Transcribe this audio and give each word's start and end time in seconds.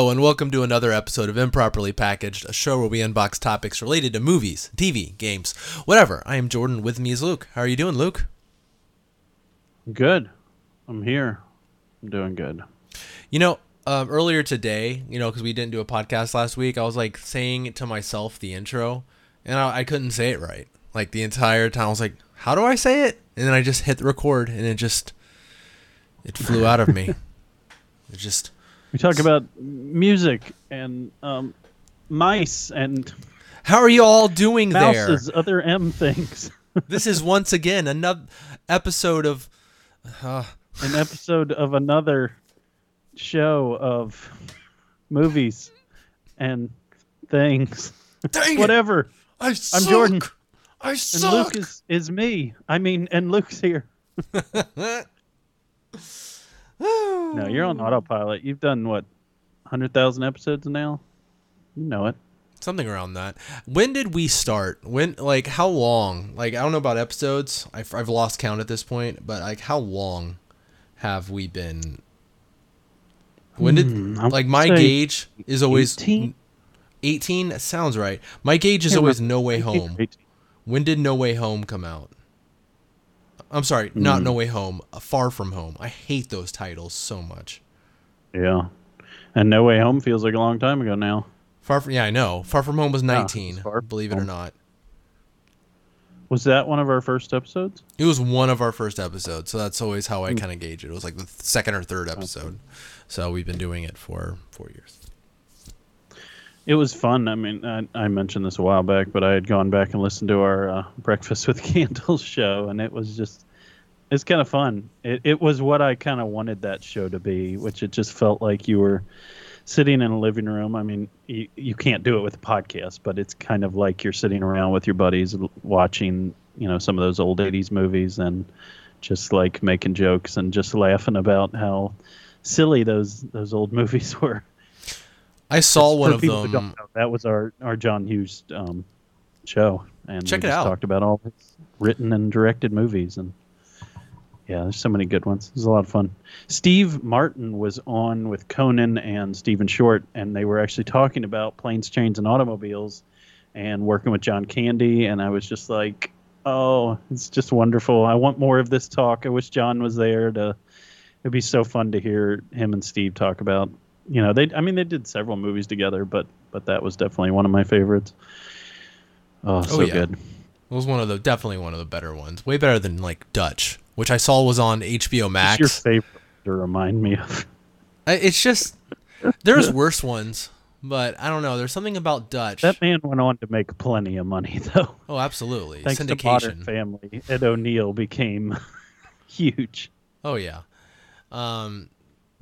Hello, 0.00 0.08
and 0.08 0.22
welcome 0.22 0.50
to 0.50 0.62
another 0.62 0.92
episode 0.92 1.28
of 1.28 1.36
Improperly 1.36 1.92
Packaged, 1.92 2.48
a 2.48 2.54
show 2.54 2.78
where 2.78 2.88
we 2.88 3.00
unbox 3.00 3.38
topics 3.38 3.82
related 3.82 4.14
to 4.14 4.18
movies, 4.18 4.70
TV, 4.74 5.14
games, 5.18 5.52
whatever. 5.84 6.22
I 6.24 6.36
am 6.36 6.48
Jordan. 6.48 6.80
With 6.80 6.98
me 6.98 7.10
is 7.10 7.22
Luke. 7.22 7.48
How 7.52 7.60
are 7.60 7.66
you 7.66 7.76
doing, 7.76 7.96
Luke? 7.96 8.24
Good. 9.92 10.30
I'm 10.88 11.02
here. 11.02 11.42
I'm 12.02 12.08
doing 12.08 12.34
good. 12.34 12.62
You 13.28 13.40
know, 13.40 13.58
um, 13.86 14.08
earlier 14.08 14.42
today, 14.42 15.02
you 15.10 15.18
know, 15.18 15.28
because 15.28 15.42
we 15.42 15.52
didn't 15.52 15.72
do 15.72 15.80
a 15.80 15.84
podcast 15.84 16.32
last 16.32 16.56
week, 16.56 16.78
I 16.78 16.82
was 16.82 16.96
like 16.96 17.18
saying 17.18 17.74
to 17.74 17.84
myself 17.84 18.38
the 18.38 18.54
intro, 18.54 19.04
and 19.44 19.58
I, 19.58 19.80
I 19.80 19.84
couldn't 19.84 20.12
say 20.12 20.30
it 20.30 20.40
right. 20.40 20.66
Like 20.94 21.10
the 21.10 21.22
entire 21.22 21.68
time, 21.68 21.88
I 21.88 21.90
was 21.90 22.00
like, 22.00 22.14
"How 22.36 22.54
do 22.54 22.64
I 22.64 22.74
say 22.74 23.02
it?" 23.04 23.20
And 23.36 23.46
then 23.46 23.52
I 23.52 23.60
just 23.60 23.82
hit 23.82 24.00
record, 24.00 24.48
and 24.48 24.62
it 24.62 24.76
just 24.76 25.12
it 26.24 26.38
flew 26.38 26.64
out 26.64 26.80
of 26.80 26.88
me. 26.88 27.12
It 28.12 28.18
just 28.18 28.50
We 28.92 28.98
talk 28.98 29.18
about 29.18 29.44
music 29.58 30.52
and 30.70 31.12
um, 31.22 31.54
mice 32.08 32.70
and 32.70 33.12
How 33.62 33.78
are 33.78 33.88
you 33.88 34.02
all 34.04 34.28
doing 34.28 34.70
there? 34.70 35.08
mouses, 35.08 35.30
other 35.32 35.60
M 35.62 35.92
things. 35.92 36.50
This 36.86 37.08
is 37.08 37.20
once 37.20 37.52
again 37.52 37.88
another 37.88 38.26
episode 38.68 39.26
of. 39.26 39.48
Uh, 40.22 40.44
An 40.82 40.94
episode 40.94 41.50
of 41.50 41.74
another 41.74 42.36
show 43.16 43.76
of 43.80 44.30
movies 45.10 45.72
and 46.38 46.70
things. 47.28 47.92
dang 48.30 48.52
it, 48.56 48.60
Whatever. 48.60 49.10
I 49.40 49.48
I'm 49.74 49.82
Jordan. 49.82 50.20
I 50.80 50.94
suck. 50.94 51.24
And. 51.32 51.42
Luke 51.44 51.56
is, 51.56 51.82
is 51.88 52.08
me. 52.08 52.54
I 52.68 52.78
mean, 52.78 53.08
and 53.10 53.32
Luke's 53.32 53.60
here. 53.60 53.84
No, 56.80 57.46
you're 57.48 57.64
on 57.64 57.80
autopilot. 57.80 58.42
You've 58.42 58.60
done 58.60 58.88
what, 58.88 59.04
hundred 59.66 59.92
thousand 59.92 60.24
episodes 60.24 60.66
now? 60.66 61.00
You 61.76 61.84
know 61.84 62.06
it. 62.06 62.16
Something 62.60 62.88
around 62.88 63.14
that. 63.14 63.36
When 63.66 63.92
did 63.92 64.14
we 64.14 64.28
start? 64.28 64.84
When, 64.84 65.14
like, 65.16 65.46
how 65.46 65.68
long? 65.68 66.34
Like, 66.34 66.54
I 66.54 66.62
don't 66.62 66.72
know 66.72 66.78
about 66.78 66.98
episodes. 66.98 67.66
I've, 67.72 67.94
I've 67.94 68.08
lost 68.08 68.38
count 68.38 68.60
at 68.60 68.68
this 68.68 68.82
point, 68.82 69.26
but, 69.26 69.40
like, 69.40 69.60
how 69.60 69.78
long 69.78 70.38
have 70.96 71.30
we 71.30 71.46
been. 71.46 72.02
When 73.56 73.76
did. 73.76 73.86
Hmm, 73.86 74.16
like, 74.28 74.46
my 74.46 74.68
gauge 74.68 75.28
is 75.46 75.62
always. 75.62 75.98
18? 75.98 76.34
18? 77.02 77.58
Sounds 77.58 77.96
right. 77.96 78.20
My 78.42 78.58
gauge 78.58 78.84
is 78.84 78.96
always. 78.96 79.20
No 79.20 79.40
Way 79.40 79.60
Home. 79.60 79.96
18. 79.98 80.08
When 80.66 80.84
did 80.84 80.98
No 80.98 81.14
Way 81.14 81.34
Home 81.34 81.64
come 81.64 81.84
out? 81.84 82.10
I'm 83.50 83.64
sorry, 83.64 83.88
Hmm. 83.90 84.02
not 84.02 84.22
No 84.22 84.32
Way 84.32 84.46
Home. 84.46 84.80
uh, 84.92 85.00
Far 85.00 85.30
From 85.30 85.52
Home. 85.52 85.76
I 85.80 85.88
hate 85.88 86.28
those 86.30 86.52
titles 86.52 86.94
so 86.94 87.20
much. 87.22 87.60
Yeah. 88.32 88.66
And 89.34 89.50
No 89.50 89.64
Way 89.64 89.78
Home 89.80 90.00
feels 90.00 90.22
like 90.24 90.34
a 90.34 90.38
long 90.38 90.58
time 90.58 90.80
ago 90.80 90.94
now. 90.94 91.26
Far 91.60 91.80
from 91.80 91.92
yeah, 91.92 92.04
I 92.04 92.10
know. 92.10 92.42
Far 92.44 92.62
From 92.62 92.78
Home 92.78 92.92
was 92.92 93.02
19. 93.02 93.56
Far 93.56 93.80
believe 93.80 94.12
it 94.12 94.18
or 94.18 94.24
not. 94.24 94.54
Was 96.28 96.44
that 96.44 96.68
one 96.68 96.78
of 96.78 96.88
our 96.88 97.00
first 97.00 97.34
episodes? 97.34 97.82
It 97.98 98.04
was 98.04 98.20
one 98.20 98.50
of 98.50 98.60
our 98.60 98.70
first 98.70 99.00
episodes, 99.00 99.50
so 99.50 99.58
that's 99.58 99.80
always 99.82 100.06
how 100.06 100.20
Hmm. 100.20 100.26
I 100.26 100.34
kind 100.34 100.52
of 100.52 100.60
gauge 100.60 100.84
it. 100.84 100.88
It 100.90 100.92
was 100.94 101.02
like 101.02 101.16
the 101.16 101.26
second 101.26 101.74
or 101.74 101.82
third 101.82 102.08
episode. 102.08 102.60
So 103.08 103.32
we've 103.32 103.46
been 103.46 103.58
doing 103.58 103.82
it 103.82 103.98
for 103.98 104.36
four 104.52 104.70
years. 104.70 104.99
It 106.66 106.74
was 106.74 106.92
fun. 106.92 107.26
I 107.26 107.34
mean, 107.34 107.64
I, 107.64 107.88
I 107.94 108.08
mentioned 108.08 108.44
this 108.44 108.58
a 108.58 108.62
while 108.62 108.82
back, 108.82 109.08
but 109.12 109.24
I 109.24 109.32
had 109.32 109.46
gone 109.46 109.70
back 109.70 109.92
and 109.92 110.02
listened 110.02 110.28
to 110.28 110.40
our 110.40 110.68
uh, 110.68 110.84
Breakfast 110.98 111.48
with 111.48 111.62
Candles 111.62 112.22
show, 112.22 112.68
and 112.68 112.80
it 112.80 112.92
was 112.92 113.16
just, 113.16 113.44
it's 114.10 114.24
kind 114.24 114.40
of 114.40 114.48
fun. 114.48 114.90
It, 115.02 115.22
it 115.24 115.40
was 115.40 115.60
what 115.62 115.80
I 115.80 115.94
kind 115.94 116.20
of 116.20 116.28
wanted 116.28 116.62
that 116.62 116.84
show 116.84 117.08
to 117.08 117.18
be, 117.18 117.56
which 117.56 117.82
it 117.82 117.92
just 117.92 118.12
felt 118.12 118.42
like 118.42 118.68
you 118.68 118.78
were 118.78 119.02
sitting 119.64 120.02
in 120.02 120.10
a 120.10 120.18
living 120.18 120.46
room. 120.46 120.76
I 120.76 120.82
mean, 120.82 121.08
you, 121.26 121.48
you 121.56 121.74
can't 121.74 122.02
do 122.02 122.18
it 122.18 122.22
with 122.22 122.34
a 122.34 122.38
podcast, 122.38 123.00
but 123.02 123.18
it's 123.18 123.34
kind 123.34 123.64
of 123.64 123.74
like 123.74 124.04
you're 124.04 124.12
sitting 124.12 124.42
around 124.42 124.72
with 124.72 124.86
your 124.86 124.94
buddies 124.94 125.36
watching, 125.62 126.34
you 126.58 126.68
know, 126.68 126.78
some 126.78 126.98
of 126.98 127.02
those 127.02 127.20
old 127.20 127.38
80s 127.38 127.70
movies 127.70 128.18
and 128.18 128.44
just 129.00 129.32
like 129.32 129.62
making 129.62 129.94
jokes 129.94 130.36
and 130.36 130.52
just 130.52 130.74
laughing 130.74 131.16
about 131.16 131.54
how 131.54 131.94
silly 132.42 132.82
those 132.82 133.20
those 133.22 133.54
old 133.54 133.72
movies 133.80 134.20
were. 134.20 134.42
I 135.50 135.60
saw 135.60 135.94
one 135.94 136.12
of 136.12 136.20
them. 136.20 136.52
know, 136.52 136.72
that 136.94 137.10
was 137.10 137.24
our 137.24 137.52
our 137.60 137.76
John 137.76 138.06
Hughes 138.06 138.44
um, 138.54 138.84
show, 139.44 139.84
and 140.06 140.26
Check 140.26 140.38
it 140.38 140.42
just 140.42 140.52
out. 140.52 140.64
Talked 140.64 140.84
about 140.84 141.02
all 141.02 141.20
his 141.24 141.32
written 141.78 142.12
and 142.12 142.30
directed 142.30 142.72
movies, 142.72 143.16
and 143.16 143.32
yeah, 144.46 144.62
there's 144.62 144.76
so 144.76 144.88
many 144.88 145.04
good 145.04 145.26
ones. 145.26 145.48
It 145.48 145.54
was 145.54 145.64
a 145.64 145.70
lot 145.70 145.80
of 145.80 145.88
fun. 145.88 146.10
Steve 146.48 147.02
Martin 147.02 147.58
was 147.58 147.78
on 147.86 148.28
with 148.28 148.48
Conan 148.48 148.98
and 148.98 149.36
Stephen 149.36 149.66
Short, 149.66 150.04
and 150.14 150.34
they 150.34 150.44
were 150.44 150.58
actually 150.58 150.84
talking 150.84 151.24
about 151.24 151.56
planes, 151.56 151.88
trains, 151.88 152.18
and 152.18 152.26
automobiles, 152.26 153.02
and 153.54 153.86
working 153.86 154.12
with 154.12 154.20
John 154.20 154.44
Candy. 154.44 155.06
And 155.06 155.22
I 155.22 155.30
was 155.30 155.48
just 155.48 155.70
like, 155.70 156.12
oh, 156.44 156.98
it's 157.10 157.28
just 157.28 157.52
wonderful. 157.52 158.04
I 158.04 158.14
want 158.14 158.38
more 158.38 158.58
of 158.58 158.70
this 158.70 158.88
talk. 158.88 159.24
I 159.24 159.28
wish 159.28 159.50
John 159.50 159.82
was 159.82 159.96
there 159.96 160.30
to. 160.32 160.56
It'd 161.22 161.32
be 161.32 161.40
so 161.42 161.64
fun 161.64 161.92
to 161.92 162.00
hear 162.00 162.42
him 162.50 162.72
and 162.72 162.82
Steve 162.82 163.14
talk 163.14 163.42
about 163.42 163.70
you 164.08 164.22
know 164.22 164.32
they 164.32 164.50
i 164.54 164.60
mean 164.60 164.74
they 164.74 164.84
did 164.84 165.06
several 165.06 165.36
movies 165.36 165.66
together 165.66 166.04
but 166.04 166.26
but 166.50 166.64
that 166.66 166.82
was 166.82 166.96
definitely 166.96 167.30
one 167.30 167.44
of 167.44 167.50
my 167.50 167.64
favorites 167.64 168.12
oh 169.44 169.62
so 169.62 169.80
yeah. 169.82 169.92
good 169.92 170.12
It 170.12 170.74
was 170.74 170.86
one 170.86 171.00
of 171.00 171.08
the 171.08 171.18
definitely 171.18 171.58
one 171.58 171.72
of 171.72 171.78
the 171.80 171.84
better 171.84 172.14
ones. 172.14 172.46
Way 172.46 172.56
better 172.56 172.78
than 172.78 172.98
like 173.02 173.30
Dutch, 173.32 173.78
which 173.96 174.10
I 174.10 174.16
saw 174.18 174.42
was 174.44 174.58
on 174.60 174.80
HBO 174.82 175.28
Max. 175.30 175.58
your 175.58 175.68
favorite 175.68 176.22
to 176.44 176.52
remind 176.52 177.02
me 177.02 177.16
of 177.16 177.44
I- 178.06 178.14
It's 178.14 178.40
just 178.40 178.76
there's 179.44 179.70
worse 179.70 180.02
ones, 180.02 180.48
but 180.82 181.18
I 181.20 181.28
don't 181.28 181.42
know. 181.42 181.58
There's 181.58 181.72
something 181.72 181.96
about 181.96 182.30
Dutch. 182.30 182.62
that 182.62 182.80
man 182.80 183.00
went 183.02 183.20
on 183.20 183.36
to 183.38 183.46
make 183.50 183.76
plenty 183.78 184.16
of 184.16 184.26
money 184.26 184.58
though 184.74 184.94
oh, 185.08 185.18
absolutely. 185.18 185.82
thanks 185.82 185.98
to 186.04 186.16
modern 186.24 186.60
Syndication. 186.60 186.64
family 186.64 187.22
ed 187.28 187.42
o'neill 187.42 187.92
became 187.92 188.56
huge 189.26 189.90
Oh 190.24 190.36
yeah. 190.36 190.60
Um 191.32 191.88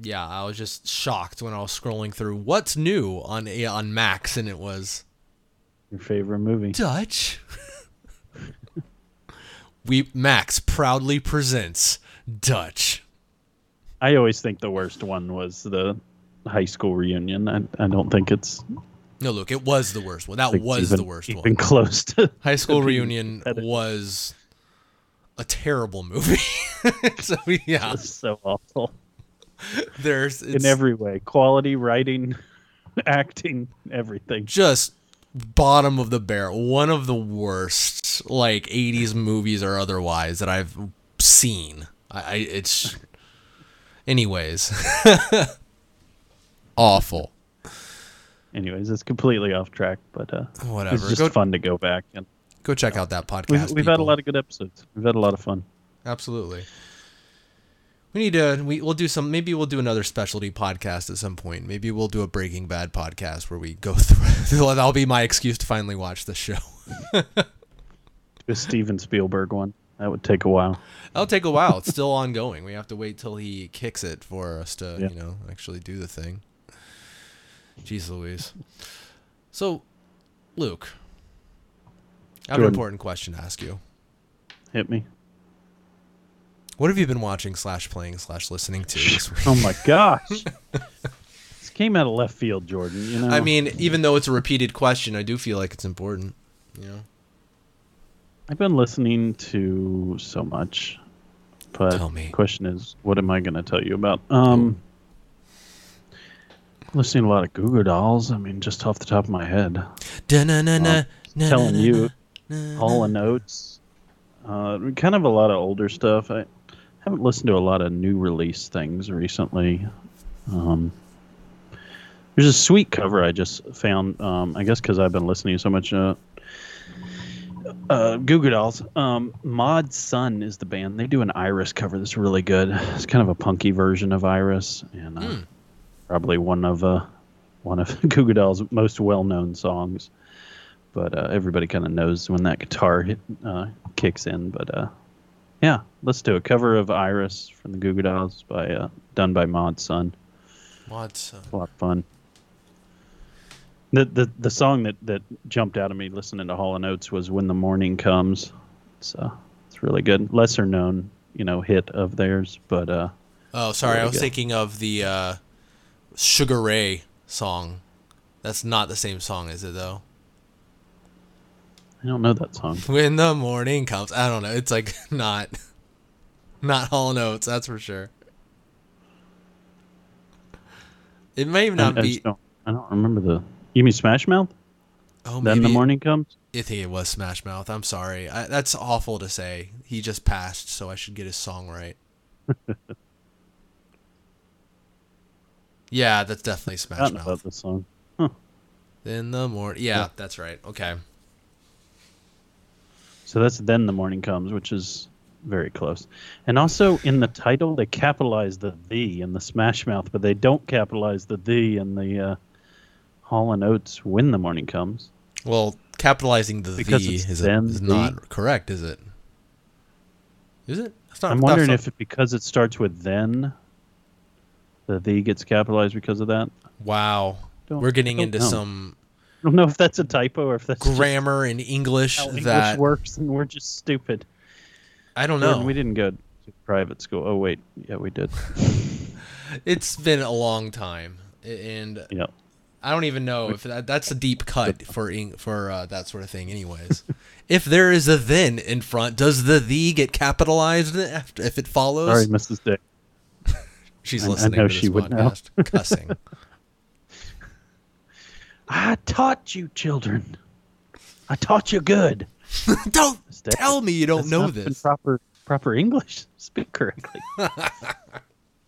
yeah, 0.00 0.26
I 0.26 0.44
was 0.44 0.56
just 0.56 0.86
shocked 0.86 1.42
when 1.42 1.53
I 1.53 1.59
was 1.59 1.78
scrolling 1.78 2.14
through 2.14 2.36
what's 2.36 2.76
new 2.76 3.19
on 3.19 3.48
on 3.48 3.92
Max 3.94 4.36
and 4.36 4.48
it 4.48 4.59
was 4.59 5.04
your 5.91 6.00
favorite 6.00 6.38
movie 6.41 6.72
Dutch. 6.72 7.41
we 9.86 10.09
Max 10.14 10.60
proudly 10.60 11.19
presents 11.19 11.98
Dutch. 12.41 13.04
i 14.00 14.14
always 14.16 14.41
think 14.41 14.60
the 14.60 14.70
worst 14.70 15.03
one 15.03 15.32
was 15.32 15.62
the 15.62 15.97
high 16.47 16.66
school 16.66 16.94
reunion 16.94 17.48
i, 17.48 17.62
I 17.82 17.88
don't 17.88 18.10
think 18.10 18.30
it's 18.30 18.62
No, 19.20 19.30
look, 19.32 19.50
it 19.50 19.65
was 19.65 19.92
the 19.92 20.00
worst 20.00 20.28
one. 20.28 20.36
That 20.38 20.53
like, 20.53 20.62
was 20.62 20.92
even, 20.92 20.97
the 20.98 21.04
worst 21.04 21.28
even 21.28 21.42
one. 21.42 21.56
close 21.56 22.04
to 22.04 22.30
High 22.41 22.54
School 22.56 22.80
to 22.82 22.86
Reunion 22.86 23.42
was 23.56 24.32
a 25.36 25.44
terrible 25.44 26.04
movie. 26.04 26.36
so 27.20 27.36
yeah, 27.66 27.97
so 27.97 28.38
awful 28.44 28.92
there's 30.00 30.42
in 30.42 30.64
every 30.64 30.94
way 30.94 31.20
quality 31.20 31.76
writing 31.76 32.34
acting 33.06 33.69
everything 33.91 34.44
just 34.46 34.94
bottom 35.34 35.98
of 35.98 36.10
the 36.10 36.19
barrel. 36.20 36.64
One 36.64 36.91
of 36.91 37.06
the 37.06 37.14
worst 37.14 38.28
like 38.30 38.66
80s 38.66 39.14
movies 39.14 39.62
or 39.62 39.78
otherwise 39.78 40.38
that 40.41 40.48
I've 40.48 40.76
seen. 41.18 41.86
I, 42.10 42.20
I 42.22 42.34
it's 42.36 42.97
anyways 44.06 44.72
awful. 46.76 47.32
anyways 48.54 48.91
it's 48.91 49.02
completely 49.02 49.53
off 49.53 49.71
track 49.71 49.98
but 50.12 50.33
uh 50.33 50.44
Whatever. 50.66 50.97
it's 50.97 51.09
just 51.09 51.18
Go 51.21 51.28
fun 51.28 51.53
to 51.53 51.59
go 51.59 51.77
back 51.78 52.04
and 52.15 52.24
go 52.62 52.74
check 52.74 52.97
out 52.97 53.10
that 53.10 53.27
podcast. 53.28 53.50
we've, 53.50 53.71
we've 53.72 53.86
had 53.86 53.98
a 54.00 54.03
lot 54.03 54.18
of 54.18 54.24
good 54.24 54.36
episodes 54.36 54.86
we've 54.94 55.04
had 55.04 55.15
a 55.15 55.21
lot 55.21 55.34
of 55.34 55.41
fun 55.41 55.62
Absolutely. 56.06 56.65
We 58.13 58.21
need 58.22 58.33
to. 58.33 58.63
We, 58.65 58.81
we'll 58.81 58.95
do 58.95 59.07
some. 59.09 59.31
Maybe 59.31 59.53
we'll 59.55 59.66
do 59.66 59.78
another 59.78 60.03
specialty 60.03 60.51
podcast 60.51 61.10
at 61.10 61.19
some 61.19 61.37
point. 61.37 61.66
Maybe 61.66 61.91
we'll 61.91 62.09
do 62.09 62.22
a 62.22 62.27
Breaking 62.27 62.66
Bad 62.66 62.93
podcast 62.93 63.51
where 63.51 63.59
we 63.59 63.75
go 63.75 63.95
through. 63.99 64.75
That'll 64.75 64.93
be 64.93 65.07
my 65.07 65.22
excuse 65.22 65.59
to 65.59 65.66
finally 65.66 65.95
watch 65.95 66.25
the 66.25 66.34
show. 66.34 66.57
a 68.49 68.55
steven 68.55 68.99
spielberg 68.99 69.53
one 69.53 69.75
that 69.99 70.10
would 70.10 70.22
take 70.22 70.45
a 70.45 70.49
while 70.49 70.81
That'll 71.13 71.27
take 71.27 71.45
a 71.45 71.51
while. 71.51 71.78
It's 71.78 71.89
still 71.89 72.10
ongoing. 72.13 72.65
We 72.65 72.72
have 72.72 72.87
to 72.89 72.97
wait 72.97 73.19
till 73.19 73.37
he 73.37 73.69
kicks 73.69 74.03
it 74.05 74.25
for 74.25 74.59
us 74.59 74.75
to, 74.77 74.97
Yeah. 74.99 75.09
you 75.10 75.15
know, 75.16 75.37
actually 75.51 75.81
do 75.81 75.99
the 75.99 76.09
thing. 76.09 76.41
Jeez 77.84 78.09
Louise. 78.10 78.55
So, 79.53 79.83
Luke, 80.57 80.89
I 82.49 82.53
have 82.53 82.60
an 82.60 82.66
important 82.66 83.01
question 83.01 83.34
to 83.34 83.41
ask 83.41 83.60
you. 83.63 83.81
hit 84.72 84.89
me 84.89 85.05
What 86.78 86.91
have 86.91 86.97
you 86.98 87.07
been 87.07 87.21
watching 87.21 87.54
slash 87.57 87.91
playing 87.91 88.19
slash 88.19 88.51
listening 88.51 88.84
to 88.84 88.98
this 88.98 89.30
week? 89.30 89.41
oh 89.47 89.57
my 89.57 89.75
gosh 89.84 90.28
this 90.72 91.71
came 91.75 91.97
out 91.97 92.07
of 92.07 92.13
left 92.13 92.34
field 92.34 92.66
jordan 92.66 93.03
you 93.10 93.19
know 93.21 93.28
I 93.28 93.41
mean, 93.41 93.69
even 93.78 94.03
though 94.03 94.16
it's 94.16 94.28
a 94.28 94.33
repeated 94.33 94.72
question, 94.72 95.15
I 95.16 95.22
do 95.22 95.36
feel 95.39 95.59
like 95.59 95.75
it's 95.75 95.84
important. 95.84 96.34
You 96.80 96.86
know, 96.89 97.01
i've 98.48 98.59
been 98.59 98.77
listening 98.77 99.34
to 99.34 100.16
so 100.19 100.45
much 100.45 100.98
but 101.72 101.97
Tell 101.97 102.10
me. 102.10 102.27
the 102.27 102.33
question 102.33 102.65
is 102.66 102.95
what 103.03 103.19
am 103.19 103.31
i 103.31 103.41
going 103.41 103.54
to 103.54 103.63
tell 103.63 103.83
you 103.83 103.95
about 103.95 104.21
um 104.31 104.81
Listening 106.95 107.24
to 107.24 107.28
a 107.28 107.33
lot 107.33 107.45
of 107.45 107.53
Goo 107.53 107.69
Goo 107.69 107.83
Dolls. 107.83 108.31
I 108.33 108.39
mean, 108.39 108.63
just 108.63 108.86
off 108.86 108.98
the 108.98 109.04
top 109.04 109.24
of 109.24 109.31
my 109.31 109.45
head, 109.45 109.83
Da-na-na-na, 110.27 111.03
telling 111.39 111.74
you. 111.74 112.09
Hall 112.78 113.04
and 113.04 113.15
Oates. 113.15 113.81
Uh, 114.47 114.78
kind 114.97 115.15
of 115.15 115.24
a 115.24 115.28
lot 115.28 115.51
of 115.51 115.59
older 115.59 115.91
stuff. 115.91 116.31
I 116.31 116.47
haven't 117.09 117.22
listened 117.22 117.47
to 117.47 117.57
a 117.57 117.59
lot 117.59 117.81
of 117.81 117.91
new 117.91 118.19
release 118.19 118.69
things 118.69 119.10
recently. 119.10 119.87
Um, 120.53 120.93
there's 122.34 122.49
a 122.49 122.53
sweet 122.53 122.91
cover 122.91 123.25
I 123.25 123.33
just 123.33 123.66
found. 123.75 124.21
Um, 124.21 124.55
I 124.57 124.65
guess 124.65 124.78
because 124.81 124.99
I've 124.99 125.13
been 125.13 125.27
listening 125.27 125.55
to 125.55 125.59
so 125.59 125.71
much. 125.71 125.93
Uh, 125.95 126.15
uh, 127.89 128.19
Goo 128.19 128.41
Goo 128.41 128.51
Dolls. 128.51 128.83
Um, 128.95 129.33
Mod 129.43 129.93
Sun 129.95 130.43
is 130.43 130.59
the 130.59 130.66
band. 130.66 131.01
They 131.01 131.07
do 131.07 131.22
an 131.22 131.31
Iris 131.34 131.72
cover 131.72 131.99
that's 131.99 132.16
really 132.19 132.43
good. 132.43 132.69
It's 132.71 133.07
kind 133.07 133.22
of 133.22 133.28
a 133.31 133.34
punky 133.34 133.71
version 133.71 134.13
of 134.13 134.25
Iris, 134.25 134.84
and 134.93 135.19
uh, 135.19 135.22
Hmm. 135.22 135.41
probably 136.07 136.37
one 136.39 136.65
of 136.66 136.84
uh, 136.84 137.07
one 137.63 137.78
of 137.78 138.01
Goo 138.09 138.27
Goo 138.27 138.34
Dolls' 138.34 138.63
most 138.71 139.01
well-known 139.01 139.55
songs. 139.55 140.10
But 140.93 141.16
uh, 141.16 141.28
everybody 141.31 141.66
kind 141.66 141.87
of 141.87 141.93
knows 141.93 142.28
when 142.28 142.43
that 142.45 142.59
guitar 142.59 143.03
hit, 143.03 143.19
uh, 143.45 143.66
kicks 143.97 144.27
in. 144.27 144.51
But 144.51 144.75
uh, 144.75 144.89
yeah, 145.63 145.81
let's 146.03 146.22
do 146.22 146.37
a 146.37 146.41
cover 146.41 146.77
of 146.77 146.91
Iris 146.91 147.49
from 147.49 147.72
the 147.72 147.78
Goo 147.78 147.95
Goo 147.95 148.03
Dolls 148.03 148.45
by 148.49 148.69
uh, 148.69 148.89
done 149.15 149.33
by 149.33 149.47
Mod 149.47 149.78
Sun. 149.81 150.15
Mod 150.89 151.16
Sun. 151.16 151.43
A 151.53 151.57
lot 151.57 151.69
of 151.69 151.75
fun. 151.77 152.05
The, 153.93 154.05
the 154.05 154.31
the 154.39 154.51
song 154.51 154.83
that, 154.83 154.97
that 155.03 155.22
jumped 155.49 155.78
out 155.78 155.91
of 155.91 155.97
me 155.97 156.10
listening 156.10 156.49
to 156.49 156.57
Hall 156.57 156.77
and 156.77 156.84
Oates 156.84 157.10
was 157.10 157.31
"When 157.31 157.47
the 157.47 157.55
Morning 157.55 157.97
Comes." 157.97 158.53
It's 158.99 159.15
uh, 159.15 159.31
it's 159.69 159.83
really 159.83 160.03
good. 160.03 160.33
Lesser 160.33 160.66
known, 160.66 161.10
you 161.34 161.45
know, 161.45 161.60
hit 161.63 161.89
of 161.91 162.16
theirs, 162.16 162.59
but 162.69 162.89
uh, 162.91 163.09
Oh, 163.55 163.72
sorry. 163.72 163.99
I 163.99 164.05
was 164.05 164.13
good. 164.13 164.21
thinking 164.21 164.53
of 164.53 164.78
the 164.78 165.05
uh, 165.05 165.34
Sugar 166.16 166.60
Ray 166.60 167.05
song. 167.27 167.81
That's 168.43 168.63
not 168.63 168.89
the 168.89 168.97
same 168.97 169.21
song, 169.21 169.49
is 169.49 169.65
it 169.65 169.72
though? 169.75 170.03
I 172.03 172.06
don't 172.06 172.22
know 172.22 172.33
that 172.33 172.54
song. 172.54 172.77
When 172.86 173.16
the 173.16 173.34
morning 173.34 173.84
comes, 173.86 174.12
I 174.12 174.28
don't 174.28 174.42
know. 174.42 174.53
It's 174.53 174.71
like 174.71 174.95
not, 175.10 175.48
not 176.62 176.89
Hall 176.89 177.12
notes. 177.12 177.47
That's 177.47 177.66
for 177.66 177.78
sure. 177.78 178.10
It 181.34 181.47
may 181.48 181.71
not 181.71 181.98
I 181.98 182.03
be. 182.03 182.09
just 182.09 182.22
don't, 182.24 182.39
I 182.66 182.72
don't 182.72 182.91
remember 182.91 183.21
the. 183.21 183.42
You 183.74 183.84
mean 183.84 183.92
Smash 183.92 184.27
Mouth? 184.28 184.48
Oh, 185.24 185.41
then 185.41 185.62
the 185.62 185.68
morning 185.68 186.00
comes. 186.00 186.36
I 186.54 186.62
think 186.62 186.83
it 186.83 186.91
was 186.91 187.09
Smash 187.09 187.45
Mouth. 187.45 187.68
I'm 187.68 187.83
sorry. 187.83 188.28
I, 188.28 188.47
that's 188.47 188.74
awful 188.74 189.18
to 189.18 189.28
say. 189.28 189.71
He 189.84 190.00
just 190.00 190.24
passed, 190.24 190.68
so 190.68 190.89
I 190.91 190.95
should 190.95 191.15
get 191.15 191.27
his 191.27 191.36
song 191.36 191.68
right. 191.68 191.97
yeah, 195.91 196.24
that's 196.24 196.42
definitely 196.42 196.78
Smash 196.78 196.98
Forgotten 196.98 197.16
about 197.16 197.27
Mouth. 197.28 197.42
the 197.42 197.53
song. 197.53 197.84
In 199.04 199.30
the 199.30 199.48
morning. 199.48 199.83
Yeah, 199.83 200.09
that's 200.16 200.39
right. 200.39 200.59
Okay. 200.65 200.95
So 203.28 203.41
that's 203.41 203.59
then 203.59 203.84
the 203.84 203.92
morning 203.92 204.22
comes, 204.22 204.54
which 204.54 204.72
is 204.72 205.07
very 205.45 205.69
close. 205.69 206.07
And 206.47 206.59
also 206.59 206.98
in 207.04 207.21
the 207.21 207.27
title, 207.27 207.75
they 207.77 207.84
capitalize 207.84 208.57
the 208.57 208.75
"the" 208.89 209.21
in 209.21 209.34
the 209.34 209.41
Smash 209.41 209.86
Mouth, 209.86 210.10
but 210.10 210.22
they 210.22 210.33
don't 210.33 210.66
capitalize 210.66 211.27
the 211.27 211.36
"the" 211.36 211.77
in 211.77 211.95
the 211.95 212.21
uh, 212.21 212.36
Hall 213.21 213.53
and 213.53 213.63
Oates 213.63 214.03
"When 214.03 214.30
the 214.30 214.39
Morning 214.39 214.65
Comes." 214.65 215.10
Well, 215.45 215.77
capitalizing 215.98 216.63
the 216.63 216.71
Because 216.71 217.07
"the" 217.07 217.16
is, 217.16 217.39
then 217.41 217.66
is 217.66 217.83
the- 217.83 217.86
not 217.86 218.30
correct, 218.30 218.71
is 218.71 218.83
it? 218.83 218.98
Is 220.66 220.78
it? 220.78 220.95
Not, 221.22 221.33
I'm 221.33 221.42
wondering 221.42 221.69
if 221.69 221.86
it, 221.86 221.98
because 221.98 222.33
it 222.33 222.42
starts 222.42 222.78
with 222.78 223.03
"then," 223.03 223.53
the 224.86 225.01
"the" 225.01 225.21
gets 225.21 225.45
capitalized 225.45 225.92
because 225.95 226.21
of 226.21 226.28
that. 226.28 226.51
Wow. 226.83 227.36
Don't- 227.66 227.83
We're 227.83 227.91
getting 227.91 228.21
into 228.21 228.39
know. 228.39 228.45
some 228.47 228.97
I 229.38 229.42
don't 229.44 229.54
know 229.54 229.64
if 229.64 229.76
that's 229.76 229.98
a 229.98 230.04
typo 230.04 230.46
or 230.46 230.56
if 230.56 230.66
that's 230.66 230.82
grammar 230.82 231.46
in 231.46 231.60
English 231.60 232.18
how 232.18 232.26
English 232.28 232.44
that 232.44 232.78
works, 232.78 233.16
and 233.18 233.28
we're 233.28 233.44
just 233.44 233.76
stupid. 233.76 234.24
I 235.14 235.26
don't 235.26 235.40
Jordan, 235.40 235.60
know. 235.60 235.66
we 235.66 235.72
didn't 235.74 235.94
go 235.94 236.10
to 236.10 236.16
private 236.66 237.00
school. 237.02 237.24
Oh 237.26 237.36
wait, 237.36 237.58
yeah, 237.88 237.96
we 237.96 238.10
did. 238.10 238.30
It's 239.64 239.96
been 239.96 240.20
a 240.20 240.30
long 240.30 240.70
time, 240.70 241.16
and 241.42 242.06
yeah. 242.10 242.26
I 242.82 242.90
don't 242.92 243.04
even 243.04 243.24
know 243.24 243.48
if 243.50 243.62
that, 243.62 243.86
that's 243.86 244.10
a 244.10 244.14
deep 244.14 244.44
cut 244.54 244.82
for 244.82 245.10
for 245.38 245.70
uh, 245.70 245.86
that 245.86 246.06
sort 246.06 246.22
of 246.22 246.28
thing. 246.30 246.50
Anyways, 246.50 247.02
if 247.48 247.64
there 247.64 247.90
is 247.90 248.08
a 248.08 248.18
then 248.18 248.58
in 248.58 248.82
front, 248.82 249.16
does 249.16 249.44
the 249.44 249.58
the 249.58 249.94
get 249.94 250.12
capitalized 250.12 250.96
after 250.96 251.42
if 251.42 251.56
it 251.58 251.66
follows? 251.66 252.08
Sorry, 252.10 252.26
Mrs. 252.26 252.62
Dick. 252.62 252.80
She's 254.02 254.24
I- 254.24 254.26
I 254.26 254.30
listening 254.30 254.58
know 254.58 254.68
to 254.68 254.74
this 254.74 254.76
she 254.82 254.88
would 254.90 255.10
know. 255.10 255.16
podcast, 255.30 255.64
cussing. 255.72 256.11
I 258.68 258.97
taught 259.06 259.54
you, 259.54 259.70
children. 259.75 260.37
I 261.28 261.37
taught 261.37 261.73
you 261.73 261.80
good. 261.80 262.26
don't 262.90 263.18
Stay. 263.32 263.50
tell 263.52 263.80
me 263.80 263.92
you 263.92 264.06
don't 264.06 264.28
know 264.28 264.49
this. 264.49 264.80
Proper, 264.82 265.20
proper 265.44 265.75
English. 265.75 266.26
Speak 266.37 266.73
correctly. 266.73 267.20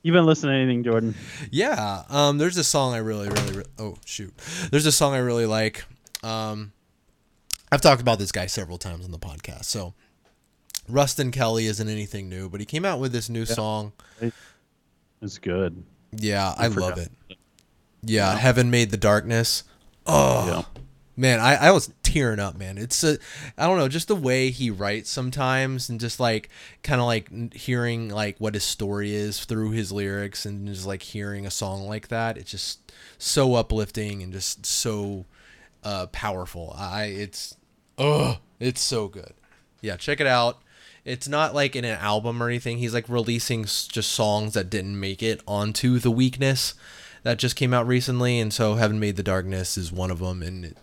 You've 0.03 0.15
been 0.15 0.27
listening 0.27 0.53
to 0.53 0.59
anything, 0.59 0.83
Jordan? 0.85 1.15
Yeah. 1.51 2.05
Um. 2.09 2.39
There's 2.39 2.57
a 2.57 2.65
song 2.65 2.95
I 2.95 2.99
really, 2.99 3.29
really, 3.29 3.59
re- 3.59 3.65
oh 3.79 3.97
shoot. 4.07 4.35
There's 4.71 4.87
a 4.87 4.93
song 4.93 5.13
I 5.15 5.19
really 5.19 5.47
like. 5.47 5.85
Um, 6.23 6.73
I've 7.71 7.83
talked 7.83 8.01
about 8.01 8.19
this 8.19 8.33
guy 8.33 8.47
several 8.47 8.79
times 8.79 9.05
on 9.05 9.11
the 9.11 9.19
podcast. 9.19 9.67
So, 9.67 9.95
Ruston 10.89 11.31
Kelly 11.31 11.67
isn't 11.67 11.89
anything 11.89 12.29
new, 12.29 12.49
but 12.49 12.61
he 12.61 12.67
came 12.67 12.85
out 12.85 12.99
with 12.99 13.13
this 13.13 13.29
new 13.29 13.45
song. 13.45 13.93
It's 15.23 15.39
good. 15.39 15.83
Yeah, 16.13 16.55
I, 16.57 16.67
love 16.69 16.95
forgot. 16.95 16.99
it. 16.99 17.37
Yeah, 18.03 18.35
Heaven 18.37 18.71
Made 18.71 18.91
the 18.91 18.97
Darkness. 18.97 19.65
Oh 20.07 20.47
Yeah. 20.47 20.81
man, 21.17 21.41
I, 21.41 21.57
I 21.57 21.71
was 21.71 21.93
tearing 22.03 22.41
up, 22.41 22.57
man. 22.57 22.79
It's 22.79 23.05
a, 23.05 23.19
I 23.59 23.67
don't 23.67 23.79
know, 23.79 23.89
just 23.89 24.09
the 24.09 24.17
way 24.17 24.51
he 24.51 24.71
writes 24.71 25.11
sometimes, 25.11 25.89
and 25.89 26.01
just 26.01 26.19
like 26.21 26.49
kind 26.83 27.01
of 27.01 27.07
like 27.07 27.55
hearing 27.55 28.09
like 28.09 28.37
what 28.39 28.55
his 28.55 28.65
story 28.65 29.15
is 29.15 29.45
through 29.45 29.71
his 29.73 29.93
lyrics, 29.93 30.47
and 30.47 30.67
just 30.67 30.87
like 30.87 31.03
hearing 31.03 31.47
a 31.47 31.51
song 31.51 31.87
like 31.87 32.09
that. 32.09 32.37
It's 32.39 32.51
just 32.51 32.93
so 33.19 33.55
uplifting 33.55 34.23
and 34.23 34.33
just 34.33 34.65
so 34.67 35.27
uh, 35.85 36.07
powerful. 36.07 36.75
I 36.77 37.05
it's 37.05 37.57
oh, 37.99 38.39
it's 38.59 38.81
so 38.81 39.09
good. 39.09 39.35
Yeah, 39.83 39.97
check 39.97 40.21
it 40.21 40.27
out. 40.27 40.59
It's 41.05 41.29
not 41.29 41.55
like 41.55 41.75
in 41.75 41.85
an 41.87 41.99
album 41.99 42.43
or 42.43 42.49
anything. 42.49 42.77
He's 42.79 42.93
like 42.93 43.09
releasing 43.09 43.65
just 43.65 44.11
songs 44.13 44.53
that 44.55 44.69
didn't 44.69 45.01
make 45.01 45.23
it 45.23 45.41
onto 45.47 45.99
the 45.99 46.11
weakness 46.11 46.75
that 47.23 47.39
just 47.39 47.57
came 47.57 47.75
out 47.75 47.87
recently, 47.87 48.39
and 48.39 48.53
so 48.53 48.75
Heaven 48.75 48.99
Made 48.99 49.17
the 49.17 49.23
Darkness 49.23 49.77
is 49.77 49.93
one 49.93 50.11
of 50.11 50.19
them. 50.21 50.43
And 50.43 50.65
it, 50.65 50.77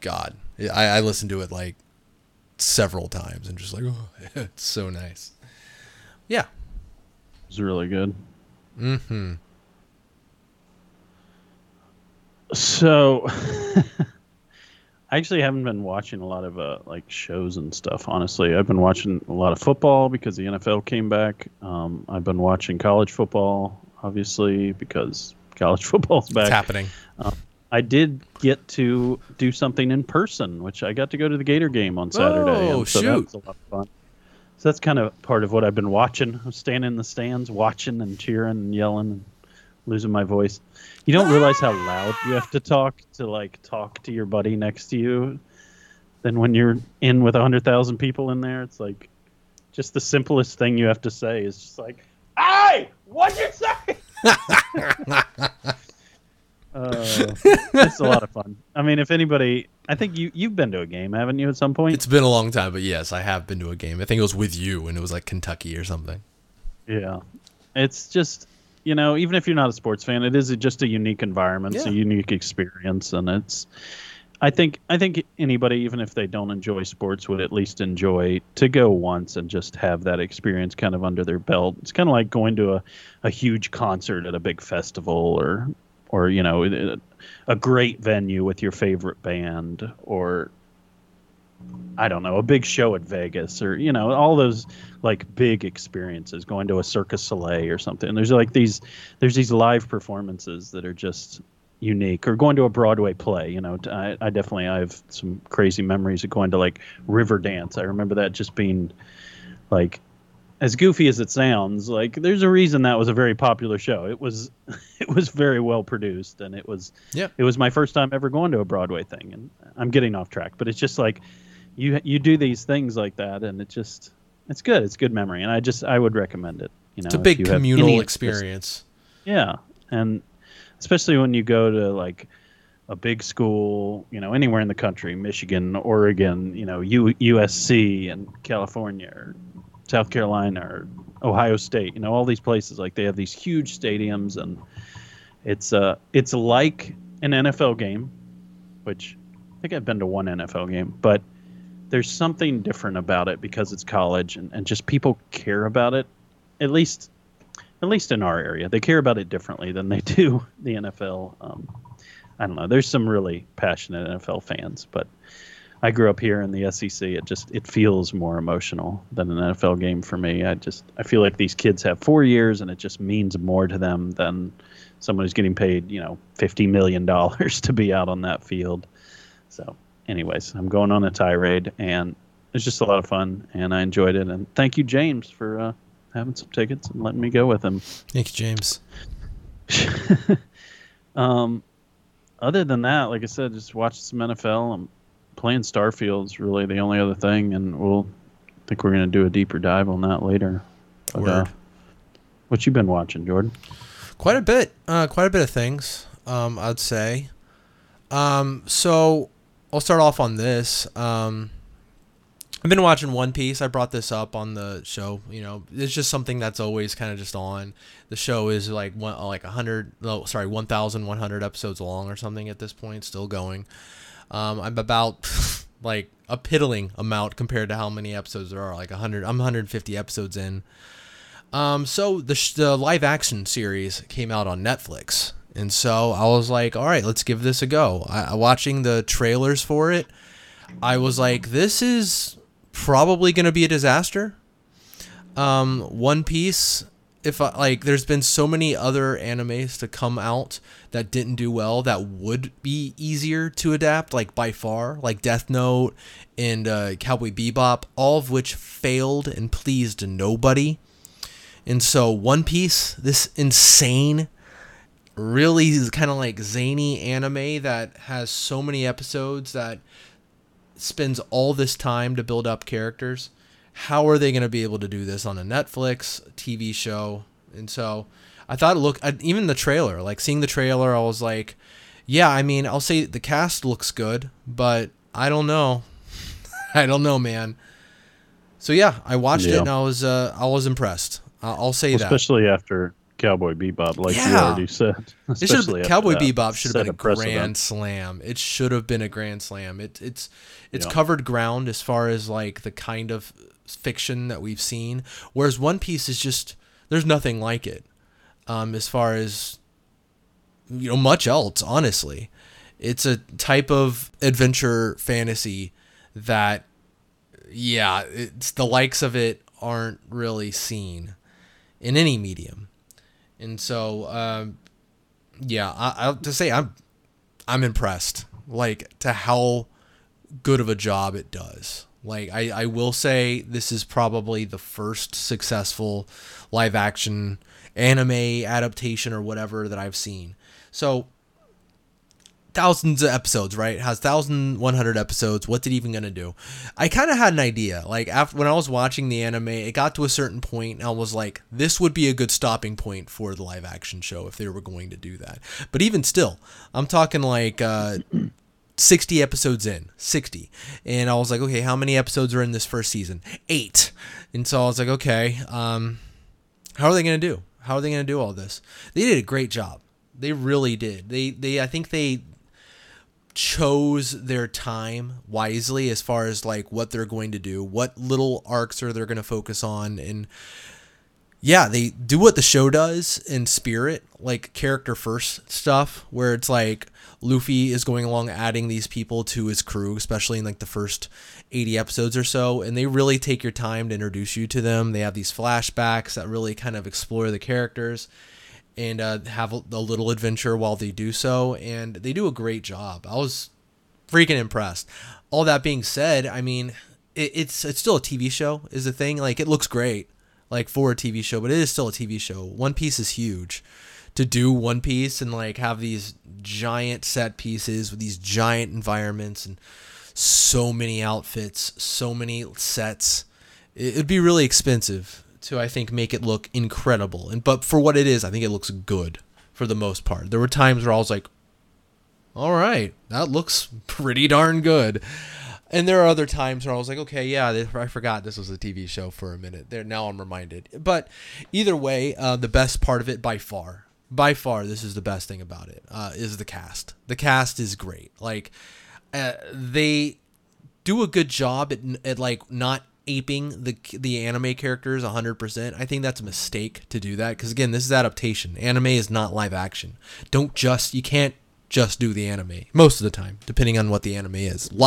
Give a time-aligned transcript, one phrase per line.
[0.00, 1.76] God, I, I listened to it like
[2.58, 5.32] several times and just like, oh, it's so nice.
[6.28, 6.44] Yeah.
[7.48, 8.14] It's really good.
[8.78, 9.34] Mm-hmm.
[12.52, 13.26] So,
[15.12, 18.08] I actually haven't been watching a lot of uh, like shows and stuff.
[18.08, 21.48] Honestly, I've been watching a lot of football because the NFL came back.
[21.62, 26.46] Um, I've been watching college football, obviously, because college football's back.
[26.46, 26.88] It's happening.
[27.20, 27.36] Um,
[27.70, 31.44] I did get to do something in person, which I got to go to the
[31.44, 32.72] Gator game on Saturday.
[32.72, 33.06] Oh, so shoot.
[33.06, 33.88] that was a lot of fun.
[34.58, 36.40] So that's kind of part of what I've been watching.
[36.44, 39.24] I'm standing in the stands, watching and cheering and yelling and
[39.86, 40.60] losing my voice.
[41.06, 44.56] You don't realize how loud you have to talk to like talk to your buddy
[44.56, 45.38] next to you.
[46.22, 49.08] Then when you're in with a hundred thousand people in there, it's like
[49.72, 52.04] just the simplest thing you have to say is just like,
[52.36, 53.96] "Hey, what'd you say?"
[56.72, 57.04] Uh,
[57.74, 58.56] it's a lot of fun.
[58.76, 61.48] I mean, if anybody, I think you you've been to a game, haven't you?
[61.48, 63.76] At some point, It's been a long time, but yes, I have been to a
[63.76, 64.00] game.
[64.00, 66.22] I think it was with you, and it was like Kentucky or something.
[66.86, 67.20] yeah.
[67.74, 68.46] It's just
[68.84, 71.74] you know, even if you're not a sports fan, it is just a unique environment,
[71.74, 73.66] it's a unique experience, and it's.
[74.42, 78.40] I think I think anybody, even if they don't enjoy sports, would at least enjoy
[78.54, 81.76] to go once and just have that experience kind of under their belt.
[81.82, 82.82] It's kind of like going to a,
[83.22, 85.68] a huge concert at a big festival or
[86.08, 86.98] or you know
[87.46, 90.50] a great venue with your favorite band or
[91.98, 94.66] I don't know, a big show at Vegas or you know, all those
[95.02, 98.08] like big experiences, going to a Circus Soleil or something.
[98.08, 98.80] And there's like these
[99.18, 101.42] there's these live performances that are just
[101.80, 105.40] unique or going to a Broadway play, you know, I, I definitely I have some
[105.48, 107.78] crazy memories of going to like Riverdance.
[107.78, 108.92] I remember that just being
[109.70, 110.00] like
[110.60, 114.06] as goofy as it sounds, like there's a reason that was a very popular show.
[114.06, 114.50] It was
[115.00, 117.28] it was very well produced and it was yeah.
[117.38, 120.30] It was my first time ever going to a Broadway thing and I'm getting off
[120.30, 121.20] track, but it's just like
[121.76, 124.12] you you do these things like that, and it just
[124.48, 124.82] it's good.
[124.82, 126.70] It's good memory, and I just I would recommend it.
[126.94, 128.84] You know, it's a big communal experience.
[129.24, 129.56] Yeah,
[129.90, 130.22] and
[130.80, 132.26] especially when you go to like
[132.88, 138.10] a big school, you know, anywhere in the country, Michigan, Oregon, you know, U- USC
[138.10, 139.36] and California or
[139.86, 140.88] South Carolina or
[141.22, 144.58] Ohio State, you know, all these places like they have these huge stadiums and
[145.44, 148.10] it's uh it's like an NFL game,
[148.84, 151.22] which I think I've been to one NFL game, but
[151.90, 156.06] there's something different about it because it's college and, and just people care about it
[156.60, 157.10] at least
[157.82, 158.68] at least in our area.
[158.68, 161.68] They care about it differently than they do the nfl um,
[162.38, 162.66] i don't know.
[162.66, 165.06] There's some really passionate nfl fans but
[165.82, 169.54] i grew up here in the sec it just it feels more emotional than an
[169.54, 170.44] nfl game for me.
[170.44, 173.66] I just i feel like these kids have four years and it just means more
[173.66, 174.52] to them than
[175.00, 178.86] someone who's getting paid you know 50 million dollars to be out on that field.
[179.48, 179.76] So
[180.10, 182.16] anyways, I'm going on a tirade, and
[182.52, 184.28] it's just a lot of fun, and I enjoyed it.
[184.28, 185.72] And thank you, James, for uh,
[186.14, 187.80] having some tickets and letting me go with him.
[187.80, 188.80] Thank you, James.
[191.16, 191.62] um,
[192.40, 194.74] other than that, like I said, just watch some NFL.
[194.74, 194.88] I'm
[195.36, 198.06] playing Starfield's really the only other thing, and we'll
[198.48, 200.62] I think we're gonna do a deeper dive on that later.
[201.12, 201.44] But, uh,
[202.48, 203.52] what you been watching, Jordan?
[204.18, 206.06] Quite a bit, uh, quite a bit of things.
[206.26, 207.30] Um, I'd say.
[208.10, 209.30] Um, so
[209.72, 210.86] I'll start off on this.
[210.96, 211.50] Um,
[212.62, 213.62] I've been watching One Piece.
[213.62, 215.22] I brought this up on the show.
[215.30, 217.72] You know, it's just something that's always kind of just on.
[218.10, 221.80] The show is like one, like a hundred, no, sorry, one thousand one hundred episodes
[221.80, 223.66] long or something at this point, still going.
[224.30, 225.26] Um, I'm about
[225.82, 228.74] like a piddling amount compared to how many episodes there are.
[228.74, 230.62] Like hundred, I'm 150 episodes in.
[231.54, 235.32] Um, so the sh- the live action series came out on Netflix.
[235.56, 238.06] And so I was like, all right, let's give this a go.
[238.08, 240.06] I, watching the trailers for it,
[240.80, 242.36] I was like, this is
[242.72, 244.34] probably going to be a disaster.
[245.36, 246.84] Um, One Piece,
[247.22, 250.58] if I, like, there's been so many other animes to come out
[250.90, 255.48] that didn't do well that would be easier to adapt, like by far, like Death
[255.48, 255.94] Note
[256.36, 260.78] and uh, Cowboy Bebop, all of which failed and pleased nobody.
[261.66, 264.28] And so One Piece, this insane
[265.14, 269.78] really is kind of like zany anime that has so many episodes that
[270.80, 273.30] spends all this time to build up characters.
[273.72, 277.24] How are they going to be able to do this on a Netflix TV show?
[277.54, 278.06] And so
[278.48, 281.56] I thought look, even the trailer, like seeing the trailer, I was like,
[282.06, 285.82] yeah, I mean, I'll say the cast looks good, but I don't know.
[286.74, 287.56] I don't know, man.
[288.58, 289.56] So yeah, I watched yeah.
[289.56, 291.22] it and I was uh, I was impressed.
[291.42, 292.04] I'll say well, that.
[292.06, 294.30] Especially after Cowboy Bebop, like yeah.
[294.30, 295.14] you already said.
[295.84, 298.20] Cowboy Bebop should have been a grand slam.
[298.24, 299.80] It should have been a grand slam.
[299.80, 300.30] It, it's
[300.72, 300.92] it's yeah.
[300.92, 303.32] covered ground as far as like the kind of
[303.66, 305.04] fiction that we've seen.
[305.32, 306.56] Whereas One Piece is just
[306.88, 307.84] there's nothing like it.
[308.46, 309.58] Um, as far as
[310.70, 311.62] you know, much else.
[311.62, 312.30] Honestly,
[312.78, 315.72] it's a type of adventure fantasy
[316.14, 316.64] that,
[317.50, 321.14] yeah, it's the likes of it aren't really seen
[321.80, 322.68] in any medium.
[323.38, 324.58] And so, um,
[325.40, 326.74] yeah, I, I to say I'm
[327.48, 329.66] I'm impressed, like to how
[330.42, 331.86] good of a job it does.
[332.02, 336.08] Like I, I will say this is probably the first successful
[336.50, 337.38] live action
[337.76, 340.34] anime adaptation or whatever that I've seen.
[340.70, 341.08] So
[342.54, 343.78] thousands of episodes, right?
[343.78, 345.46] Has thousand one hundred episodes.
[345.46, 346.34] What's it even gonna do?
[346.76, 347.84] I kind of had an idea.
[347.86, 350.88] Like after when I was watching the anime, it got to a certain point, and
[350.88, 354.26] I was like, this would be a good stopping point for the live action show
[354.26, 355.38] if they were going to do that.
[355.70, 356.38] But even still,
[356.72, 357.60] I'm talking like.
[357.60, 357.98] Uh,
[358.80, 360.50] 60 episodes in 60
[360.84, 363.22] and i was like okay how many episodes are in this first season?
[363.48, 363.92] Eight.
[364.32, 365.98] And so i was like okay um
[366.76, 367.42] how are they going to do?
[367.60, 368.62] How are they going to do all this?
[368.94, 369.82] They did a great job.
[370.18, 371.08] They really did.
[371.08, 372.22] They they i think they
[373.34, 378.42] chose their time wisely as far as like what they're going to do, what little
[378.44, 380.26] arcs are they going to focus on, and
[381.40, 386.48] yeah, they do what the show does in spirit, like character first stuff, where it's
[386.48, 386.88] like
[387.22, 391.08] Luffy is going along adding these people to his crew, especially in like the first
[391.52, 394.92] 80 episodes or so, and they really take your time to introduce you to them.
[394.92, 398.08] They have these flashbacks that really kind of explore the characters
[398.76, 402.62] and uh, have a, little adventure while they do so, and they do a great
[402.62, 403.06] job.
[403.06, 403.50] I was
[404.08, 404.88] freaking impressed.
[405.30, 406.72] All that being said, I mean,
[407.14, 409.18] it, it's it's still a TV show is the thing.
[409.18, 410.08] Like it looks great
[410.48, 412.44] like for a TV show, but it is still a TV show.
[412.44, 413.62] One Piece is huge.
[414.20, 416.12] To do One Piece and like have these
[416.42, 419.58] giant set pieces with these giant environments and
[420.12, 423.24] so many outfits, so many sets,
[423.74, 427.30] it'd be really expensive to I think make it look incredible.
[427.30, 429.20] And but for what it is, I think it looks good
[429.54, 430.30] for the most part.
[430.30, 431.26] There were times where I was like,
[432.36, 435.02] "All right, that looks pretty darn good."
[435.70, 438.50] And there are other times where I was like, okay, yeah, I forgot this was
[438.50, 439.70] a TV show for a minute.
[439.70, 440.68] There now I'm reminded.
[440.76, 441.08] But
[441.52, 445.02] either way, uh, the best part of it by far, by far, this is the
[445.02, 446.94] best thing about it uh, is the cast.
[447.06, 448.12] The cast is great.
[448.20, 448.50] Like
[449.14, 450.18] uh, they
[450.84, 455.74] do a good job at, at like not aping the the anime characters 100%.
[455.78, 458.56] I think that's a mistake to do that cuz again, this is adaptation.
[458.58, 459.96] Anime is not live action.
[460.30, 461.34] Don't just you can't
[461.68, 464.70] just do the anime most of the time, depending on what the anime is.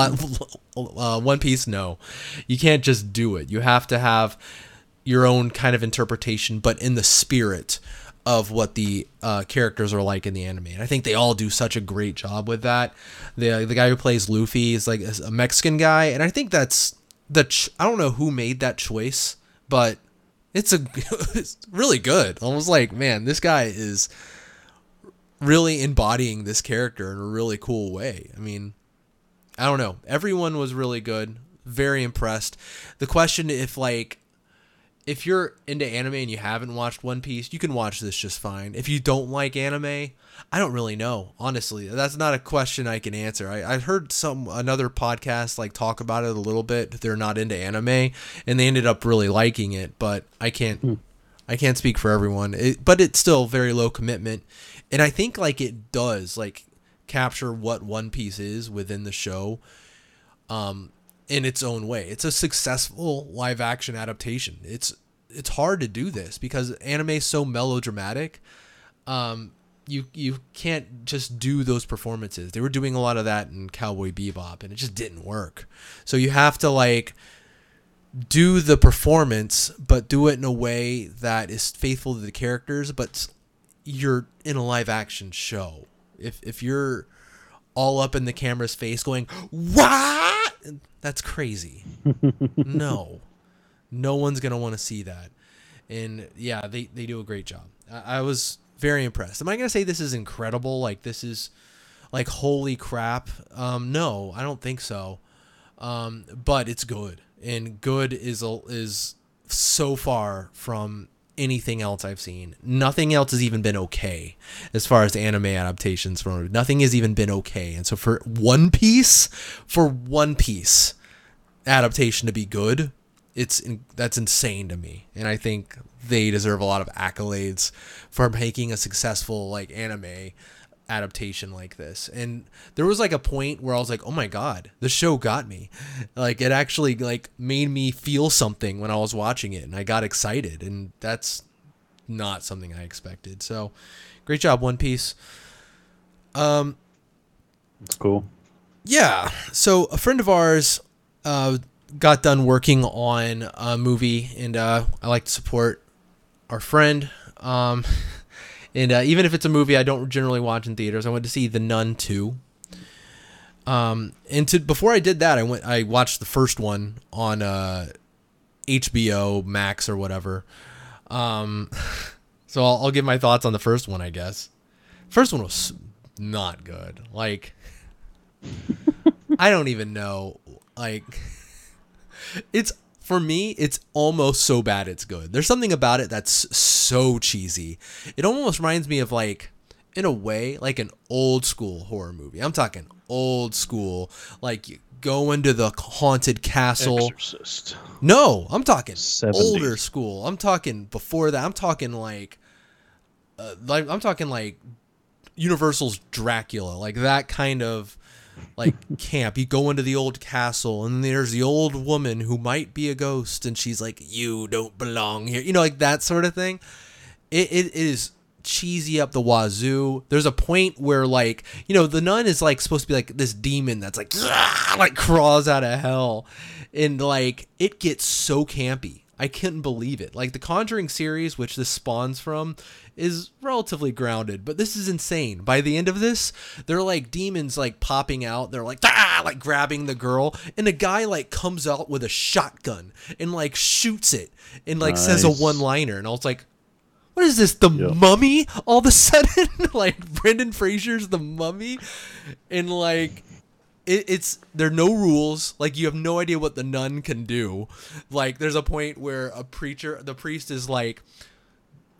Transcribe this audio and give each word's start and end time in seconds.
Uh, 0.75 1.21
One 1.21 1.37
Piece, 1.37 1.67
no, 1.67 1.99
you 2.47 2.57
can't 2.57 2.83
just 2.83 3.13
do 3.13 3.35
it. 3.35 3.51
You 3.51 3.59
have 3.59 3.85
to 3.87 3.99
have 3.99 4.39
your 5.03 5.23
own 5.23 5.51
kind 5.51 5.75
of 5.75 5.83
interpretation, 5.83 6.57
but 6.57 6.81
in 6.81 6.95
the 6.95 7.03
spirit 7.03 7.79
of 8.25 8.51
what 8.51 8.75
the 8.75 9.07
uh, 9.21 9.43
characters 9.47 9.93
are 9.93 10.01
like 10.01 10.25
in 10.25 10.33
the 10.33 10.45
anime. 10.45 10.67
And 10.67 10.81
I 10.81 10.85
think 10.85 11.03
they 11.03 11.13
all 11.13 11.33
do 11.33 11.49
such 11.49 11.75
a 11.75 11.81
great 11.81 12.15
job 12.15 12.47
with 12.47 12.61
that. 12.61 12.93
The 13.37 13.65
the 13.65 13.75
guy 13.75 13.89
who 13.89 13.95
plays 13.95 14.29
Luffy 14.29 14.73
is 14.73 14.87
like 14.87 15.01
a 15.25 15.31
Mexican 15.31 15.77
guy, 15.77 16.05
and 16.05 16.23
I 16.23 16.29
think 16.29 16.51
that's 16.51 16.95
the 17.29 17.43
ch- 17.43 17.69
I 17.79 17.85
don't 17.85 17.97
know 17.97 18.11
who 18.11 18.31
made 18.31 18.59
that 18.61 18.77
choice, 18.77 19.35
but 19.67 19.97
it's 20.53 20.71
a 20.71 20.79
it's 21.35 21.57
really 21.71 21.99
good. 21.99 22.41
Almost 22.41 22.69
like 22.69 22.91
man, 22.93 23.25
this 23.25 23.39
guy 23.39 23.63
is 23.63 24.09
really 25.41 25.83
embodying 25.83 26.45
this 26.45 26.61
character 26.61 27.11
in 27.11 27.17
a 27.17 27.25
really 27.25 27.57
cool 27.57 27.91
way. 27.91 28.31
I 28.35 28.39
mean, 28.39 28.73
I 29.57 29.65
don't 29.65 29.79
know. 29.79 29.97
Everyone 30.07 30.57
was 30.57 30.73
really 30.73 31.01
good. 31.01 31.37
Very 31.65 32.03
impressed. 32.03 32.57
The 32.99 33.07
question 33.07 33.49
if 33.49 33.77
like 33.77 34.19
if 35.05 35.25
you're 35.25 35.55
into 35.67 35.85
anime 35.85 36.13
and 36.15 36.31
you 36.31 36.37
haven't 36.37 36.73
watched 36.73 37.03
One 37.03 37.21
Piece, 37.21 37.51
you 37.51 37.59
can 37.59 37.73
watch 37.73 37.99
this 37.99 38.17
just 38.17 38.39
fine. 38.39 38.73
If 38.75 38.87
you 38.87 38.99
don't 38.99 39.29
like 39.29 39.55
anime, 39.55 40.11
I 40.51 40.59
don't 40.59 40.71
really 40.71 40.95
know. 40.95 41.33
Honestly, 41.39 41.87
that's 41.87 42.17
not 42.17 42.33
a 42.33 42.39
question 42.39 42.87
I 42.87 42.99
can 42.99 43.13
answer. 43.13 43.49
I, 43.49 43.75
I 43.75 43.79
heard 43.79 44.11
some 44.11 44.47
another 44.47 44.89
podcast 44.89 45.57
like 45.57 45.73
talk 45.73 45.99
about 45.99 46.23
it 46.23 46.35
a 46.35 46.39
little 46.39 46.63
bit. 46.63 46.91
They're 46.91 47.17
not 47.17 47.37
into 47.37 47.55
anime 47.55 48.11
and 48.47 48.59
they 48.59 48.67
ended 48.67 48.85
up 48.85 49.05
really 49.05 49.29
liking 49.29 49.73
it, 49.73 49.99
but 49.99 50.25
I 50.39 50.49
can't. 50.49 50.79
Hmm. 50.79 50.93
I 51.45 51.57
can't 51.57 51.77
speak 51.77 51.97
for 51.97 52.09
everyone. 52.11 52.53
It, 52.53 52.85
but 52.85 53.01
it's 53.01 53.19
still 53.19 53.47
very 53.47 53.73
low 53.73 53.89
commitment 53.89 54.43
and 54.93 55.01
I 55.01 55.09
think 55.09 55.39
like 55.39 55.59
it 55.59 55.91
does 55.91 56.37
like 56.37 56.65
capture 57.07 57.51
what 57.51 57.81
One 57.81 58.11
Piece 58.11 58.37
is 58.37 58.69
within 58.69 59.03
the 59.05 59.11
show, 59.11 59.59
um, 60.49 60.91
in 61.33 61.45
its 61.45 61.63
own 61.63 61.87
way. 61.87 62.07
It's 62.09 62.23
a 62.23 62.31
successful 62.31 63.25
live 63.31 63.59
action 63.59 63.95
adaptation. 63.95 64.59
It's 64.63 64.95
it's 65.31 65.49
hard 65.49 65.79
to 65.79 65.87
do 65.87 66.11
this 66.11 66.37
because 66.37 66.73
anime 66.73 67.09
is 67.09 67.25
so 67.25 67.43
melodramatic. 67.43 68.39
Um, 69.07 69.53
you 69.87 70.05
you 70.13 70.37
can't 70.53 71.05
just 71.05 71.39
do 71.39 71.63
those 71.63 71.85
performances. 71.85 72.51
They 72.51 72.61
were 72.61 72.69
doing 72.69 72.93
a 72.93 73.01
lot 73.01 73.17
of 73.17 73.25
that 73.25 73.47
in 73.49 73.71
Cowboy 73.71 74.11
Bebop, 74.11 74.61
and 74.61 74.71
it 74.71 74.75
just 74.75 74.93
didn't 74.93 75.25
work. 75.25 75.67
So 76.05 76.17
you 76.17 76.29
have 76.29 76.59
to 76.59 76.69
like 76.69 77.15
do 78.29 78.59
the 78.59 78.77
performance, 78.77 79.69
but 79.69 80.07
do 80.07 80.27
it 80.27 80.37
in 80.37 80.43
a 80.43 80.51
way 80.51 81.07
that 81.07 81.49
is 81.49 81.71
faithful 81.71 82.13
to 82.13 82.19
the 82.19 82.31
characters, 82.31 82.91
but 82.91 83.27
you're 83.83 84.27
in 84.45 84.55
a 84.55 84.63
live 84.63 84.87
action 84.87 85.31
show. 85.31 85.87
If 86.19 86.39
if 86.43 86.61
you're 86.61 87.07
all 87.75 87.99
up 87.99 88.15
in 88.15 88.25
the 88.25 88.33
camera's 88.33 88.75
face 88.75 89.03
going, 89.03 89.27
"What?" 89.51 90.53
That's 91.01 91.21
crazy. 91.21 91.83
no. 92.55 93.19
No 93.91 94.15
one's 94.15 94.39
going 94.39 94.51
to 94.51 94.57
want 94.57 94.73
to 94.73 94.79
see 94.79 95.03
that. 95.03 95.31
And 95.89 96.29
yeah, 96.35 96.65
they 96.67 96.85
they 96.93 97.05
do 97.05 97.19
a 97.19 97.23
great 97.23 97.45
job. 97.45 97.65
I, 97.91 98.17
I 98.17 98.21
was 98.21 98.57
very 98.77 99.03
impressed. 99.03 99.41
Am 99.41 99.49
I 99.49 99.55
going 99.55 99.65
to 99.65 99.69
say 99.69 99.83
this 99.83 99.99
is 99.99 100.13
incredible? 100.13 100.79
Like 100.79 101.01
this 101.03 101.23
is 101.23 101.49
like 102.11 102.27
holy 102.27 102.75
crap? 102.75 103.29
Um 103.55 103.91
no, 103.91 104.33
I 104.35 104.43
don't 104.43 104.61
think 104.61 104.81
so. 104.81 105.19
Um 105.77 106.25
but 106.33 106.69
it's 106.69 106.85
good. 106.85 107.21
And 107.43 107.81
good 107.81 108.13
is 108.13 108.41
a, 108.41 108.59
is 108.67 109.15
so 109.47 109.95
far 109.95 110.49
from 110.53 111.09
anything 111.37 111.81
else 111.81 112.05
I've 112.05 112.19
seen. 112.19 112.55
Nothing 112.61 113.13
else 113.13 113.31
has 113.31 113.43
even 113.43 113.61
been 113.61 113.77
okay 113.77 114.35
as 114.73 114.85
far 114.85 115.03
as 115.03 115.15
anime 115.15 115.47
adaptations 115.47 116.21
from 116.21 116.51
nothing 116.51 116.79
has 116.81 116.95
even 116.95 117.13
been 117.13 117.29
okay. 117.29 117.73
And 117.73 117.85
so 117.85 117.95
for 117.95 118.21
One 118.25 118.69
Piece, 118.69 119.27
for 119.67 119.87
One 119.87 120.35
Piece 120.35 120.93
adaptation 121.65 122.27
to 122.27 122.33
be 122.33 122.45
good, 122.45 122.91
it's 123.35 123.61
that's 123.95 124.17
insane 124.17 124.69
to 124.69 124.77
me. 124.77 125.07
And 125.15 125.27
I 125.27 125.37
think 125.37 125.77
they 126.07 126.29
deserve 126.31 126.61
a 126.61 126.65
lot 126.65 126.81
of 126.81 126.89
accolades 126.89 127.71
for 128.09 128.29
making 128.29 128.71
a 128.71 128.77
successful 128.77 129.49
like 129.49 129.71
anime 129.75 130.31
adaptation 130.97 131.51
like 131.51 131.77
this. 131.77 132.09
And 132.09 132.45
there 132.75 132.85
was 132.85 132.99
like 132.99 133.11
a 133.11 133.19
point 133.19 133.61
where 133.61 133.75
I 133.75 133.79
was 133.79 133.89
like, 133.89 134.05
"Oh 134.05 134.11
my 134.11 134.27
god, 134.27 134.71
the 134.79 134.89
show 134.89 135.17
got 135.17 135.47
me." 135.47 135.69
Like 136.15 136.41
it 136.41 136.51
actually 136.51 136.95
like 136.95 137.29
made 137.37 137.69
me 137.69 137.91
feel 137.91 138.29
something 138.29 138.79
when 138.79 138.91
I 138.91 138.95
was 138.95 139.13
watching 139.15 139.53
it 139.53 139.63
and 139.63 139.75
I 139.75 139.83
got 139.83 140.03
excited 140.03 140.61
and 140.63 140.91
that's 140.99 141.43
not 142.07 142.43
something 142.43 142.73
I 142.73 142.83
expected. 142.83 143.41
So, 143.41 143.71
great 144.25 144.41
job 144.41 144.61
One 144.61 144.77
Piece. 144.77 145.15
Um 146.35 146.77
That's 147.81 147.95
cool. 147.95 148.25
Yeah. 148.85 149.29
So, 149.51 149.85
a 149.85 149.97
friend 149.97 150.19
of 150.19 150.29
ours 150.29 150.79
uh 151.25 151.57
got 151.99 152.23
done 152.23 152.45
working 152.45 152.83
on 152.83 153.49
a 153.53 153.77
movie 153.77 154.31
and 154.37 154.57
uh 154.57 154.85
I 155.01 155.07
like 155.07 155.25
to 155.25 155.31
support 155.31 155.83
our 156.49 156.59
friend 156.59 157.09
um 157.37 157.83
And 158.75 158.91
uh, 158.91 159.01
even 159.03 159.25
if 159.25 159.33
it's 159.33 159.45
a 159.45 159.49
movie 159.49 159.77
I 159.77 159.83
don't 159.83 160.09
generally 160.09 160.39
watch 160.39 160.67
in 160.67 160.75
theaters, 160.75 161.05
I 161.05 161.09
went 161.09 161.23
to 161.25 161.29
see 161.29 161.47
The 161.47 161.59
Nun 161.59 161.95
2. 161.95 162.35
Um, 163.65 164.13
and 164.29 164.47
to, 164.49 164.59
before 164.59 164.91
I 164.91 164.99
did 164.99 165.19
that, 165.19 165.37
I 165.37 165.43
went 165.43 165.63
I 165.63 165.83
watched 165.83 166.19
the 166.19 166.25
first 166.25 166.59
one 166.59 166.95
on 167.13 167.41
uh, 167.41 167.87
HBO 168.67 169.45
Max 169.45 169.87
or 169.87 169.95
whatever. 169.95 170.43
Um, 171.09 171.69
so 172.47 172.63
I'll, 172.63 172.85
I'll 172.85 172.91
give 172.91 173.05
my 173.05 173.17
thoughts 173.17 173.45
on 173.45 173.53
the 173.53 173.59
first 173.59 173.87
one, 173.87 174.01
I 174.01 174.09
guess. 174.09 174.49
First 175.09 175.31
one 175.31 175.43
was 175.43 175.73
not 176.19 176.63
good. 176.63 177.01
Like, 177.13 177.53
I 179.39 179.49
don't 179.49 179.67
even 179.69 179.93
know. 179.93 180.39
Like, 180.75 181.19
it's 182.53 182.73
for 183.03 183.19
me, 183.19 183.51
it's 183.51 183.81
almost 183.91 184.41
so 184.41 184.63
bad 184.63 184.87
it's 184.87 185.03
good. 185.05 185.33
There's 185.33 185.45
something 185.45 185.73
about 185.73 185.99
it 185.99 186.09
that's 186.09 186.55
so 186.55 187.19
cheesy. 187.19 187.77
It 188.15 188.23
almost 188.23 188.59
reminds 188.59 188.87
me 188.87 188.99
of 188.99 189.11
like 189.11 189.51
in 189.95 190.05
a 190.05 190.11
way 190.11 190.57
like 190.57 190.79
an 190.79 190.89
old 191.09 191.45
school 191.45 191.83
horror 191.83 192.13
movie. 192.13 192.39
I'm 192.39 192.53
talking 192.53 192.87
old 193.09 193.53
school 193.53 194.09
like 194.41 194.69
you 194.69 194.79
go 195.01 195.33
into 195.33 195.51
the 195.51 195.71
haunted 195.77 196.41
castle. 196.41 196.97
Exorcist. 196.97 197.75
No, 198.01 198.47
I'm 198.49 198.63
talking 198.63 198.95
70s. 198.95 199.33
older 199.35 199.75
school. 199.75 200.25
I'm 200.25 200.37
talking 200.37 200.85
before 200.85 201.29
that. 201.31 201.43
I'm 201.43 201.53
talking 201.53 201.91
like 201.91 202.39
uh, 203.37 203.55
like 203.65 203.89
I'm 203.89 203.99
talking 203.99 204.29
like 204.29 204.59
Universal's 205.35 205.99
Dracula, 206.09 206.77
like 206.77 206.95
that 206.95 207.27
kind 207.27 207.61
of 207.61 207.97
like 208.55 208.75
camp. 208.97 209.37
You 209.37 209.45
go 209.45 209.69
into 209.69 209.83
the 209.83 209.95
old 209.95 210.19
castle, 210.19 210.85
and 210.85 211.03
there's 211.03 211.31
the 211.31 211.43
old 211.43 211.75
woman 211.75 212.21
who 212.21 212.37
might 212.37 212.73
be 212.73 212.89
a 212.89 212.95
ghost, 212.95 213.45
and 213.45 213.57
she's 213.57 213.81
like, 213.81 213.99
"You 214.01 214.47
don't 214.47 214.77
belong 214.77 215.27
here," 215.27 215.41
you 215.41 215.53
know, 215.53 215.59
like 215.59 215.79
that 215.79 216.03
sort 216.03 216.25
of 216.25 216.33
thing. 216.33 216.59
It, 217.31 217.51
it 217.51 217.75
is 217.75 218.11
cheesy 218.43 218.99
up 218.99 219.11
the 219.11 219.21
wazoo. 219.21 220.03
There's 220.09 220.25
a 220.25 220.31
point 220.31 220.79
where 220.79 221.07
like 221.07 221.43
you 221.67 221.75
know 221.75 221.87
the 221.87 222.01
nun 222.01 222.27
is 222.27 222.41
like 222.41 222.61
supposed 222.61 222.83
to 222.83 222.87
be 222.87 222.93
like 222.93 223.17
this 223.17 223.33
demon 223.33 223.79
that's 223.79 223.97
like 223.97 224.13
like 224.77 224.95
crawls 224.95 225.47
out 225.47 225.63
of 225.63 225.79
hell, 225.79 226.25
and 226.73 227.01
like 227.01 227.47
it 227.59 227.79
gets 227.79 228.05
so 228.05 228.45
campy. 228.45 229.02
I 229.23 229.29
couldn't 229.29 229.61
believe 229.61 230.01
it. 230.01 230.15
Like 230.15 230.33
the 230.33 230.37
Conjuring 230.37 230.89
series, 230.89 231.37
which 231.37 231.55
this 231.55 231.69
spawns 231.69 232.19
from, 232.19 232.57
is 232.97 233.29
relatively 233.41 233.93
grounded, 233.93 234.43
but 234.43 234.57
this 234.57 234.75
is 234.75 234.89
insane. 234.89 235.43
By 235.45 235.61
the 235.61 235.77
end 235.77 235.87
of 235.87 236.01
this, 236.01 236.33
they're 236.65 236.83
like 236.83 237.09
demons 237.09 237.57
like 237.57 237.79
popping 237.79 238.25
out. 238.25 238.51
They're 238.51 238.65
like 238.65 238.79
ah, 238.83 239.21
like 239.23 239.39
grabbing 239.39 239.85
the 239.85 239.95
girl, 239.95 240.35
and 240.57 240.67
a 240.67 240.73
guy 240.73 241.05
like 241.05 241.29
comes 241.29 241.65
out 241.65 241.89
with 241.89 242.03
a 242.03 242.09
shotgun 242.09 242.91
and 243.17 243.31
like 243.31 243.55
shoots 243.55 244.13
it 244.13 244.29
and 244.67 244.81
like 244.81 244.95
nice. 244.95 245.05
says 245.05 245.23
a 245.23 245.31
one 245.31 245.59
liner, 245.59 245.97
and 245.97 246.05
I 246.05 246.09
was 246.09 246.25
like, 246.25 246.43
what 247.13 247.25
is 247.25 247.37
this 247.37 247.53
the 247.53 247.69
yep. 247.69 247.95
mummy 247.95 248.45
all 248.65 248.79
of 248.79 248.85
a 248.85 248.91
sudden 248.91 249.47
like 249.73 249.97
brendan 250.13 250.51
fraser's 250.51 251.07
the 251.09 251.19
mummy 251.19 251.77
and 252.49 252.69
like 252.69 253.23
it, 253.85 254.05
it's 254.09 254.39
there 254.53 254.67
are 254.67 254.71
no 254.71 254.93
rules. 254.93 255.53
Like 255.59 255.77
you 255.77 255.85
have 255.85 255.95
no 255.95 256.19
idea 256.19 256.39
what 256.39 256.55
the 256.55 256.63
nun 256.63 257.01
can 257.01 257.23
do. 257.23 257.67
Like 258.09 258.37
there's 258.37 258.55
a 258.55 258.63
point 258.63 258.97
where 258.97 259.27
a 259.27 259.43
preacher 259.43 259.99
the 260.01 260.15
priest 260.15 260.51
is 260.51 260.69
like 260.69 261.01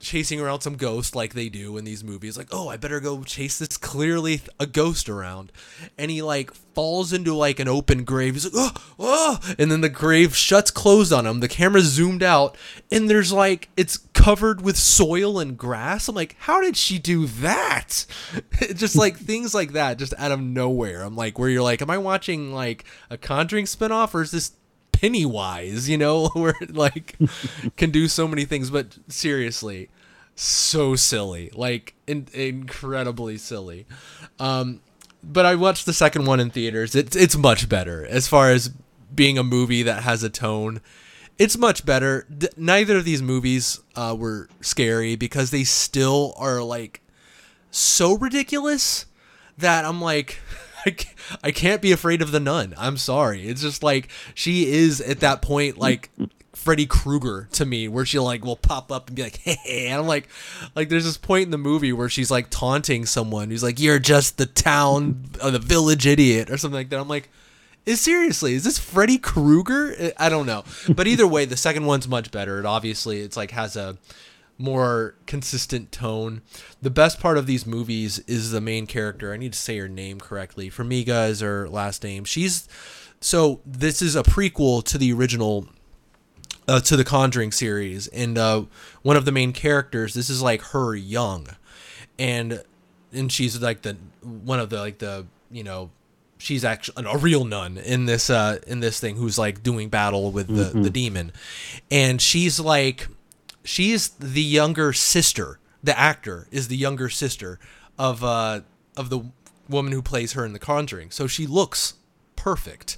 chasing 0.04 0.40
around 0.40 0.62
some 0.62 0.76
ghost 0.76 1.16
like 1.16 1.34
they 1.34 1.50
do 1.50 1.78
in 1.78 1.86
these 1.86 2.04
movies 2.04 2.38
like 2.38 2.48
oh 2.52 2.70
i 2.70 2.78
better 2.78 3.00
go 3.00 3.24
chase 3.24 3.58
this 3.60 3.78
clearly 3.78 4.42
a 4.60 4.66
ghost 4.66 5.10
around. 5.10 5.52
And 5.98 6.10
he 6.10 6.22
like 6.22 6.54
falls 6.54 7.14
into 7.14 7.34
like 7.36 7.60
an 7.60 7.68
open 7.68 8.04
grave. 8.04 8.34
He's 8.34 8.46
like 8.46 8.54
oh, 8.56 8.94
oh! 9.00 9.56
And 9.60 9.72
then 9.72 9.82
the 9.82 9.90
grave 9.90 10.36
shuts 10.36 10.72
closed 10.72 11.14
on 11.14 11.26
him. 11.26 11.40
The 11.40 11.48
camera 11.48 11.82
zoomed 11.82 12.24
out 12.24 12.58
and 12.92 13.10
there's 13.10 13.32
like 13.32 13.70
it's 13.78 13.98
covered 13.98 14.62
with 14.62 14.78
soil 14.78 15.40
and 15.40 15.58
grass. 15.58 16.08
I'm 16.08 16.16
like 16.16 16.36
how 16.40 16.62
did 16.62 16.78
she 16.78 16.98
do 17.00 17.26
that? 17.28 18.06
Just 18.74 18.96
like 18.96 19.18
things 19.24 19.54
like 19.54 19.74
that 19.74 19.98
just 19.98 20.14
out 20.18 20.32
of 20.32 20.42
nowhere. 20.42 21.04
I'm 21.04 21.16
like 21.16 21.38
where 21.38 21.50
you're 21.50 21.62
like 21.62 21.82
am 21.82 21.90
i 21.90 21.98
watching 21.98 22.54
like 22.54 22.86
a 23.10 23.18
conjuring 23.18 23.66
spinoff 23.66 24.14
or 24.14 24.22
is 24.22 24.32
this 24.32 24.52
Pennywise, 25.04 25.90
you 25.90 25.98
know, 25.98 26.28
where 26.34 26.56
like 26.70 27.18
can 27.76 27.92
do 27.92 28.08
so 28.08 28.26
many 28.26 28.46
things. 28.46 28.70
But 28.70 28.98
seriously, 29.10 29.90
so 30.34 30.96
silly, 30.96 31.52
like 31.54 31.94
in- 32.08 32.30
incredibly 32.34 33.38
silly. 33.38 33.86
Um, 34.40 34.80
but 35.22 35.46
I 35.46 35.56
watched 35.56 35.86
the 35.86 35.92
second 35.92 36.24
one 36.24 36.40
in 36.40 36.50
theaters. 36.50 36.96
It's 36.96 37.18
it's 37.18 37.36
much 37.36 37.68
better 37.68 38.06
as 38.06 38.30
far 38.30 38.52
as 38.52 38.70
being 39.14 39.38
a 39.38 39.44
movie 39.44 39.84
that 39.84 40.04
has 40.04 40.24
a 40.24 40.30
tone. 40.30 40.80
It's 41.38 41.58
much 41.58 41.86
better. 41.86 42.26
D- 42.36 42.48
neither 42.56 42.96
of 42.96 43.04
these 43.04 43.22
movies 43.22 43.82
uh, 43.98 44.16
were 44.18 44.48
scary 44.62 45.18
because 45.18 45.52
they 45.52 45.66
still 45.66 46.34
are 46.38 46.64
like 46.64 47.02
so 47.72 48.18
ridiculous 48.18 49.06
that 49.58 49.84
I'm 49.84 50.00
like. 50.00 50.40
I 51.44 51.52
can't 51.52 51.82
be 51.82 51.92
afraid 51.92 52.22
of 52.22 52.32
the 52.32 52.40
nun. 52.40 52.74
I'm 52.78 52.98
sorry. 52.98 53.48
It's 53.48 53.62
just 53.62 53.84
like 53.84 54.10
she 54.34 54.72
is 54.72 55.02
at 55.02 55.20
that 55.22 55.42
point 55.42 55.78
like 55.78 56.10
Freddy 56.54 56.86
Krueger 56.86 57.50
to 57.54 57.66
me, 57.66 57.88
where 57.88 58.06
she 58.06 58.20
like 58.20 58.46
will 58.46 58.56
pop 58.56 58.92
up 58.92 59.08
and 59.08 59.16
be 59.16 59.24
like, 59.24 59.38
"Hey," 59.44 59.88
and 59.88 60.00
I'm 60.02 60.08
like, 60.08 60.30
like 60.76 60.90
there's 60.90 61.04
this 61.04 61.18
point 61.18 61.46
in 61.46 61.52
the 61.52 61.58
movie 61.58 61.92
where 61.92 62.10
she's 62.10 62.32
like 62.32 62.50
taunting 62.50 63.06
someone 63.06 63.50
who's 63.50 63.64
like, 63.64 63.80
"You're 63.80 64.00
just 64.00 64.38
the 64.38 64.46
town, 64.46 65.26
or 65.44 65.52
the 65.52 65.60
village 65.60 66.06
idiot," 66.08 66.50
or 66.50 66.58
something 66.58 66.78
like 66.78 66.90
that. 66.90 67.00
I'm 67.00 67.08
like, 67.08 67.30
is 67.86 68.00
seriously 68.00 68.54
is 68.54 68.64
this 68.64 68.80
Freddy 68.80 69.18
Krueger? 69.18 70.14
I 70.18 70.30
don't 70.30 70.46
know, 70.46 70.64
but 70.96 71.08
either 71.08 71.28
way, 71.28 71.46
the 71.46 71.58
second 71.58 71.86
one's 71.86 72.08
much 72.08 72.32
better. 72.32 72.60
It 72.60 72.66
obviously 72.66 73.20
it's 73.20 73.36
like 73.36 73.52
has 73.52 73.76
a 73.76 73.98
more 74.64 75.16
consistent 75.26 75.92
tone. 75.92 76.42
The 76.82 76.90
best 76.90 77.20
part 77.20 77.38
of 77.38 77.48
these 77.48 77.66
movies 77.66 78.20
is 78.20 78.52
the 78.52 78.62
main 78.62 78.88
character. 78.88 79.34
I 79.34 79.38
need 79.38 79.52
to 79.52 79.60
say 79.60 79.78
her 79.78 79.90
name 79.90 80.22
correctly. 80.22 80.70
Farmiga 80.70 81.28
is 81.28 81.42
her 81.42 81.68
last 81.68 82.02
name. 82.02 82.24
She's 82.24 82.70
so 83.20 83.60
this 83.66 84.02
is 84.02 84.16
a 84.16 84.24
prequel 84.24 84.82
to 84.86 84.98
the 84.98 85.12
original 85.12 85.68
uh, 86.66 86.80
to 86.80 86.96
the 86.96 87.04
Conjuring 87.04 87.52
series, 87.52 88.08
and 88.08 88.38
uh, 88.38 88.64
one 89.02 89.18
of 89.18 89.26
the 89.26 89.34
main 89.34 89.52
characters. 89.52 90.14
This 90.14 90.30
is 90.30 90.42
like 90.42 90.62
her 90.62 90.96
young, 90.96 91.48
and 92.18 92.64
and 93.12 93.30
she's 93.30 93.62
like 93.62 93.82
the 93.82 93.98
one 94.22 94.62
of 94.62 94.70
the 94.70 94.80
like 94.80 95.00
the 95.00 95.26
you 95.52 95.66
know 95.66 95.90
she's 96.38 96.64
actually 96.64 97.06
a 97.06 97.18
real 97.18 97.44
nun 97.44 97.78
in 97.78 98.06
this 98.06 98.30
uh 98.30 98.60
in 98.68 98.80
this 98.80 99.00
thing 99.00 99.16
who's 99.18 99.38
like 99.38 99.62
doing 99.62 99.90
battle 99.90 100.32
with 100.32 100.48
the 100.48 100.64
mm-hmm. 100.64 100.84
the 100.84 100.90
demon, 100.90 101.34
and 101.92 102.22
she's 102.22 102.62
like 102.62 103.10
she's 103.64 104.10
the 104.10 104.42
younger 104.42 104.94
sister. 104.94 105.60
The 105.82 105.98
actor 105.98 106.48
is 106.52 106.68
the 106.68 106.78
younger 106.78 107.10
sister 107.10 107.60
of 107.98 108.24
uh 108.24 108.62
of 108.96 109.10
the 109.10 109.26
woman 109.70 109.92
who 109.92 110.02
plays 110.02 110.34
her 110.34 110.46
in 110.46 110.54
The 110.54 110.60
Conjuring. 110.60 111.12
So 111.12 111.28
she 111.28 111.48
looks 111.48 111.96
perfect. 112.36 112.98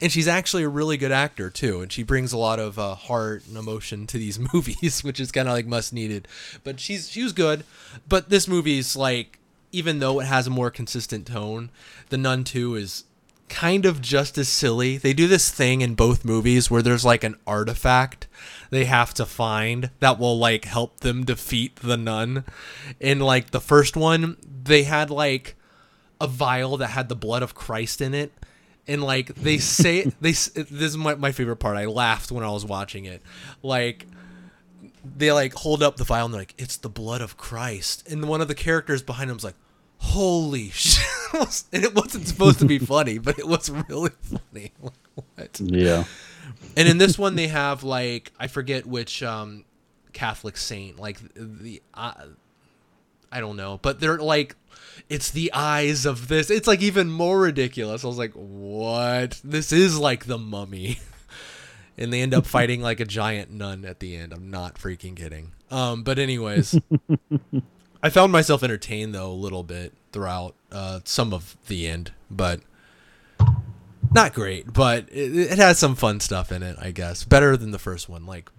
And 0.00 0.10
she's 0.10 0.28
actually 0.28 0.64
a 0.64 0.68
really 0.68 0.96
good 0.96 1.12
actor 1.12 1.50
too, 1.50 1.80
and 1.80 1.90
she 1.90 2.02
brings 2.02 2.32
a 2.32 2.36
lot 2.36 2.58
of 2.58 2.78
uh, 2.78 2.94
heart 2.94 3.44
and 3.46 3.56
emotion 3.56 4.06
to 4.08 4.18
these 4.18 4.38
movies, 4.52 5.02
which 5.02 5.20
is 5.20 5.32
kind 5.32 5.48
of 5.48 5.54
like 5.54 5.66
must 5.66 5.92
needed. 5.92 6.28
But 6.62 6.80
she's 6.80 7.08
she 7.08 7.22
was 7.22 7.32
good. 7.32 7.64
But 8.08 8.28
this 8.28 8.48
movie's 8.48 8.96
like, 8.96 9.38
even 9.72 10.00
though 10.00 10.20
it 10.20 10.26
has 10.26 10.46
a 10.46 10.50
more 10.50 10.70
consistent 10.70 11.26
tone, 11.26 11.70
The 12.10 12.18
Nun 12.18 12.44
Two 12.44 12.74
is 12.74 13.04
kind 13.48 13.86
of 13.86 14.02
just 14.02 14.36
as 14.36 14.48
silly. 14.48 14.96
They 14.96 15.12
do 15.12 15.28
this 15.28 15.50
thing 15.50 15.80
in 15.80 15.94
both 15.94 16.24
movies 16.24 16.70
where 16.70 16.82
there's 16.82 17.04
like 17.04 17.22
an 17.24 17.36
artifact 17.46 18.26
they 18.70 18.84
have 18.84 19.14
to 19.14 19.26
find 19.26 19.90
that 20.00 20.18
will 20.18 20.38
like 20.38 20.64
help 20.64 21.00
them 21.00 21.24
defeat 21.24 21.76
the 21.76 21.96
nun. 21.96 22.44
In 23.00 23.20
like 23.20 23.50
the 23.50 23.60
first 23.60 23.96
one, 23.96 24.36
they 24.64 24.84
had 24.84 25.10
like 25.10 25.56
a 26.20 26.26
vial 26.26 26.76
that 26.78 26.88
had 26.88 27.08
the 27.08 27.16
blood 27.16 27.42
of 27.42 27.54
Christ 27.54 28.00
in 28.00 28.14
it. 28.14 28.32
And 28.86 29.02
like 29.02 29.34
they 29.34 29.58
say 29.58 30.04
they 30.20 30.32
this 30.32 30.56
is 30.56 30.96
my, 30.96 31.14
my 31.14 31.32
favorite 31.32 31.56
part. 31.56 31.76
I 31.76 31.86
laughed 31.86 32.30
when 32.30 32.44
I 32.44 32.50
was 32.50 32.64
watching 32.64 33.04
it. 33.04 33.22
Like 33.62 34.06
they 35.04 35.32
like 35.32 35.54
hold 35.54 35.82
up 35.82 35.96
the 35.96 36.04
vial 36.04 36.26
and 36.26 36.34
they're 36.34 36.40
like, 36.40 36.54
"It's 36.58 36.76
the 36.76 36.88
blood 36.88 37.20
of 37.20 37.36
Christ." 37.36 38.10
And 38.10 38.26
one 38.28 38.40
of 38.40 38.48
the 38.48 38.54
characters 38.54 39.02
behind 39.02 39.30
them's 39.30 39.44
like, 39.44 39.56
holy 40.04 40.70
shit 40.74 41.02
and 41.72 41.82
it 41.82 41.94
wasn't 41.94 42.26
supposed 42.28 42.58
to 42.58 42.66
be 42.66 42.78
funny 42.94 43.18
but 43.18 43.38
it 43.38 43.48
was 43.48 43.70
really 43.88 44.10
funny 44.22 44.72
what 45.14 45.60
yeah 45.60 46.04
and 46.76 46.88
in 46.88 46.98
this 46.98 47.18
one 47.18 47.36
they 47.36 47.48
have 47.48 47.82
like 47.82 48.32
i 48.38 48.46
forget 48.46 48.86
which 48.86 49.22
um 49.22 49.64
catholic 50.12 50.56
saint 50.56 50.98
like 50.98 51.18
the 51.34 51.82
uh, 51.94 52.12
i 53.32 53.40
don't 53.40 53.56
know 53.56 53.78
but 53.82 54.00
they're 54.00 54.18
like 54.18 54.56
it's 55.08 55.30
the 55.30 55.52
eyes 55.52 56.06
of 56.06 56.28
this. 56.28 56.50
It's 56.50 56.66
like 56.66 56.82
even 56.82 57.10
more 57.10 57.40
ridiculous. 57.40 58.04
I 58.04 58.06
was 58.06 58.18
like 58.18 58.32
what? 58.32 59.40
This 59.44 59.72
is 59.72 59.98
like 59.98 60.26
the 60.26 60.38
mummy. 60.38 60.98
And 61.96 62.12
they 62.12 62.22
end 62.22 62.34
up 62.34 62.44
fighting 62.44 62.82
like 62.82 62.98
a 62.98 63.04
giant 63.04 63.52
nun 63.52 63.84
at 63.84 64.00
the 64.00 64.16
end. 64.16 64.32
I'm 64.32 64.50
not 64.50 64.74
freaking 64.74 65.14
kidding. 65.14 65.52
Um 65.70 66.02
but 66.02 66.18
anyways 66.18 66.76
I 68.02 68.10
found 68.10 68.32
myself 68.32 68.64
entertained 68.64 69.14
though 69.14 69.30
a 69.30 69.32
little 69.32 69.62
bit 69.62 69.92
throughout 70.10 70.56
uh, 70.72 70.98
some 71.04 71.32
of 71.32 71.56
the 71.68 71.86
end, 71.86 72.10
but 72.28 72.62
not 74.14 74.34
great. 74.34 74.72
But 74.72 75.08
it, 75.10 75.52
it 75.52 75.58
has 75.58 75.78
some 75.78 75.94
fun 75.94 76.20
stuff 76.20 76.52
in 76.52 76.62
it, 76.62 76.76
I 76.80 76.90
guess. 76.90 77.24
Better 77.24 77.56
than 77.56 77.70
the 77.70 77.78
first 77.78 78.08
one, 78.08 78.26
like 78.26 78.50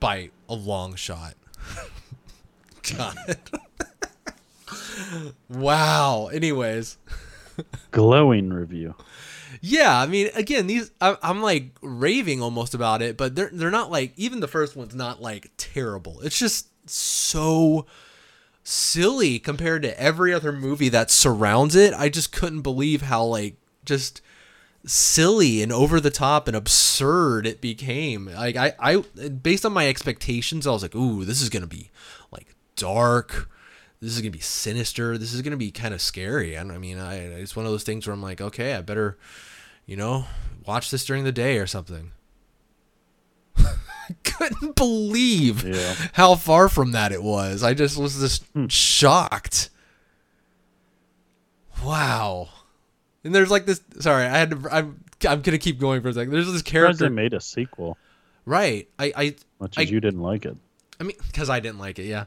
by 0.00 0.30
a 0.48 0.54
long 0.54 0.94
shot. 0.94 1.34
God. 2.96 3.16
wow. 5.48 6.28
Anyways, 6.32 6.98
glowing 7.90 8.50
review. 8.50 8.94
Yeah, 9.60 10.00
I 10.00 10.06
mean, 10.06 10.30
again, 10.34 10.66
these 10.66 10.90
I, 11.00 11.16
I'm 11.22 11.42
like 11.42 11.76
raving 11.82 12.42
almost 12.42 12.74
about 12.74 13.02
it, 13.02 13.16
but 13.16 13.36
they're 13.36 13.50
they're 13.52 13.70
not 13.70 13.90
like 13.90 14.12
even 14.16 14.40
the 14.40 14.48
first 14.48 14.74
one's 14.74 14.94
not 14.94 15.22
like 15.22 15.52
terrible. 15.56 16.20
It's 16.22 16.38
just 16.38 16.68
so 16.90 17.86
silly 18.64 19.38
compared 19.38 19.82
to 19.82 20.00
every 20.00 20.32
other 20.32 20.52
movie 20.52 20.88
that 20.88 21.10
surrounds 21.10 21.76
it. 21.76 21.94
I 21.94 22.08
just 22.08 22.32
couldn't 22.32 22.62
believe 22.62 23.02
how 23.02 23.24
like 23.24 23.56
just 23.84 24.20
silly 24.84 25.62
and 25.62 25.72
over 25.72 26.00
the 26.00 26.10
top 26.10 26.48
and 26.48 26.56
absurd 26.56 27.46
it 27.46 27.60
became. 27.60 28.26
Like 28.26 28.56
I, 28.56 28.72
I 28.78 28.96
based 29.28 29.64
on 29.64 29.72
my 29.72 29.88
expectations, 29.88 30.66
I 30.66 30.70
was 30.70 30.82
like, 30.82 30.94
ooh, 30.94 31.24
this 31.24 31.40
is 31.40 31.48
gonna 31.48 31.66
be 31.66 31.90
like 32.30 32.54
dark. 32.76 33.48
This 34.00 34.12
is 34.12 34.20
gonna 34.20 34.30
be 34.30 34.40
sinister. 34.40 35.16
This 35.16 35.32
is 35.32 35.42
gonna 35.42 35.56
be 35.56 35.70
kind 35.70 35.94
of 35.94 36.00
scary. 36.00 36.54
And 36.54 36.72
I 36.72 36.78
mean, 36.78 36.98
I 36.98 37.16
it's 37.16 37.56
one 37.56 37.66
of 37.66 37.72
those 37.72 37.84
things 37.84 38.06
where 38.06 38.14
I'm 38.14 38.22
like, 38.22 38.40
okay, 38.40 38.74
I 38.74 38.80
better, 38.80 39.18
you 39.86 39.96
know, 39.96 40.26
watch 40.66 40.90
this 40.90 41.04
during 41.04 41.24
the 41.24 41.32
day 41.32 41.58
or 41.58 41.66
something. 41.66 42.12
couldn't 44.24 44.76
believe 44.76 45.64
yeah. 45.64 45.94
how 46.14 46.34
far 46.34 46.68
from 46.68 46.92
that 46.92 47.12
it 47.12 47.22
was. 47.22 47.62
I 47.62 47.74
just 47.74 47.96
was 47.96 48.18
just 48.18 48.44
hmm. 48.46 48.66
shocked. 48.66 49.70
Wow. 51.84 52.48
And 53.24 53.34
there's 53.34 53.50
like 53.50 53.66
this. 53.66 53.80
Sorry, 54.00 54.24
I 54.24 54.38
had 54.38 54.50
to. 54.50 54.68
I'm 54.70 55.04
I'm 55.28 55.42
gonna 55.42 55.58
keep 55.58 55.78
going 55.78 56.02
for 56.02 56.08
a 56.08 56.12
second. 56.12 56.32
There's 56.32 56.50
this 56.50 56.62
character. 56.62 57.08
They 57.08 57.14
made 57.14 57.34
a 57.34 57.40
sequel. 57.40 57.96
Right. 58.44 58.88
I 58.98 59.12
I 59.16 59.34
much 59.60 59.78
I, 59.78 59.82
as 59.82 59.90
you 59.90 60.00
didn't 60.00 60.22
like 60.22 60.44
it. 60.44 60.56
I 61.00 61.04
mean, 61.04 61.16
because 61.26 61.50
I 61.50 61.58
didn't 61.58 61.78
like 61.78 61.98
it. 61.98 62.04
Yeah, 62.04 62.24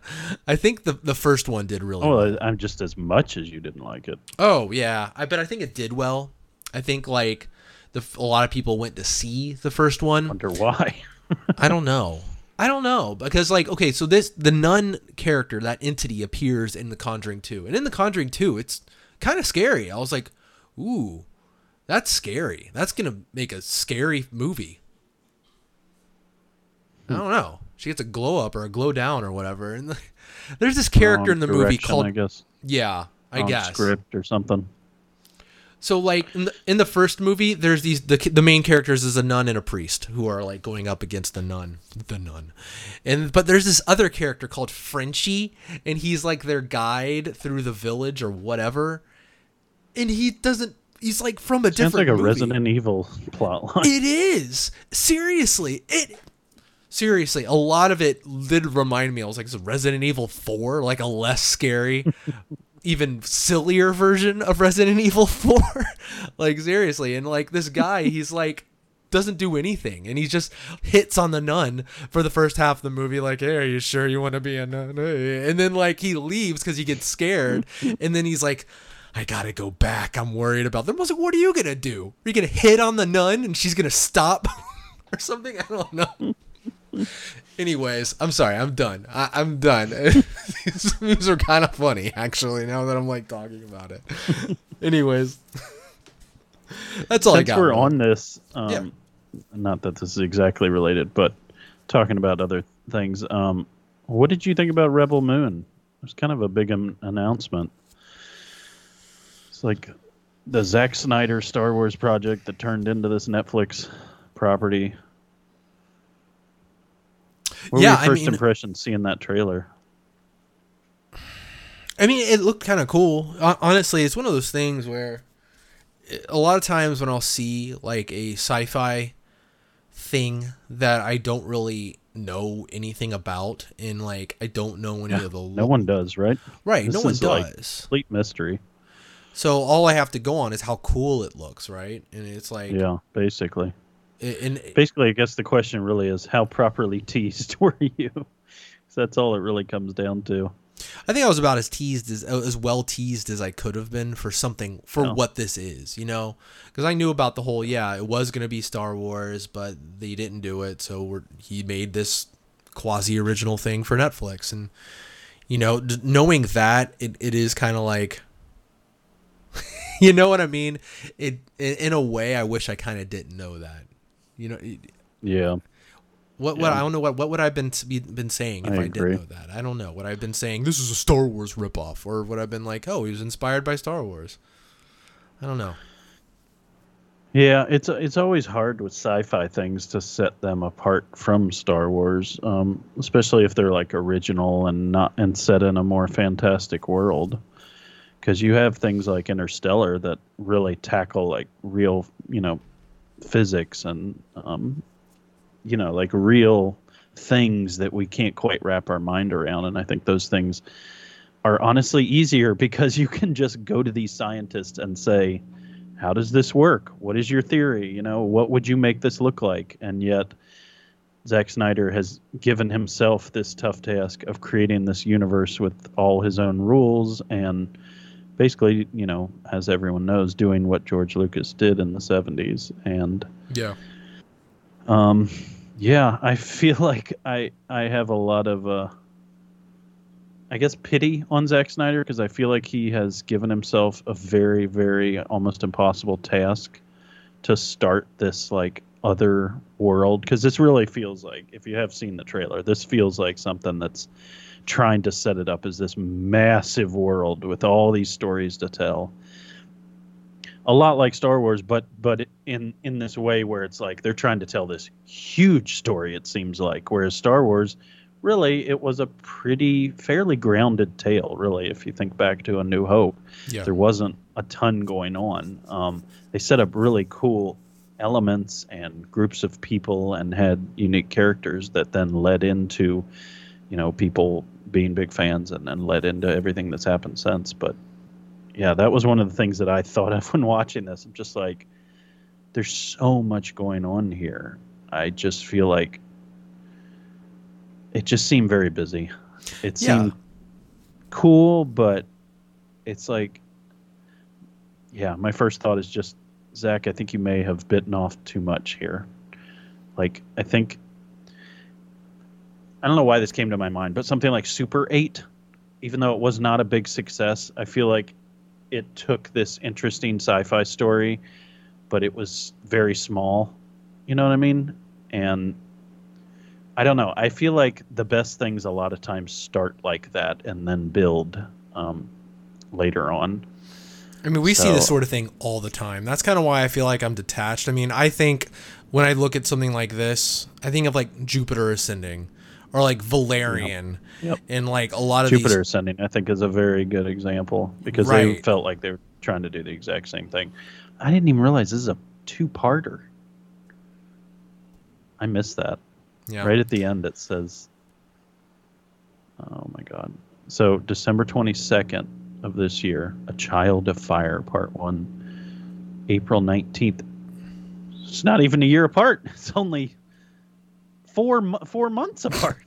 I 0.47 0.55
think 0.55 0.83
the 0.83 0.93
the 0.93 1.15
first 1.15 1.47
one 1.47 1.65
did 1.67 1.83
really. 1.83 2.03
Oh, 2.03 2.17
well. 2.17 2.37
I'm 2.41 2.57
just 2.57 2.81
as 2.81 2.97
much 2.97 3.37
as 3.37 3.49
you 3.49 3.59
didn't 3.59 3.83
like 3.83 4.07
it. 4.07 4.19
Oh 4.37 4.71
yeah, 4.71 5.11
I 5.15 5.25
but 5.25 5.39
I 5.39 5.45
think 5.45 5.61
it 5.61 5.73
did 5.73 5.93
well. 5.93 6.31
I 6.73 6.81
think 6.81 7.07
like 7.07 7.47
the 7.93 8.03
a 8.17 8.23
lot 8.23 8.43
of 8.43 8.51
people 8.51 8.77
went 8.77 8.95
to 8.97 9.03
see 9.03 9.53
the 9.53 9.71
first 9.71 10.03
one. 10.03 10.27
Wonder 10.27 10.49
why? 10.49 11.01
I 11.57 11.67
don't 11.67 11.85
know. 11.85 12.21
I 12.57 12.67
don't 12.67 12.83
know 12.83 13.15
because 13.15 13.51
like 13.51 13.67
okay, 13.67 13.91
so 13.91 14.05
this 14.05 14.29
the 14.29 14.51
nun 14.51 14.97
character 15.15 15.59
that 15.61 15.77
entity 15.81 16.21
appears 16.21 16.75
in 16.75 16.89
The 16.89 16.95
Conjuring 16.95 17.41
2. 17.41 17.67
And 17.67 17.75
in 17.75 17.83
The 17.83 17.91
Conjuring 17.91 18.29
2, 18.29 18.57
it's 18.57 18.81
kind 19.19 19.39
of 19.39 19.45
scary. 19.45 19.91
I 19.91 19.97
was 19.97 20.11
like, 20.11 20.31
"Ooh, 20.79 21.25
that's 21.87 22.11
scary. 22.11 22.71
That's 22.73 22.91
going 22.91 23.11
to 23.11 23.19
make 23.33 23.51
a 23.51 23.61
scary 23.61 24.25
movie." 24.31 24.79
I 27.09 27.13
don't 27.13 27.29
know. 27.31 27.59
She 27.77 27.89
gets 27.89 28.01
a 28.01 28.05
glow 28.05 28.43
up 28.43 28.55
or 28.55 28.63
a 28.63 28.69
glow 28.69 28.91
down 28.91 29.23
or 29.23 29.31
whatever. 29.31 29.75
And 29.75 29.89
the, 29.89 29.97
there's 30.59 30.75
this 30.75 30.89
character 30.89 31.31
in 31.31 31.39
the 31.39 31.47
movie 31.47 31.77
called 31.77 32.05
I 32.07 32.11
guess. 32.11 32.43
Yeah, 32.63 33.05
I 33.31 33.39
Wrong 33.39 33.47
guess. 33.49 33.67
script 33.67 34.15
or 34.15 34.23
something. 34.23 34.67
So 35.79 35.99
like 35.99 36.33
in 36.33 36.45
the, 36.45 36.53
in 36.65 36.77
the 36.77 36.85
first 36.85 37.21
movie, 37.21 37.53
there's 37.53 37.83
these 37.83 38.01
the 38.01 38.17
the 38.17 38.41
main 38.41 38.63
characters 38.63 39.03
is 39.03 39.17
a 39.17 39.21
nun 39.21 39.47
and 39.47 39.55
a 39.55 39.61
priest 39.61 40.05
who 40.05 40.27
are 40.27 40.43
like 40.43 40.63
going 40.63 40.87
up 40.87 41.03
against 41.03 41.35
the 41.35 41.43
nun, 41.43 41.77
the 42.07 42.17
nun, 42.17 42.53
and 43.05 43.31
but 43.31 43.45
there's 43.45 43.65
this 43.65 43.81
other 43.85 44.09
character 44.09 44.47
called 44.47 44.71
Frenchie, 44.71 45.53
and 45.85 45.99
he's 45.99 46.25
like 46.25 46.43
their 46.43 46.61
guide 46.61 47.37
through 47.37 47.61
the 47.61 47.71
village 47.71 48.23
or 48.23 48.31
whatever, 48.31 49.03
and 49.95 50.09
he 50.09 50.31
doesn't. 50.31 50.75
He's 50.99 51.21
like 51.21 51.39
from 51.39 51.65
a 51.65 51.71
different. 51.71 51.77
Sounds 51.77 51.91
different. 51.93 52.07
like 52.07 52.13
a 52.13 52.17
movie. 52.17 52.23
Resident 52.23 52.67
Evil 52.67 53.09
plot 53.31 53.63
line. 53.75 53.85
It 53.85 54.03
is 54.03 54.71
seriously 54.91 55.83
it. 55.89 56.19
Seriously, 56.89 57.43
a 57.43 57.51
lot 57.51 57.91
of 57.91 58.01
it 58.01 58.23
did 58.47 58.67
remind 58.67 59.13
me. 59.13 59.21
I 59.21 59.25
was 59.25 59.37
like, 59.37 59.47
"Is 59.47 59.57
Resident 59.57 60.03
Evil 60.03 60.27
Four 60.27 60.81
like 60.81 60.99
a 60.99 61.05
less 61.05 61.41
scary?" 61.41 62.05
even 62.85 63.21
sillier 63.23 63.91
version 63.91 64.41
of 64.41 64.61
Resident 64.61 64.99
Evil 64.99 65.25
4. 65.25 65.57
like 66.37 66.59
seriously, 66.59 67.15
and 67.15 67.27
like 67.27 67.51
this 67.51 67.69
guy, 67.69 68.03
he's 68.03 68.31
like 68.31 68.65
doesn't 69.11 69.37
do 69.37 69.55
anything 69.55 70.07
and 70.07 70.17
he 70.17 70.27
just 70.27 70.51
hits 70.81 71.17
on 71.17 71.31
the 71.31 71.39
nun 71.39 71.85
for 72.09 72.21
the 72.21 72.29
first 72.29 72.57
half 72.57 72.77
of 72.77 72.81
the 72.81 72.89
movie 72.89 73.21
like 73.21 73.39
hey 73.39 73.55
are 73.55 73.63
you 73.63 73.79
sure 73.79 74.07
you 74.07 74.19
want 74.19 74.33
to 74.33 74.41
be 74.41 74.57
a 74.57 74.65
nun 74.65 74.97
and 74.97 75.57
then 75.57 75.73
like 75.73 76.01
he 76.01 76.15
leaves 76.15 76.61
because 76.61 76.75
he 76.75 76.83
gets 76.83 77.05
scared 77.05 77.65
and 78.01 78.13
then 78.13 78.25
he's 78.25 78.43
like 78.43 78.65
i 79.15 79.23
gotta 79.23 79.51
go 79.51 79.71
back 79.71 80.17
i'm 80.17 80.33
worried 80.33 80.65
about 80.65 80.85
them 80.85 80.95
i 80.97 80.99
was 80.99 81.09
like 81.09 81.19
what 81.19 81.33
are 81.33 81.37
you 81.37 81.53
gonna 81.53 81.73
do 81.75 82.13
are 82.25 82.29
you 82.29 82.33
gonna 82.33 82.47
hit 82.47 82.79
on 82.79 82.95
the 82.97 83.05
nun 83.05 83.43
and 83.43 83.57
she's 83.57 83.73
gonna 83.73 83.89
stop 83.89 84.47
or 85.13 85.19
something 85.19 85.57
i 85.59 85.63
don't 85.69 85.93
know 85.93 86.35
Anyways, 87.57 88.15
I'm 88.19 88.31
sorry. 88.31 88.55
I'm 88.55 88.75
done. 88.75 89.05
I, 89.09 89.29
am 89.41 89.59
done. 89.59 89.89
These 90.65 91.01
movies 91.01 91.29
are 91.29 91.37
kind 91.37 91.63
of 91.63 91.73
funny, 91.73 92.11
actually. 92.13 92.65
Now 92.65 92.83
that 92.85 92.97
I'm 92.97 93.07
like 93.07 93.27
talking 93.29 93.63
about 93.63 93.91
it. 93.91 94.01
Anyways, 94.81 95.37
that's 97.07 97.25
all 97.25 97.35
Since 97.35 97.49
I 97.49 97.53
got. 97.53 97.59
we're 97.59 97.69
man. 97.71 97.79
on 97.79 97.97
this, 97.97 98.41
um, 98.55 98.69
Yeah. 98.69 98.85
not 99.53 99.81
that 99.83 99.95
this 99.95 100.11
is 100.11 100.17
exactly 100.17 100.69
related, 100.69 101.13
but 101.13 101.33
talking 101.87 102.17
about 102.17 102.41
other 102.41 102.63
things. 102.89 103.23
Um, 103.29 103.65
what 104.07 104.29
did 104.29 104.45
you 104.45 104.53
think 104.53 104.69
about 104.69 104.89
Rebel 104.89 105.21
Moon? 105.21 105.65
It 106.01 106.05
was 106.05 106.13
kind 106.13 106.33
of 106.33 106.41
a 106.41 106.49
big 106.49 106.71
um, 106.71 106.97
announcement. 107.01 107.71
It's 109.55 109.63
like 109.63 109.89
the 110.47 110.65
Zack 110.65 110.95
Snyder 110.95 111.39
Star 111.39 111.73
Wars 111.73 111.95
project 111.95 112.45
that 112.45 112.59
turned 112.59 112.89
into 112.89 113.07
this 113.07 113.29
Netflix 113.29 113.89
property. 114.35 114.93
What 117.69 117.81
Yeah, 117.81 117.93
were 117.95 118.01
your 118.01 118.05
first 118.05 118.21
mean- 118.23 118.33
impressions 118.33 118.81
seeing 118.81 119.03
that 119.03 119.21
trailer? 119.21 119.67
I 121.97 122.05
mean, 122.05 122.27
it 122.27 122.41
looked 122.41 122.65
kind 122.65 122.81
of 122.81 122.89
cool. 122.89 123.33
Honestly, 123.39 124.03
it's 124.03 124.17
one 124.17 124.25
of 124.25 124.33
those 124.33 124.51
things 124.51 124.89
where 124.89 125.23
a 126.27 126.37
lot 126.37 126.57
of 126.57 126.61
times 126.61 126.99
when 126.99 127.07
I'll 127.07 127.21
see 127.21 127.75
like 127.81 128.11
a 128.11 128.33
sci-fi 128.33 129.13
thing 129.93 130.47
that 130.69 130.99
I 130.99 131.15
don't 131.15 131.45
really 131.45 131.95
know 132.13 132.67
anything 132.73 133.13
about, 133.13 133.67
and 133.79 134.05
like 134.05 134.35
I 134.41 134.47
don't 134.47 134.79
know 134.79 135.05
any 135.05 135.13
of 135.13 135.31
the 135.31 135.43
No 135.43 135.65
one 135.65 135.85
does, 135.85 136.17
right? 136.17 136.37
right, 136.65 136.91
no 136.91 136.99
one 136.99 137.13
is, 137.13 137.23
like, 137.23 137.55
does. 137.55 137.79
Complete 137.83 138.11
mystery. 138.11 138.59
So 139.37 139.57
all 139.63 139.85
I 139.85 139.93
have 139.93 140.11
to 140.11 140.19
go 140.19 140.37
on 140.37 140.53
is 140.53 140.61
how 140.61 140.77
cool 140.77 141.23
it 141.23 141.35
looks, 141.35 141.69
right? 141.69 142.01
And 142.13 142.25
it's 142.25 142.51
like, 142.51 142.71
Yeah, 142.71 142.97
basically. 143.13 143.73
and 144.21 144.61
Basically, 144.75 145.09
I 145.09 145.11
guess 145.11 145.35
the 145.35 145.43
question 145.43 145.81
really 145.81 146.07
is 146.07 146.25
how 146.25 146.45
properly 146.45 147.01
teased 147.13 147.55
were 147.59 147.75
you? 147.79 148.09
'Cause 148.09 148.95
that's 148.95 149.17
all 149.17 149.35
it 149.35 149.39
really 149.39 149.65
comes 149.65 149.93
down 149.93 150.21
to. 150.23 150.51
I 151.07 151.11
think 151.13 151.25
I 151.25 151.27
was 151.27 151.37
about 151.39 151.57
as 151.57 151.67
teased 151.67 152.09
as 152.09 152.23
uh, 152.23 152.41
as 152.45 152.55
well 152.55 152.81
teased 152.83 153.29
as 153.29 153.41
I 153.41 153.51
could 153.51 153.75
have 153.75 153.91
been 153.91 154.15
for 154.15 154.31
something 154.31 154.81
for 154.85 155.13
what 155.13 155.35
this 155.35 155.57
is, 155.57 155.97
you 155.97 156.05
know, 156.05 156.35
because 156.67 156.85
I 156.85 156.93
knew 156.93 157.09
about 157.09 157.35
the 157.35 157.41
whole 157.41 157.63
yeah 157.63 157.95
it 157.95 158.07
was 158.07 158.31
gonna 158.31 158.47
be 158.47 158.61
Star 158.61 158.95
Wars, 158.95 159.47
but 159.47 159.75
they 159.99 160.15
didn't 160.15 160.39
do 160.41 160.61
it, 160.63 160.81
so 160.81 161.01
we're, 161.03 161.23
he 161.37 161.61
made 161.63 161.91
this 161.93 162.27
quasi 162.73 163.17
original 163.19 163.57
thing 163.57 163.83
for 163.83 163.97
Netflix, 163.97 164.51
and 164.53 164.69
you 165.47 165.57
know, 165.57 165.79
d- 165.79 165.97
knowing 166.03 166.43
that 166.53 166.93
it, 166.99 167.15
it 167.19 167.33
is 167.35 167.53
kind 167.53 167.75
of 167.77 167.83
like, 167.83 168.21
you 170.01 170.13
know 170.13 170.29
what 170.29 170.41
I 170.41 170.47
mean? 170.47 170.79
It 171.17 171.39
in, 171.57 171.75
in 171.75 171.93
a 171.93 172.01
way 172.01 172.35
I 172.35 172.43
wish 172.43 172.69
I 172.69 172.75
kind 172.75 172.99
of 172.99 173.09
didn't 173.09 173.35
know 173.35 173.59
that, 173.59 173.83
you 174.37 174.49
know. 174.49 174.59
Yeah. 175.21 175.57
What 176.37 176.57
what 176.57 176.71
Yeah. 176.71 176.77
I 176.77 176.79
don't 176.79 176.91
know 176.91 176.99
what 176.99 177.17
what 177.17 177.29
would 177.29 177.39
I've 177.39 177.55
been 177.55 177.71
been 177.87 178.29
saying 178.29 178.65
if 178.65 178.73
I 178.73 178.83
I, 178.83 178.87
didn't 178.87 179.11
know 179.11 179.25
that. 179.35 179.49
I 179.49 179.61
don't 179.61 179.77
know. 179.77 179.91
What 179.91 180.05
I've 180.05 180.19
been 180.19 180.33
saying 180.33 180.63
this 180.63 180.79
is 180.79 180.91
a 180.91 180.95
Star 180.95 181.25
Wars 181.25 181.55
ripoff, 181.55 182.05
or 182.05 182.23
what 182.23 182.39
I've 182.39 182.49
been 182.49 182.65
like, 182.65 182.87
oh, 182.87 183.03
he 183.05 183.11
was 183.11 183.21
inspired 183.21 183.63
by 183.63 183.75
Star 183.75 184.03
Wars. 184.03 184.37
I 185.41 185.45
don't 185.45 185.57
know. 185.57 185.75
Yeah, 187.35 187.65
it's 187.67 187.89
it's 187.89 188.15
always 188.15 188.45
hard 188.45 188.79
with 188.79 188.93
sci-fi 188.93 189.49
things 189.49 189.87
to 189.87 189.99
set 189.99 190.39
them 190.39 190.63
apart 190.63 191.05
from 191.17 191.51
Star 191.51 191.89
Wars, 191.89 192.39
um, 192.43 192.81
especially 192.97 193.43
if 193.43 193.55
they're 193.55 193.73
like 193.73 193.93
original 193.93 194.67
and 194.67 194.93
not 194.93 195.11
and 195.17 195.37
set 195.37 195.61
in 195.61 195.75
a 195.75 195.83
more 195.83 196.07
fantastic 196.07 196.87
world. 196.87 197.37
Because 198.25 198.41
you 198.41 198.55
have 198.55 198.77
things 198.77 199.07
like 199.07 199.29
Interstellar 199.29 199.99
that 199.99 200.17
really 200.39 200.75
tackle 200.75 201.29
like 201.29 201.47
real, 201.61 202.07
you 202.27 202.41
know, 202.41 202.59
physics 203.21 203.85
and 203.85 204.19
um, 204.35 204.81
you 205.63 205.77
know, 205.77 205.93
like 205.93 206.09
real 206.11 206.75
things 207.15 207.77
that 207.77 207.93
we 207.93 208.07
can't 208.07 208.33
quite 208.33 208.65
wrap 208.65 208.89
our 208.89 208.99
mind 208.99 209.31
around. 209.31 209.65
And 209.65 209.77
I 209.77 209.83
think 209.83 210.05
those 210.05 210.27
things 210.27 210.63
are 211.43 211.61
honestly 211.61 212.03
easier 212.03 212.55
because 212.65 212.97
you 212.97 213.07
can 213.07 213.35
just 213.35 213.63
go 213.63 213.83
to 213.83 213.91
these 213.91 214.11
scientists 214.11 214.79
and 214.79 214.97
say, 214.97 215.43
how 215.95 216.13
does 216.13 216.31
this 216.31 216.51
work? 216.51 216.93
What 216.97 217.17
is 217.17 217.29
your 217.29 217.43
theory? 217.43 217.91
You 217.91 218.01
know, 218.01 218.23
what 218.23 218.49
would 218.49 218.67
you 218.67 218.75
make 218.75 219.01
this 219.01 219.21
look 219.21 219.43
like? 219.43 219.77
And 219.81 220.01
yet, 220.01 220.33
Zack 221.27 221.51
Snyder 221.51 221.91
has 221.91 222.19
given 222.39 222.71
himself 222.71 223.31
this 223.31 223.53
tough 223.53 223.83
task 223.83 224.23
of 224.23 224.41
creating 224.41 224.85
this 224.85 225.05
universe 225.05 225.59
with 225.59 225.75
all 225.95 226.21
his 226.21 226.39
own 226.39 226.59
rules 226.59 227.21
and 227.29 227.77
basically, 228.37 228.87
you 228.93 229.05
know, 229.05 229.31
as 229.51 229.69
everyone 229.69 230.05
knows, 230.05 230.33
doing 230.33 230.67
what 230.67 230.85
George 230.85 231.15
Lucas 231.15 231.53
did 231.53 231.79
in 231.79 231.93
the 231.93 231.99
70s. 231.99 232.71
And 232.83 233.25
Yeah. 233.53 233.75
um, 234.87 235.29
yeah, 235.77 236.17
I 236.21 236.35
feel 236.35 236.77
like 236.79 237.13
I 237.25 237.51
I 237.69 237.83
have 237.83 238.09
a 238.09 238.15
lot 238.15 238.47
of 238.47 238.67
uh, 238.67 238.89
I 240.51 240.57
guess 240.57 240.75
pity 240.75 241.23
on 241.29 241.47
Zack 241.47 241.69
Snyder 241.69 242.03
because 242.03 242.19
I 242.19 242.27
feel 242.27 242.49
like 242.49 242.65
he 242.65 242.91
has 242.91 243.23
given 243.23 243.49
himself 243.49 244.03
a 244.05 244.13
very 244.13 244.65
very 244.65 245.19
almost 245.19 245.63
impossible 245.63 246.17
task 246.17 246.79
to 247.43 247.57
start 247.57 248.07
this 248.17 248.51
like 248.51 248.81
other 249.03 249.53
world 249.77 250.21
because 250.21 250.41
this 250.41 250.59
really 250.59 250.85
feels 250.85 251.23
like 251.23 251.45
if 251.51 251.67
you 251.67 251.75
have 251.75 251.93
seen 251.93 252.17
the 252.17 252.23
trailer, 252.23 252.63
this 252.63 252.83
feels 252.83 253.19
like 253.19 253.37
something 253.37 253.79
that's 253.79 254.07
trying 254.65 255.03
to 255.03 255.11
set 255.11 255.37
it 255.37 255.47
up 255.49 255.65
as 255.65 255.77
this 255.77 255.95
massive 255.97 256.93
world 256.95 257.43
with 257.43 257.63
all 257.63 257.91
these 257.91 258.09
stories 258.09 258.57
to 258.57 258.69
tell 258.69 259.11
a 260.65 260.73
lot 260.73 260.97
like 260.97 261.13
Star 261.13 261.39
Wars, 261.39 261.61
but 261.61 261.85
but 262.01 262.27
in 262.45 262.73
in 262.83 262.97
this 262.99 263.17
way 263.17 263.43
where 263.43 263.63
it's 263.63 263.79
like 263.79 264.01
they're 264.01 264.13
trying 264.13 264.39
to 264.39 264.45
tell 264.45 264.65
this 264.65 264.89
huge 265.05 265.75
story. 265.75 266.15
It 266.15 266.25
seems 266.25 266.59
like, 266.59 266.89
whereas 266.89 267.13
Star 267.15 267.43
Wars, 267.43 267.77
really, 268.23 268.67
it 268.67 268.81
was 268.81 268.99
a 268.99 269.05
pretty 269.05 269.91
fairly 269.91 270.35
grounded 270.35 270.97
tale. 270.97 271.35
Really, 271.37 271.69
if 271.69 271.85
you 271.85 271.91
think 271.91 272.17
back 272.17 272.43
to 272.43 272.59
A 272.59 272.63
New 272.63 272.85
Hope, 272.87 273.15
Yeah. 273.51 273.63
there 273.63 273.75
wasn't 273.75 274.15
a 274.35 274.41
ton 274.43 274.81
going 274.81 275.15
on. 275.15 275.59
Um, 275.67 276.03
they 276.31 276.39
set 276.39 276.59
up 276.59 276.69
really 276.73 277.05
cool 277.07 277.57
elements 277.99 278.65
and 278.69 279.09
groups 279.11 279.43
of 279.43 279.61
people 279.61 280.15
and 280.15 280.33
had 280.33 280.65
unique 280.75 281.09
characters 281.09 281.69
that 281.69 281.91
then 281.91 282.09
led 282.11 282.43
into, 282.43 283.03
you 283.69 283.77
know, 283.77 283.91
people 283.91 284.43
being 284.71 284.93
big 284.93 285.11
fans 285.13 285.51
and 285.51 285.67
then 285.67 285.85
led 285.85 286.05
into 286.05 286.27
everything 286.27 286.69
that's 286.69 286.85
happened 286.85 287.19
since. 287.19 287.53
But 287.53 287.75
yeah, 288.53 288.73
that 288.73 288.91
was 288.91 289.05
one 289.05 289.19
of 289.19 289.29
the 289.29 289.35
things 289.35 289.57
that 289.59 289.69
I 289.69 289.81
thought 289.83 290.13
of 290.13 290.31
when 290.33 290.45
watching 290.45 290.85
this. 290.85 291.05
I'm 291.05 291.13
just 291.13 291.35
like, 291.35 291.65
there's 292.53 292.71
so 292.71 293.21
much 293.21 293.53
going 293.55 293.85
on 293.85 294.11
here. 294.11 294.57
I 294.91 295.09
just 295.09 295.45
feel 295.45 295.67
like 295.67 295.99
it 297.93 298.05
just 298.05 298.27
seemed 298.27 298.49
very 298.49 298.69
busy. 298.69 299.09
It 299.63 299.81
Yeah. 299.81 299.97
seemed 299.99 300.13
cool, 301.09 301.65
but 301.65 302.05
it's 302.85 303.07
like, 303.09 303.39
yeah, 304.91 305.15
my 305.15 305.31
first 305.31 305.61
thought 305.61 305.77
is 305.77 305.87
just, 305.89 306.15
Zack, 306.55 306.87
I 306.87 306.91
think 306.93 307.13
you 307.13 307.19
may 307.19 307.43
have 307.43 307.67
bitten 307.67 307.93
off 307.93 308.21
too 308.23 308.39
much 308.39 308.75
here. 308.79 309.05
Like, 309.97 310.21
I 310.37 310.43
think, 310.43 310.77
I 312.85 312.87
don't 312.87 312.97
know 312.97 313.03
why 313.03 313.17
this 313.17 313.31
came 313.31 313.49
to 313.49 313.57
my 313.57 313.69
mind, 313.69 313.95
but 313.95 314.05
something 314.05 314.29
like 314.29 314.45
Super 314.45 314.87
8, 314.91 315.23
even 315.81 315.99
though 315.99 316.13
it 316.13 316.19
was 316.19 316.39
not 316.39 316.59
a 316.59 316.63
big 316.63 316.87
success, 316.87 317.51
I 317.57 317.65
feel 317.65 317.87
like 317.87 318.13
it 318.69 318.95
took 318.95 319.33
this 319.33 319.57
interesting 319.63 320.17
sci-fi 320.17 320.61
story, 320.61 321.19
but 321.89 322.03
it 322.03 322.13
was 322.13 322.53
very 322.63 322.93
small. 322.93 323.51
You 324.05 324.13
know 324.13 324.23
what 324.23 324.33
I 324.33 324.35
mean? 324.35 324.75
And 325.09 325.55
I 326.77 326.83
don't 326.83 326.95
know. 326.95 327.11
I 327.17 327.29
feel 327.29 327.53
like 327.53 327.81
the 327.89 328.05
best 328.05 328.37
things 328.37 328.65
a 328.65 328.69
lot 328.71 328.93
of 328.93 329.01
times 329.01 329.31
start 329.31 329.77
like 329.83 330.11
that 330.11 330.45
and 330.45 330.67
then 330.67 330.89
build 330.89 331.43
um, 331.73 332.07
later 332.71 333.11
on. 333.11 333.47
I 334.23 334.29
mean, 334.29 334.43
we 334.43 334.53
see 334.53 334.71
this 334.71 334.85
sort 334.85 335.01
of 335.01 335.09
thing 335.09 335.31
all 335.39 335.59
the 335.59 335.71
time. 335.71 336.05
That's 336.05 336.21
kind 336.21 336.37
of 336.37 336.45
why 336.45 336.63
I 336.63 336.67
feel 336.67 336.85
like 336.85 337.01
I'm 337.01 337.15
detached. 337.15 337.67
I 337.67 337.71
mean, 337.71 337.91
I 337.91 338.09
think 338.09 338.47
when 338.91 339.05
I 339.05 339.13
look 339.13 339.35
at 339.35 339.47
something 339.47 339.73
like 339.73 339.93
this, 339.93 340.45
I 340.61 340.69
think 340.69 340.85
of 340.85 340.93
like 340.93 341.25
Jupiter 341.25 341.71
ascending 341.71 342.27
or 342.75 342.81
like 342.81 343.01
Valerian 343.01 343.97
Yep. 344.21 344.39
and 344.49 344.67
like 344.67 344.91
a 344.91 344.99
lot 344.99 345.23
of 345.25 345.31
Jupiter 345.31 345.49
these. 345.59 345.67
Ascending, 345.69 346.01
I 346.01 346.07
think, 346.07 346.29
is 346.29 346.41
a 346.41 346.47
very 346.47 346.83
good 346.83 347.07
example 347.07 347.73
because 347.83 348.07
they 348.07 348.35
felt 348.41 348.65
like 348.65 348.81
they 348.81 348.91
were 348.91 348.99
trying 349.21 349.43
to 349.43 349.49
do 349.49 349.63
the 349.63 349.69
exact 349.71 350.09
same 350.09 350.27
thing. 350.27 350.51
I 350.99 351.09
didn't 351.09 351.29
even 351.29 351.41
realize 351.41 351.71
this 351.71 351.79
is 351.79 351.87
a 351.87 351.97
two-parter. 352.25 353.01
I 355.19 355.25
missed 355.25 355.55
that. 355.55 355.79
Yeah. 356.27 356.45
Right 356.45 356.59
at 356.59 356.67
the 356.69 356.83
end, 356.83 357.05
it 357.05 357.17
says, 357.17 357.69
"Oh 359.39 359.69
my 359.77 359.83
God!" 359.83 360.11
So 360.47 360.79
December 360.79 361.23
twenty 361.23 361.53
second 361.53 362.07
of 362.43 362.55
this 362.55 362.83
year, 362.83 363.15
"A 363.27 363.33
Child 363.33 363.87
of 363.87 363.97
Fire" 363.97 364.41
Part 364.41 364.73
One, 364.73 366.03
April 366.09 366.41
nineteenth. 366.41 367.03
It's 368.03 368.23
not 368.23 368.41
even 368.41 368.61
a 368.63 368.65
year 368.65 368.83
apart. 368.83 369.21
It's 369.25 369.51
only 369.55 369.95
four 371.13 371.41
four 371.65 371.89
months 371.89 372.25
apart. 372.25 372.64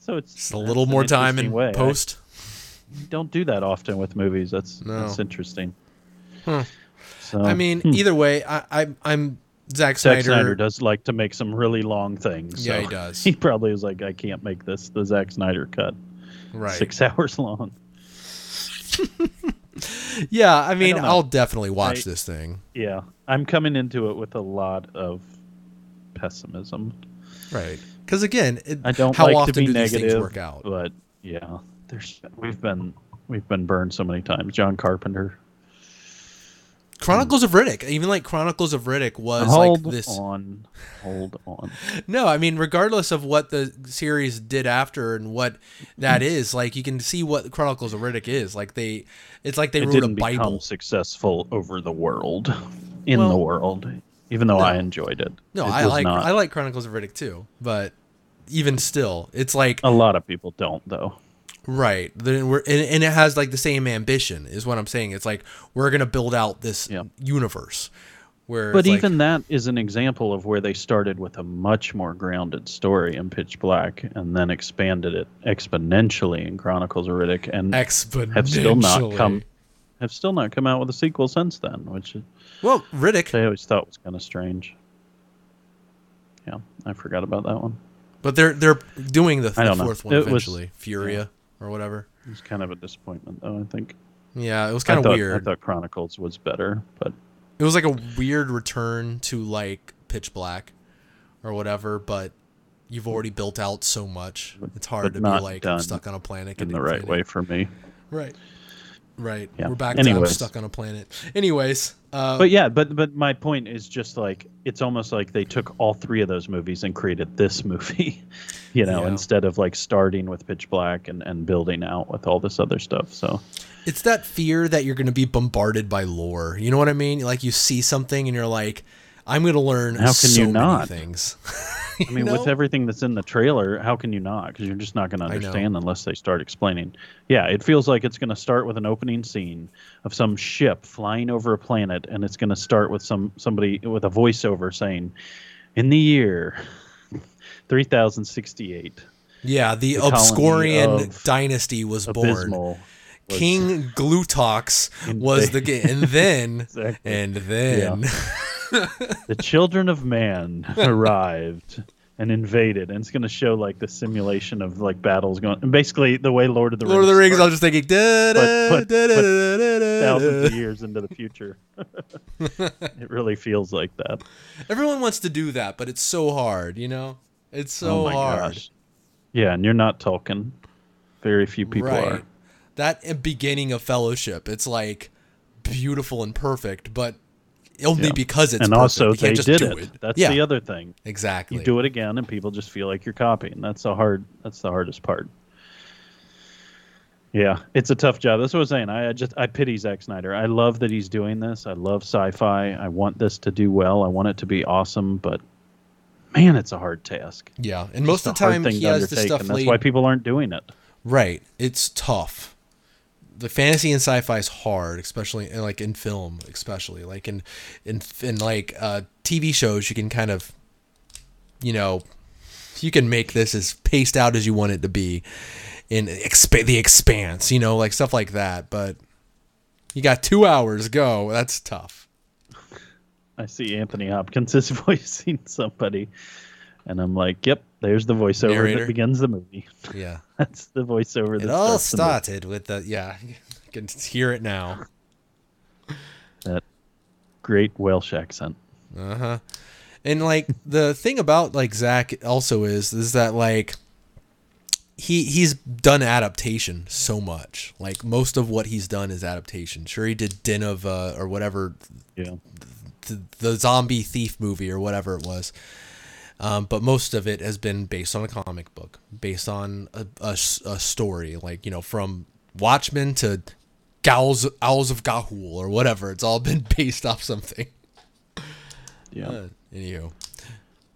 So 0.00 0.16
it's 0.16 0.34
Just 0.34 0.52
a 0.52 0.58
little 0.58 0.86
more 0.86 1.04
time 1.04 1.38
in 1.38 1.52
way. 1.52 1.68
I 1.68 1.72
post. 1.72 2.18
don't 3.08 3.30
do 3.30 3.44
that 3.44 3.62
often 3.62 3.96
with 3.98 4.16
movies. 4.16 4.50
That's 4.50 4.84
No. 4.84 5.00
that's 5.00 5.18
interesting. 5.20 5.74
Huh. 6.44 6.64
So 7.20 7.42
I 7.42 7.54
mean, 7.54 7.80
hmm. 7.82 7.94
either 7.94 8.14
way, 8.14 8.42
I, 8.44 8.64
I 8.70 8.86
I'm 9.04 9.38
Zack 9.76 9.98
Snyder. 9.98 10.22
Zack 10.22 10.24
Snyder. 10.24 10.54
Does 10.56 10.82
like 10.82 11.04
to 11.04 11.12
make 11.12 11.32
some 11.32 11.54
really 11.54 11.82
long 11.82 12.16
things. 12.16 12.66
Yeah, 12.66 12.74
so 12.76 12.80
he 12.80 12.86
does. 12.88 13.24
He 13.24 13.32
probably 13.36 13.70
is 13.70 13.84
like, 13.84 14.02
I 14.02 14.12
can't 14.12 14.42
make 14.42 14.64
this 14.64 14.88
the 14.88 15.04
Zack 15.04 15.30
Snyder 15.30 15.66
cut. 15.66 15.94
Right. 16.52 16.72
Six 16.76 17.00
hours 17.02 17.38
long. 17.38 17.70
Yeah, 20.28 20.54
I 20.54 20.74
mean, 20.74 20.96
don't. 20.96 21.04
I'll 21.04 21.22
definitely 21.22 21.70
watch 21.70 22.00
I- 22.06 22.10
this 22.10 22.24
thing. 22.24 22.60
Yeah, 22.74 23.00
I'm 23.26 23.46
coming 23.46 23.76
into 23.76 24.10
it 24.10 24.16
with 24.16 24.34
a 24.34 24.40
lot 24.40 24.94
of 24.94 25.22
pessimism. 26.14 26.92
Right. 27.50 27.78
Because 28.10 28.24
again, 28.24 28.58
it, 28.66 28.80
I 28.84 28.90
don't 28.90 29.14
how 29.14 29.26
like 29.26 29.36
often 29.36 29.66
do 29.66 29.72
these 29.72 29.92
things 29.92 30.16
work 30.16 30.36
out? 30.36 30.62
but 30.64 30.90
yeah, 31.22 31.58
there's 31.86 32.20
we've 32.36 32.60
been 32.60 32.92
we've 33.28 33.46
been 33.46 33.66
burned 33.66 33.94
so 33.94 34.02
many 34.02 34.20
times. 34.20 34.52
John 34.52 34.76
Carter. 34.76 35.38
Chronicles 36.98 37.44
of 37.44 37.52
Riddick, 37.52 37.88
even 37.88 38.08
like 38.08 38.24
Chronicles 38.24 38.72
of 38.72 38.82
Riddick 38.82 39.16
was 39.16 39.46
hold 39.46 39.84
like 39.84 39.94
this. 39.94 40.06
Hold 40.06 40.20
on, 40.20 40.66
hold 41.04 41.40
on. 41.46 41.70
No, 42.08 42.26
I 42.26 42.36
mean, 42.36 42.56
regardless 42.56 43.12
of 43.12 43.24
what 43.24 43.50
the 43.50 43.72
series 43.86 44.40
did 44.40 44.66
after 44.66 45.14
and 45.14 45.30
what 45.30 45.58
that 45.96 46.20
hmm. 46.20 46.26
is, 46.26 46.52
like 46.52 46.74
you 46.74 46.82
can 46.82 46.98
see 46.98 47.22
what 47.22 47.52
Chronicles 47.52 47.94
of 47.94 48.00
Riddick 48.00 48.26
is. 48.26 48.56
Like 48.56 48.74
they, 48.74 49.04
it's 49.44 49.56
like 49.56 49.70
they 49.70 49.82
It 49.82 49.86
wrote 49.86 50.02
a 50.02 50.08
Bible. 50.08 50.58
successful 50.58 51.46
over 51.52 51.80
the 51.80 51.92
world, 51.92 52.52
in 53.06 53.20
Well, 53.20 53.28
the 53.28 53.36
world. 53.36 53.88
Even 54.30 54.48
though 54.48 54.58
no. 54.58 54.64
I 54.64 54.78
enjoyed 54.78 55.20
it. 55.20 55.32
No, 55.54 55.66
It 55.66 55.70
I 55.70 55.84
like 55.84 56.04
not. 56.04 56.24
I 56.24 56.32
like 56.32 56.50
Chronicles 56.50 56.86
of 56.86 56.92
Riddick 56.92 57.14
too, 57.14 57.46
but 57.60 57.92
even 58.50 58.78
still, 58.78 59.28
it's 59.32 59.54
like 59.54 59.80
A 59.82 59.90
lot 59.90 60.16
of 60.16 60.26
people 60.26 60.52
don't 60.56 60.82
though. 60.88 61.14
right. 61.66 62.12
Then 62.16 62.48
we're 62.48 62.62
and, 62.66 62.80
and 62.86 63.04
it 63.04 63.12
has 63.12 63.36
like 63.36 63.50
the 63.50 63.56
same 63.56 63.86
ambition, 63.86 64.46
is 64.46 64.66
what 64.66 64.78
I'm 64.78 64.86
saying. 64.86 65.12
It's 65.12 65.26
like 65.26 65.44
we're 65.74 65.90
gonna 65.90 66.06
build 66.06 66.34
out 66.34 66.60
this 66.60 66.88
Yeah. 66.90 67.04
universe. 67.22 67.90
Where 68.46 68.72
But 68.72 68.80
it's 68.80 68.88
like- 68.88 68.98
even 68.98 69.18
that 69.18 69.42
is 69.48 69.68
an 69.68 69.78
example 69.78 70.32
of 70.32 70.44
where 70.44 70.60
they 70.60 70.74
started 70.74 71.20
with 71.20 71.38
a 71.38 71.44
much 71.44 71.94
more 71.94 72.14
grounded 72.14 72.68
story 72.68 73.14
in 73.14 73.30
Pitch 73.30 73.60
Black 73.60 74.02
and 74.16 74.34
then 74.36 74.50
expanded 74.50 75.14
it 75.14 75.28
exponentially 75.46 76.44
in 76.44 76.56
Chronicles 76.58 77.06
of 77.06 77.14
Riddick 77.14 77.48
and 77.52 77.72
exponentially 77.72 78.34
have 78.34 78.48
still 78.48 78.74
not 78.74 79.12
come 79.14 79.42
have 80.00 80.10
still 80.10 80.32
not 80.32 80.50
come 80.50 80.66
out 80.66 80.80
with 80.80 80.90
a 80.90 80.92
sequel 80.94 81.28
since 81.28 81.58
then, 81.58 81.84
which 81.84 82.16
Well, 82.62 82.84
Riddick, 82.92 83.38
I 83.38 83.44
always 83.44 83.64
thought 83.66 83.86
was 83.86 83.98
kind 83.98 84.16
of 84.16 84.22
strange. 84.22 84.74
Yeah, 86.46 86.54
I 86.86 86.92
forgot 86.94 87.22
about 87.22 87.44
that 87.44 87.62
one. 87.62 87.76
But 88.22 88.36
they're 88.36 88.52
they're 88.52 88.78
doing 89.10 89.40
the, 89.42 89.48
I 89.48 89.50
the 89.52 89.62
don't 89.64 89.78
know. 89.78 89.84
fourth 89.84 90.04
one 90.04 90.14
It 90.14 90.18
was- 90.18 90.26
eventually, 90.28 90.70
Furya 90.76 91.30
or 91.60 91.70
whatever. 91.70 92.06
It 92.26 92.30
was 92.30 92.40
kind 92.42 92.62
of 92.62 92.70
a 92.70 92.74
disappointment 92.76 93.40
though, 93.40 93.58
I 93.60 93.64
think. 93.64 93.94
Yeah, 94.34 94.68
it 94.68 94.72
was 94.74 94.84
I 94.84 94.88
kind 94.88 94.98
of 94.98 95.04
thought, 95.04 95.16
weird. 95.16 95.42
I 95.42 95.44
thought 95.44 95.60
Chronicles 95.60 96.18
was 96.18 96.36
better, 96.38 96.82
but 96.98 97.12
it 97.58 97.64
was 97.64 97.74
like 97.74 97.84
a 97.84 97.96
weird 98.18 98.50
return 98.50 99.18
to 99.20 99.42
like 99.42 99.94
Pitch 100.08 100.32
Black 100.34 100.72
or 101.42 101.52
whatever, 101.54 101.98
but 101.98 102.32
you've 102.88 103.08
already 103.08 103.30
built 103.30 103.58
out 103.58 103.82
so 103.84 104.06
much. 104.06 104.58
It's 104.76 104.86
hard 104.86 105.14
to 105.14 105.20
be 105.20 105.28
like 105.28 105.64
stuck 105.80 106.06
on 106.06 106.14
a 106.14 106.20
planet 106.20 106.60
in 106.60 106.68
the 106.68 106.80
right 106.80 106.96
infinite. 106.96 107.10
way 107.10 107.22
for 107.22 107.42
me. 107.42 107.68
Right. 108.10 108.34
Right. 109.20 109.50
Yeah. 109.58 109.68
We're 109.68 109.74
back 109.74 109.96
to 109.96 110.00
I'm 110.02 110.08
Anyways. 110.08 110.30
stuck 110.32 110.56
on 110.56 110.64
a 110.64 110.68
planet. 110.68 111.06
Anyways, 111.34 111.94
uh, 112.12 112.38
But 112.38 112.50
yeah, 112.50 112.68
but 112.68 112.96
but 112.96 113.14
my 113.14 113.32
point 113.34 113.68
is 113.68 113.88
just 113.88 114.16
like 114.16 114.46
it's 114.64 114.80
almost 114.82 115.12
like 115.12 115.32
they 115.32 115.44
took 115.44 115.74
all 115.78 115.94
three 115.94 116.20
of 116.22 116.28
those 116.28 116.48
movies 116.48 116.82
and 116.84 116.94
created 116.94 117.36
this 117.36 117.64
movie, 117.72 118.22
you 118.72 118.86
know, 118.86 119.02
Yeah. 119.02 119.08
instead 119.08 119.44
of 119.44 119.58
like 119.58 119.74
starting 119.76 120.26
with 120.26 120.46
Pitch 120.46 120.70
Black 120.70 121.06
and 121.08 121.22
and 121.22 121.44
building 121.46 121.84
out 121.84 122.10
with 122.10 122.26
all 122.26 122.40
this 122.40 122.58
other 122.58 122.78
stuff. 122.78 123.12
So 123.12 123.40
it's 123.86 124.02
that 124.02 124.24
fear 124.26 124.68
that 124.68 124.84
you're 124.84 124.94
going 124.94 125.06
to 125.06 125.12
be 125.12 125.24
bombarded 125.24 125.88
by 125.88 126.04
lore. 126.04 126.56
You 126.60 126.70
know 126.70 126.78
what 126.78 126.88
I 126.88 126.92
mean? 126.94 127.20
Like 127.20 127.42
you 127.42 127.50
see 127.50 127.80
something 127.82 128.26
and 128.28 128.34
you're 128.34 128.46
like, 128.46 128.84
I'm 129.26 129.42
going 129.42 129.54
to 129.54 129.60
learn 129.60 129.94
How 129.96 130.06
can 130.06 130.12
so 130.14 130.40
you 130.40 130.46
many 130.48 130.52
not? 130.66 130.88
things. 130.88 131.36
I 132.08 132.10
mean, 132.10 132.26
with 132.30 132.48
everything 132.48 132.86
that's 132.86 133.02
in 133.02 133.14
the 133.14 133.22
trailer, 133.22 133.78
how 133.78 133.96
can 133.96 134.12
you 134.12 134.20
not? 134.20 134.48
Because 134.48 134.66
you're 134.66 134.76
just 134.76 134.94
not 134.94 135.10
going 135.10 135.20
to 135.20 135.26
understand 135.26 135.76
unless 135.76 136.04
they 136.04 136.14
start 136.14 136.40
explaining. 136.40 136.94
Yeah, 137.28 137.46
it 137.46 137.62
feels 137.62 137.86
like 137.88 138.04
it's 138.04 138.18
going 138.18 138.30
to 138.30 138.36
start 138.36 138.66
with 138.66 138.76
an 138.76 138.86
opening 138.86 139.22
scene 139.24 139.68
of 140.04 140.14
some 140.14 140.36
ship 140.36 140.84
flying 140.86 141.30
over 141.30 141.52
a 141.52 141.58
planet, 141.58 142.06
and 142.10 142.24
it's 142.24 142.36
going 142.36 142.50
to 142.50 142.56
start 142.56 142.90
with 142.90 143.02
some 143.02 143.32
somebody 143.36 143.78
with 143.80 144.04
a 144.04 144.10
voiceover 144.10 144.74
saying, 144.74 145.12
"In 145.76 145.90
the 145.90 145.98
year 145.98 146.56
3068, 147.68 148.94
yeah, 149.42 149.74
the, 149.74 149.94
the 149.94 150.00
Obscurian 150.00 151.22
dynasty 151.24 151.84
was 151.84 152.06
born. 152.06 152.28
abysmal." 152.30 152.68
was- 152.70 152.78
King 153.38 153.82
Glutox 153.94 154.90
was 155.14 155.50
the 155.50 155.60
ga- 155.60 155.82
and 155.82 156.02
then 156.02 156.60
Exactly. 156.72 157.12
and 157.12 157.36
then 157.36 158.04
the 158.70 159.36
children 159.40 159.88
of 159.88 160.04
man 160.04 160.64
arrived 160.78 161.82
and 162.18 162.30
invaded, 162.30 162.90
and 162.90 162.98
it's 162.98 163.10
going 163.10 163.22
to 163.22 163.28
show 163.28 163.54
like 163.54 163.78
the 163.78 163.88
simulation 163.88 164.60
of 164.60 164.80
like 164.80 165.00
battles 165.00 165.40
going. 165.40 165.58
And 165.62 165.72
basically, 165.72 166.18
the 166.18 166.30
way 166.30 166.48
Lord 166.48 166.72
of 166.74 166.78
the 166.78 166.86
Lord 166.86 167.02
of 167.02 167.08
the 167.08 167.14
Rings. 167.14 167.40
I 167.40 167.44
was 167.44 167.52
just 167.52 167.62
thinking, 167.62 167.82
da, 167.82 168.34
da, 168.34 168.68
but- 168.68 168.88
da, 168.88 169.06
da, 169.06 169.14
but 169.16 169.22
da, 169.22 169.56
da, 169.56 169.78
da, 169.78 170.00
thousands 170.00 170.44
of 170.46 170.52
years 170.52 170.82
into 170.82 171.00
the 171.00 171.08
future. 171.14 171.56
it 172.38 173.10
really 173.10 173.36
feels 173.36 173.72
like 173.72 173.96
that. 173.96 174.22
Everyone 174.68 175.00
wants 175.00 175.18
to 175.20 175.30
do 175.30 175.50
that, 175.52 175.78
but 175.78 175.88
it's 175.88 176.02
so 176.02 176.32
hard. 176.32 176.76
You 176.76 176.88
know, 176.88 177.18
it's 177.52 177.72
so 177.72 178.00
oh 178.00 178.04
my 178.04 178.12
hard. 178.12 178.52
gosh. 178.54 178.70
Yeah, 179.32 179.54
and 179.54 179.64
you're 179.64 179.74
not 179.74 179.98
Tolkien. 180.00 180.50
Very 181.22 181.46
few 181.46 181.66
people 181.66 181.90
are. 181.90 182.22
That 182.76 183.22
beginning 183.22 183.72
of 183.72 183.82
Fellowship, 183.82 184.48
it's 184.48 184.66
like 184.66 185.10
beautiful 185.62 186.22
and 186.22 186.34
perfect, 186.34 186.94
but 186.94 187.14
only 187.84 188.04
Yeah. 188.08 188.12
because 188.14 188.54
it's 188.54 188.62
and 188.64 188.70
perfect. 188.72 188.80
also 188.80 189.12
they 189.14 189.32
just 189.32 189.46
did 189.46 189.58
do 189.58 189.72
it. 189.78 189.84
it. 189.84 189.90
That's 190.00 190.18
yeah, 190.18 190.30
the 190.30 190.40
other 190.40 190.60
thing. 190.60 190.94
exactly. 191.04 191.58
You 191.58 191.64
do 191.64 191.78
it 191.78 191.84
again, 191.84 192.18
and 192.18 192.26
people 192.26 192.50
just 192.50 192.70
feel 192.70 192.86
like 192.86 193.04
you're 193.04 193.12
copying. 193.12 193.60
That's 193.60 193.82
the 193.82 193.94
hard. 193.94 194.24
That's 194.42 194.60
the 194.60 194.70
hardest 194.70 195.02
part. 195.02 195.28
Yeah, 197.32 197.60
it's 197.74 197.90
a 197.90 197.94
tough 197.94 198.18
job. 198.18 198.40
That's 198.40 198.52
what 198.52 198.58
I 198.58 198.60
was 198.60 198.68
saying. 198.70 198.88
I 198.88 199.10
I 199.10 199.12
just 199.12 199.32
I 199.36 199.46
pity 199.46 199.76
Zack 199.76 200.02
Snyder. 200.02 200.34
I 200.34 200.46
love 200.46 200.80
that 200.80 200.90
he's 200.90 201.08
doing 201.08 201.38
this. 201.38 201.66
I 201.66 201.74
love 201.74 202.02
sci-fi. 202.02 202.72
I 202.72 202.88
want 202.88 203.18
this 203.18 203.38
to 203.38 203.52
do 203.52 203.70
well. 203.70 204.02
I 204.02 204.08
want 204.08 204.26
it 204.28 204.36
to 204.38 204.46
be 204.46 204.64
awesome, 204.64 205.18
but 205.18 205.40
man, 206.34 206.56
it's 206.56 206.72
a 206.72 206.78
hard 206.78 207.04
task. 207.04 207.50
Yeah, 207.58 207.86
and 207.94 208.04
most 208.04 208.26
of 208.26 208.34
the 208.34 208.38
time 208.38 208.64
he 208.64 208.82
has 208.82 209.08
the 209.10 209.16
stuff 209.16 209.40
and 209.42 209.48
that's 209.48 209.56
laid 209.58 209.66
why 209.68 209.76
people 209.76 210.04
aren't 210.04 210.24
doing 210.24 210.52
it. 210.52 210.64
right. 211.04 211.40
It's 211.58 211.90
tough. 211.90 212.56
The 213.40 213.48
fantasy 213.48 213.90
and 213.90 214.00
sci-fi 214.00 214.38
is 214.38 214.48
hard, 214.48 215.00
especially 215.00 215.50
like 215.52 215.80
in 215.80 215.94
film, 215.94 216.38
especially 216.52 217.04
like 217.04 217.26
in 217.26 217.42
in 217.84 218.02
in 218.22 218.36
like 218.36 218.74
uh, 218.78 219.02
TV 219.24 219.54
shows. 219.54 219.90
You 219.90 219.96
can 219.96 220.08
kind 220.08 220.30
of, 220.30 220.52
you 221.62 221.72
know, 221.72 222.02
you 222.80 222.90
can 222.90 223.08
make 223.08 223.32
this 223.32 223.54
as 223.54 223.74
paced 223.74 224.16
out 224.16 224.36
as 224.36 224.46
you 224.46 224.54
want 224.54 224.72
it 224.72 224.82
to 224.82 224.88
be 224.88 225.22
in 225.88 226.06
exp- 226.06 226.66
the 226.66 226.78
expanse, 226.78 227.50
you 227.50 227.58
know, 227.58 227.76
like 227.76 227.92
stuff 227.92 228.12
like 228.12 228.32
that. 228.32 228.68
But 228.70 228.96
you 229.94 230.02
got 230.02 230.22
two 230.22 230.46
hours, 230.46 230.88
go. 230.88 231.30
That's 231.30 231.60
tough. 231.60 232.08
I 233.38 233.46
see 233.46 233.76
Anthony 233.76 234.08
Hopkins 234.08 234.54
is 234.54 234.68
voicing 234.70 235.38
somebody, 235.46 236.08
and 236.84 237.00
I'm 237.00 237.14
like, 237.14 237.46
"Yep, 237.46 237.62
there's 237.80 238.06
the 238.06 238.14
voiceover 238.14 238.50
Narrator. 238.54 238.80
that 238.80 238.86
begins 238.88 239.18
the 239.18 239.28
movie. 239.28 239.66
Yeah. 239.94 240.18
That's 240.38 240.66
the 240.66 240.84
voiceover 240.84 241.38
that 241.38 241.44
It 241.44 241.50
all 241.50 241.78
starts 241.78 241.90
the 241.90 241.96
started 241.96 242.44
with 242.44 242.66
the 242.66 242.82
yeah. 242.86 243.16
You 243.22 243.72
can 243.72 243.86
hear 243.86 244.32
it 244.32 244.42
now. 244.42 244.86
that 246.44 246.64
great 247.42 247.70
Welsh 247.78 248.12
accent. 248.12 248.56
Uh 248.98 249.14
huh. 249.14 249.38
And 250.04 250.24
like 250.24 250.48
the 250.66 250.92
thing 251.02 251.18
about 251.18 251.54
like 251.54 251.72
Zack 251.74 252.14
also 252.24 252.64
is 252.64 252.92
is 252.92 253.12
that 253.12 253.32
like 253.34 253.74
he 254.96 255.22
he's 255.24 255.54
done 255.54 256.02
adaptation 256.02 256.84
so 256.88 257.20
much. 257.20 257.72
Like 257.78 258.02
most 258.02 258.36
of 258.36 258.50
what 258.50 258.66
he's 258.66 258.88
done 258.88 259.10
is 259.12 259.22
adaptation. 259.22 259.84
Sure, 259.86 260.06
he 260.06 260.14
did 260.14 260.42
Den 260.42 260.62
of 260.62 260.84
uh, 260.84 261.14
or 261.16 261.28
whatever 261.28 261.76
Yeah, 262.16 262.36
the, 263.02 263.20
the 263.38 263.56
zombie 263.56 264.02
thief 264.02 264.38
movie 264.40 264.70
or 264.70 264.80
whatever 264.80 265.14
it 265.16 265.24
was. 265.24 265.52
Um, 266.40 266.64
but 266.64 266.82
most 266.82 267.12
of 267.12 267.26
it 267.28 267.40
has 267.40 267.58
been 267.58 267.84
based 267.84 268.16
on 268.16 268.24
a 268.24 268.28
comic 268.28 268.74
book, 268.74 268.98
based 269.20 269.48
on 269.48 269.88
a 269.92 270.06
a 270.22 270.36
story, 270.78 271.36
like 271.36 271.66
you 271.66 271.70
know, 271.70 271.82
from 271.82 272.24
Watchmen 272.58 273.14
to 273.16 273.42
Gowls, 274.02 274.48
Owls 274.62 274.90
of 274.90 275.02
Ga'Hoole 275.02 275.52
or 275.52 275.68
whatever. 275.68 276.10
It's 276.10 276.24
all 276.24 276.40
been 276.50 276.66
based 276.76 277.04
off 277.04 277.22
something. 277.22 277.66
yeah. 279.12 279.28
Uh, 279.28 279.48
anywho, 279.74 280.12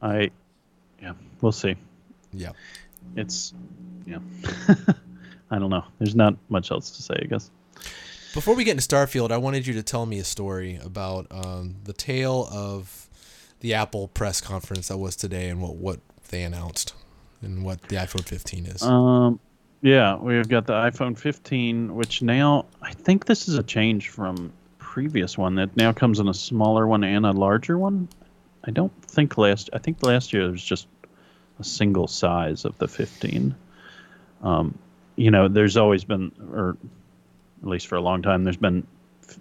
I, 0.01 0.31
yeah, 1.03 1.13
we'll 1.41 1.53
see. 1.53 1.77
yeah. 2.33 2.53
It's, 3.17 3.53
yeah. 4.07 4.19
I 5.51 5.59
don't 5.59 5.71
know. 5.71 5.85
There's 5.99 6.15
not 6.15 6.37
much 6.49 6.71
else 6.71 6.91
to 6.93 7.03
say, 7.03 7.15
I 7.21 7.27
guess. 7.27 7.51
Before 8.33 8.55
we 8.57 8.65
get 8.65 8.73
into 8.73 8.83
Starfield, 8.83 9.31
I 9.31 9.37
wanted 9.37 9.67
you 9.67 9.75
to 9.75 9.83
tell 9.83 10.07
me 10.07 10.19
a 10.19 10.25
story 10.25 10.81
about 10.83 11.27
um, 11.31 11.77
the 11.85 11.93
tale 11.93 12.49
of 12.51 13.09
the 13.65 13.73
Apple 13.73 14.09
press 14.09 14.43
conference 14.43 14.89
that 14.89 14.99
was 14.99 15.17
today 15.17 15.49
and 15.49 15.59
what, 15.59 15.77
what 15.77 15.99
they 16.29 16.43
announced 16.43 16.93
and 17.41 17.65
what 17.65 17.81
the 17.85 17.97
iPhone 17.97 18.23
15 18.23 18.67
is. 18.67 18.83
Um, 18.83 19.41
yeah, 19.81 20.17
we've 20.17 20.47
got 20.47 20.67
the 20.67 20.75
iPhone 20.75 21.17
15, 21.17 21.95
which 21.95 22.21
now 22.21 22.67
I 22.83 22.93
think 22.93 23.25
this 23.25 23.49
is 23.49 23.57
a 23.57 23.63
change 23.63 24.11
from 24.11 24.53
previous 24.77 25.39
one 25.39 25.55
that 25.55 25.75
now 25.79 25.95
comes 25.95 26.21
in 26.21 26.29
a 26.29 26.35
smaller 26.35 26.87
one 26.87 27.05
and 27.05 27.25
a 27.25 27.33
larger 27.33 27.79
one. 27.79 28.07
I 28.65 28.71
don't 28.71 28.93
think 29.03 29.39
last. 29.39 29.71
I 29.73 29.79
think 29.79 30.03
last 30.03 30.35
year 30.35 30.43
it 30.43 30.51
was 30.51 30.63
just 30.63 30.87
a 31.59 31.65
single 31.65 32.07
size 32.07 32.67
of 32.67 32.77
the 32.77 32.87
15. 32.87 33.55
Um, 34.43 34.79
you 35.17 35.31
know, 35.31 35.49
there's 35.49 35.79
always 35.79 36.05
been, 36.05 36.33
or 36.53 36.77
at 37.63 37.69
least 37.69 37.87
for 37.87 37.97
a 37.97 38.03
long 38.03 38.21
time, 38.21 38.45
there's 38.45 38.59
been 38.59 38.87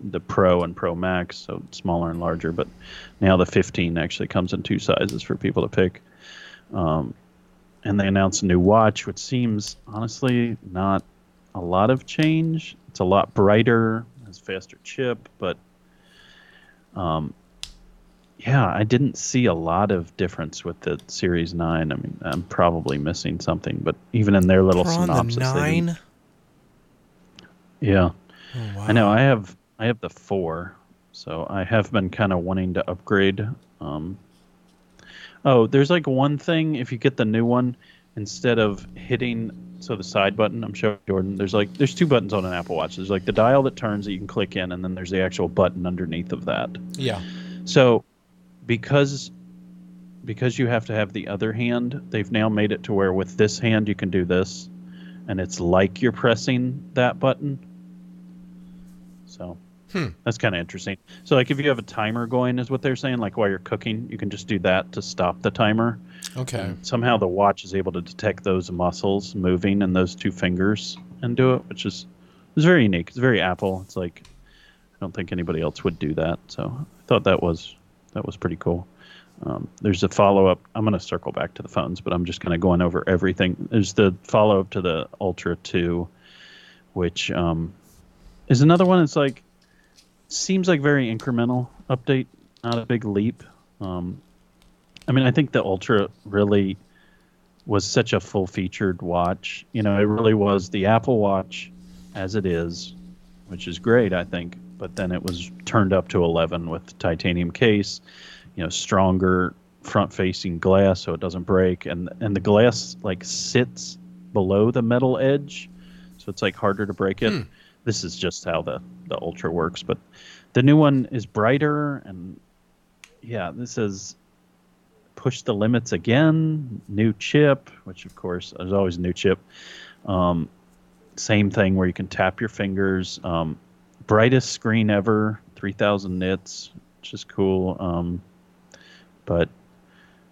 the 0.02 0.20
Pro 0.20 0.62
and 0.62 0.76
Pro 0.76 0.96
Max, 0.96 1.38
so 1.38 1.62
smaller 1.72 2.10
and 2.12 2.20
larger. 2.20 2.52
But 2.52 2.68
now 3.22 3.38
the 3.38 3.46
15 3.46 3.98
actually 3.98 4.28
comes 4.28 4.54
in 4.54 4.64
two 4.64 4.80
sizes 4.80 5.24
for 5.24 5.36
people 5.36 5.64
to 5.64 5.70
pick. 5.70 6.02
Um, 6.74 7.14
and 7.84 8.00
they 8.00 8.08
announced 8.08 8.44
a 8.44 8.46
new 8.46 8.60
watch, 8.60 9.06
which 9.06 9.20
seems 9.20 9.76
honestly 9.88 10.58
not 10.72 11.04
a 11.54 11.60
lot 11.60 11.90
of 11.90 12.06
change. 12.06 12.76
It's 12.90 13.00
a 13.00 13.04
lot 13.04 13.34
brighter, 13.34 14.06
has 14.26 14.40
faster 14.40 14.78
chip, 14.84 15.30
but 15.38 15.58
um, 16.96 17.34
yeah, 18.38 18.66
I 18.66 18.84
didn't 18.84 19.18
see 19.18 19.46
a 19.46 19.54
lot 19.54 19.92
of 19.92 20.16
difference 20.18 20.64
with 20.64 20.80
the 20.82 21.00
Series 21.08 21.54
Nine. 21.54 21.92
I 21.92 21.96
mean, 21.96 22.18
I'm 22.22 22.44
probably 22.44 22.98
missing 22.98 23.40
something, 23.40 23.80
but 23.82 23.96
even 24.14 24.36
in 24.36 24.48
their 24.48 24.64
little 24.64 24.86
synopsis, 24.86 25.38
nine. 25.38 25.98
yeah, 27.80 28.12
Oh, 28.56 28.78
wow. 28.78 28.86
I 28.88 28.92
know. 28.92 29.10
I 29.10 29.22
have 29.22 29.56
I 29.84 29.88
have 29.88 30.00
the 30.00 30.10
four, 30.10 30.78
so 31.12 31.46
I 31.50 31.66
have 31.66 31.92
been 31.92 32.10
kind 32.10 32.32
of 32.32 32.40
wanting 32.40 32.76
to 32.76 32.90
upgrade. 32.90 33.46
Um, 33.82 34.18
oh, 35.44 35.68
there's 35.68 35.90
like 35.90 36.08
one 36.08 36.38
thing 36.38 36.76
if 36.76 36.94
you 36.94 36.98
get 36.98 37.18
the 37.18 37.26
new 37.26 37.44
one, 37.44 37.76
instead 38.16 38.60
of 38.60 38.88
hitting 38.96 39.76
so 39.82 39.98
the 39.98 40.04
side 40.06 40.38
button, 40.38 40.64
I'm 40.64 40.74
showing 40.74 41.00
Jordan. 41.06 41.36
There's 41.36 41.54
like 41.54 41.74
there's 41.74 41.94
two 41.94 42.08
buttons 42.08 42.34
on 42.34 42.46
an 42.46 42.54
Apple 42.54 42.78
Watch. 42.78 42.96
There's 42.96 43.10
like 43.10 43.26
the 43.26 43.34
dial 43.34 43.64
that 43.64 43.76
turns 43.76 44.06
that 44.06 44.14
you 44.14 44.20
can 44.20 44.28
click 44.28 44.56
in, 44.56 44.72
and 44.72 44.82
then 44.82 44.96
there's 44.96 45.10
the 45.10 45.20
actual 45.20 45.50
button 45.50 45.86
underneath 45.86 46.32
of 46.32 46.46
that. 46.46 46.70
Yeah. 46.94 47.20
So, 47.66 48.06
because 48.66 49.32
because 50.24 50.58
you 50.58 50.68
have 50.68 50.86
to 50.86 50.94
have 50.94 51.12
the 51.12 51.28
other 51.28 51.52
hand, 51.52 52.04
they've 52.10 52.32
now 52.32 52.48
made 52.48 52.72
it 52.72 52.84
to 52.84 52.94
where 52.94 53.12
with 53.12 53.36
this 53.36 53.60
hand 53.60 53.90
you 53.90 53.96
can 53.96 54.12
do 54.12 54.24
this, 54.24 54.70
and 55.28 55.42
it's 55.42 55.60
like 55.60 56.02
you're 56.02 56.14
pressing 56.14 56.92
that 56.94 57.20
button. 57.20 57.60
So 59.26 59.58
Hmm. 59.94 60.08
that's 60.24 60.40
kind 60.40 60.56
of 60.56 60.60
interesting. 60.60 60.98
So, 61.24 61.36
like 61.36 61.52
if 61.52 61.60
you 61.60 61.70
have 61.70 61.78
a 61.78 61.84
timer 61.84 62.26
going, 62.26 62.58
is 62.58 62.70
what 62.72 62.82
they're 62.82 62.96
saying. 62.96 63.20
Like 63.20 63.38
while 63.38 63.48
you're 63.48 63.60
cooking, 63.60 64.08
you 64.10 64.18
can 64.18 64.32
just 64.32 64.48
do 64.48 64.58
that 64.60 64.92
to 64.94 65.04
stop 65.04 65.42
the 65.44 65.52
timer. 65.52 66.00
Okay. 66.36 66.60
And 66.60 66.86
somehow 66.86 67.18
the 67.18 67.28
watch 67.28 67.64
is 67.64 67.76
able 67.76 67.92
to 67.92 68.02
detect 68.02 68.44
those 68.44 68.72
muscles 68.72 69.36
moving 69.36 69.84
in 69.84 69.94
those 69.94 70.16
two 70.16 70.32
fingers 70.32 70.98
and 71.22 71.38
do 71.38 71.54
it, 71.54 71.66
which 71.68 71.86
is 71.86 72.08
is 72.56 72.66
very 72.66 72.84
unique. 72.84 73.10
It's 73.10 73.18
very 73.18 73.40
Apple. 73.40 73.84
It's 73.86 73.96
like 73.96 74.24
I 74.26 74.98
don't 75.00 75.14
think 75.14 75.32
anybody 75.32 75.62
else 75.62 75.84
would 75.84 76.00
do 76.00 76.16
that. 76.16 76.40
So 76.48 76.76
I 76.80 77.06
thought 77.06 77.26
that 77.26 77.44
was 77.44 77.76
that 78.14 78.26
was 78.26 78.36
pretty 78.36 78.58
cool. 78.58 78.88
Um, 79.46 79.68
there's 79.82 80.04
a 80.04 80.10
follow 80.10 80.48
up. 80.48 80.60
I'm 80.74 80.86
going 80.86 80.94
to 80.94 81.00
circle 81.00 81.32
back 81.32 81.54
to 81.56 81.62
the 81.62 81.68
phones, 81.68 82.02
but 82.02 82.14
I'm 82.14 82.26
just 82.26 82.40
kind 82.42 82.54
of 82.54 82.60
going 82.60 82.82
over 82.82 83.04
everything. 83.08 83.68
There's 83.70 83.94
the 83.94 84.16
follow 84.24 84.60
up 84.60 84.70
to 84.72 84.82
the 84.82 85.10
Ultra 85.20 85.56
2, 85.58 86.08
which 86.94 87.30
um, 87.32 87.74
is 88.48 88.62
another 88.62 88.86
one. 88.86 89.04
It's 89.04 89.16
like 89.16 89.44
seems 90.34 90.68
like 90.68 90.82
very 90.82 91.14
incremental 91.16 91.68
update, 91.90 92.28
not 92.64 92.78
a 92.78 92.86
big 92.86 93.06
leap. 93.06 93.44
Um, 93.80 94.22
I 95.08 95.12
mean, 95.12 95.26
I 95.26 95.32
think 95.32 95.52
the 95.52 95.64
Ultra 95.64 96.10
really 96.26 96.78
was 97.66 97.86
such 97.86 98.14
a 98.14 98.20
full 98.20 98.48
featured 98.48 99.02
watch. 99.02 99.66
You 99.72 99.84
know, 99.84 99.98
it 99.98 100.04
really 100.04 100.34
was 100.34 100.70
the 100.70 100.88
Apple 100.88 101.20
Watch 101.20 101.72
as 102.16 102.36
it 102.36 102.46
is, 102.46 102.94
which 103.48 103.68
is 103.68 103.80
great, 103.80 104.14
I 104.14 104.24
think. 104.24 104.58
But 104.78 104.96
then 104.96 105.12
it 105.12 105.24
was 105.24 105.50
turned 105.66 105.94
up 105.94 106.10
to 106.10 106.24
11 106.24 106.70
with 106.70 106.98
titanium 107.00 107.52
case, 107.52 108.02
you 108.56 108.64
know, 108.64 108.70
stronger 108.70 109.54
front 109.82 110.14
facing 110.14 110.60
glass 110.60 111.02
so 111.02 111.14
it 111.14 111.20
doesn't 111.20 111.44
break. 111.44 111.86
And, 111.86 112.10
and 112.20 112.36
the 112.36 112.42
glass 112.42 112.98
like 113.02 113.24
sits 113.24 113.98
below 114.34 114.72
the 114.72 114.82
metal 114.82 115.18
edge. 115.18 115.70
So 116.18 116.30
it's 116.30 116.42
like 116.42 116.56
harder 116.56 116.86
to 116.86 116.94
break 116.94 117.22
it. 117.22 117.32
Hmm. 117.32 117.42
This 117.86 118.04
is 118.04 118.16
just 118.16 118.46
how 118.46 118.62
the, 118.62 118.82
the 119.08 119.20
Ultra 119.22 119.52
works. 119.52 119.84
But 119.84 119.98
the 120.54 120.64
new 120.64 120.78
one 120.78 121.08
is 121.12 121.26
brighter 121.26 121.98
and 122.06 122.40
yeah, 123.22 123.52
this 123.54 123.78
is 123.78 124.16
push 125.16 125.42
the 125.44 125.54
limits 125.54 125.92
again. 125.92 126.82
New 126.88 127.14
chip, 127.14 127.70
which 127.86 128.06
of 128.06 128.16
course 128.16 128.54
there's 128.58 128.74
always 128.74 128.98
a 128.98 129.02
new 129.02 129.14
chip. 129.14 129.40
Um, 130.06 130.50
same 131.16 131.50
thing 131.52 131.76
where 131.76 131.88
you 131.88 131.94
can 131.94 132.08
tap 132.08 132.40
your 132.40 132.50
fingers. 132.50 133.20
Um, 133.24 133.58
brightest 134.08 134.52
screen 134.52 134.90
ever, 134.90 135.40
3,000 135.56 136.20
nits, 136.20 136.72
which 137.00 137.14
is 137.14 137.24
cool. 137.24 137.78
Um, 137.80 138.22
but 139.26 139.50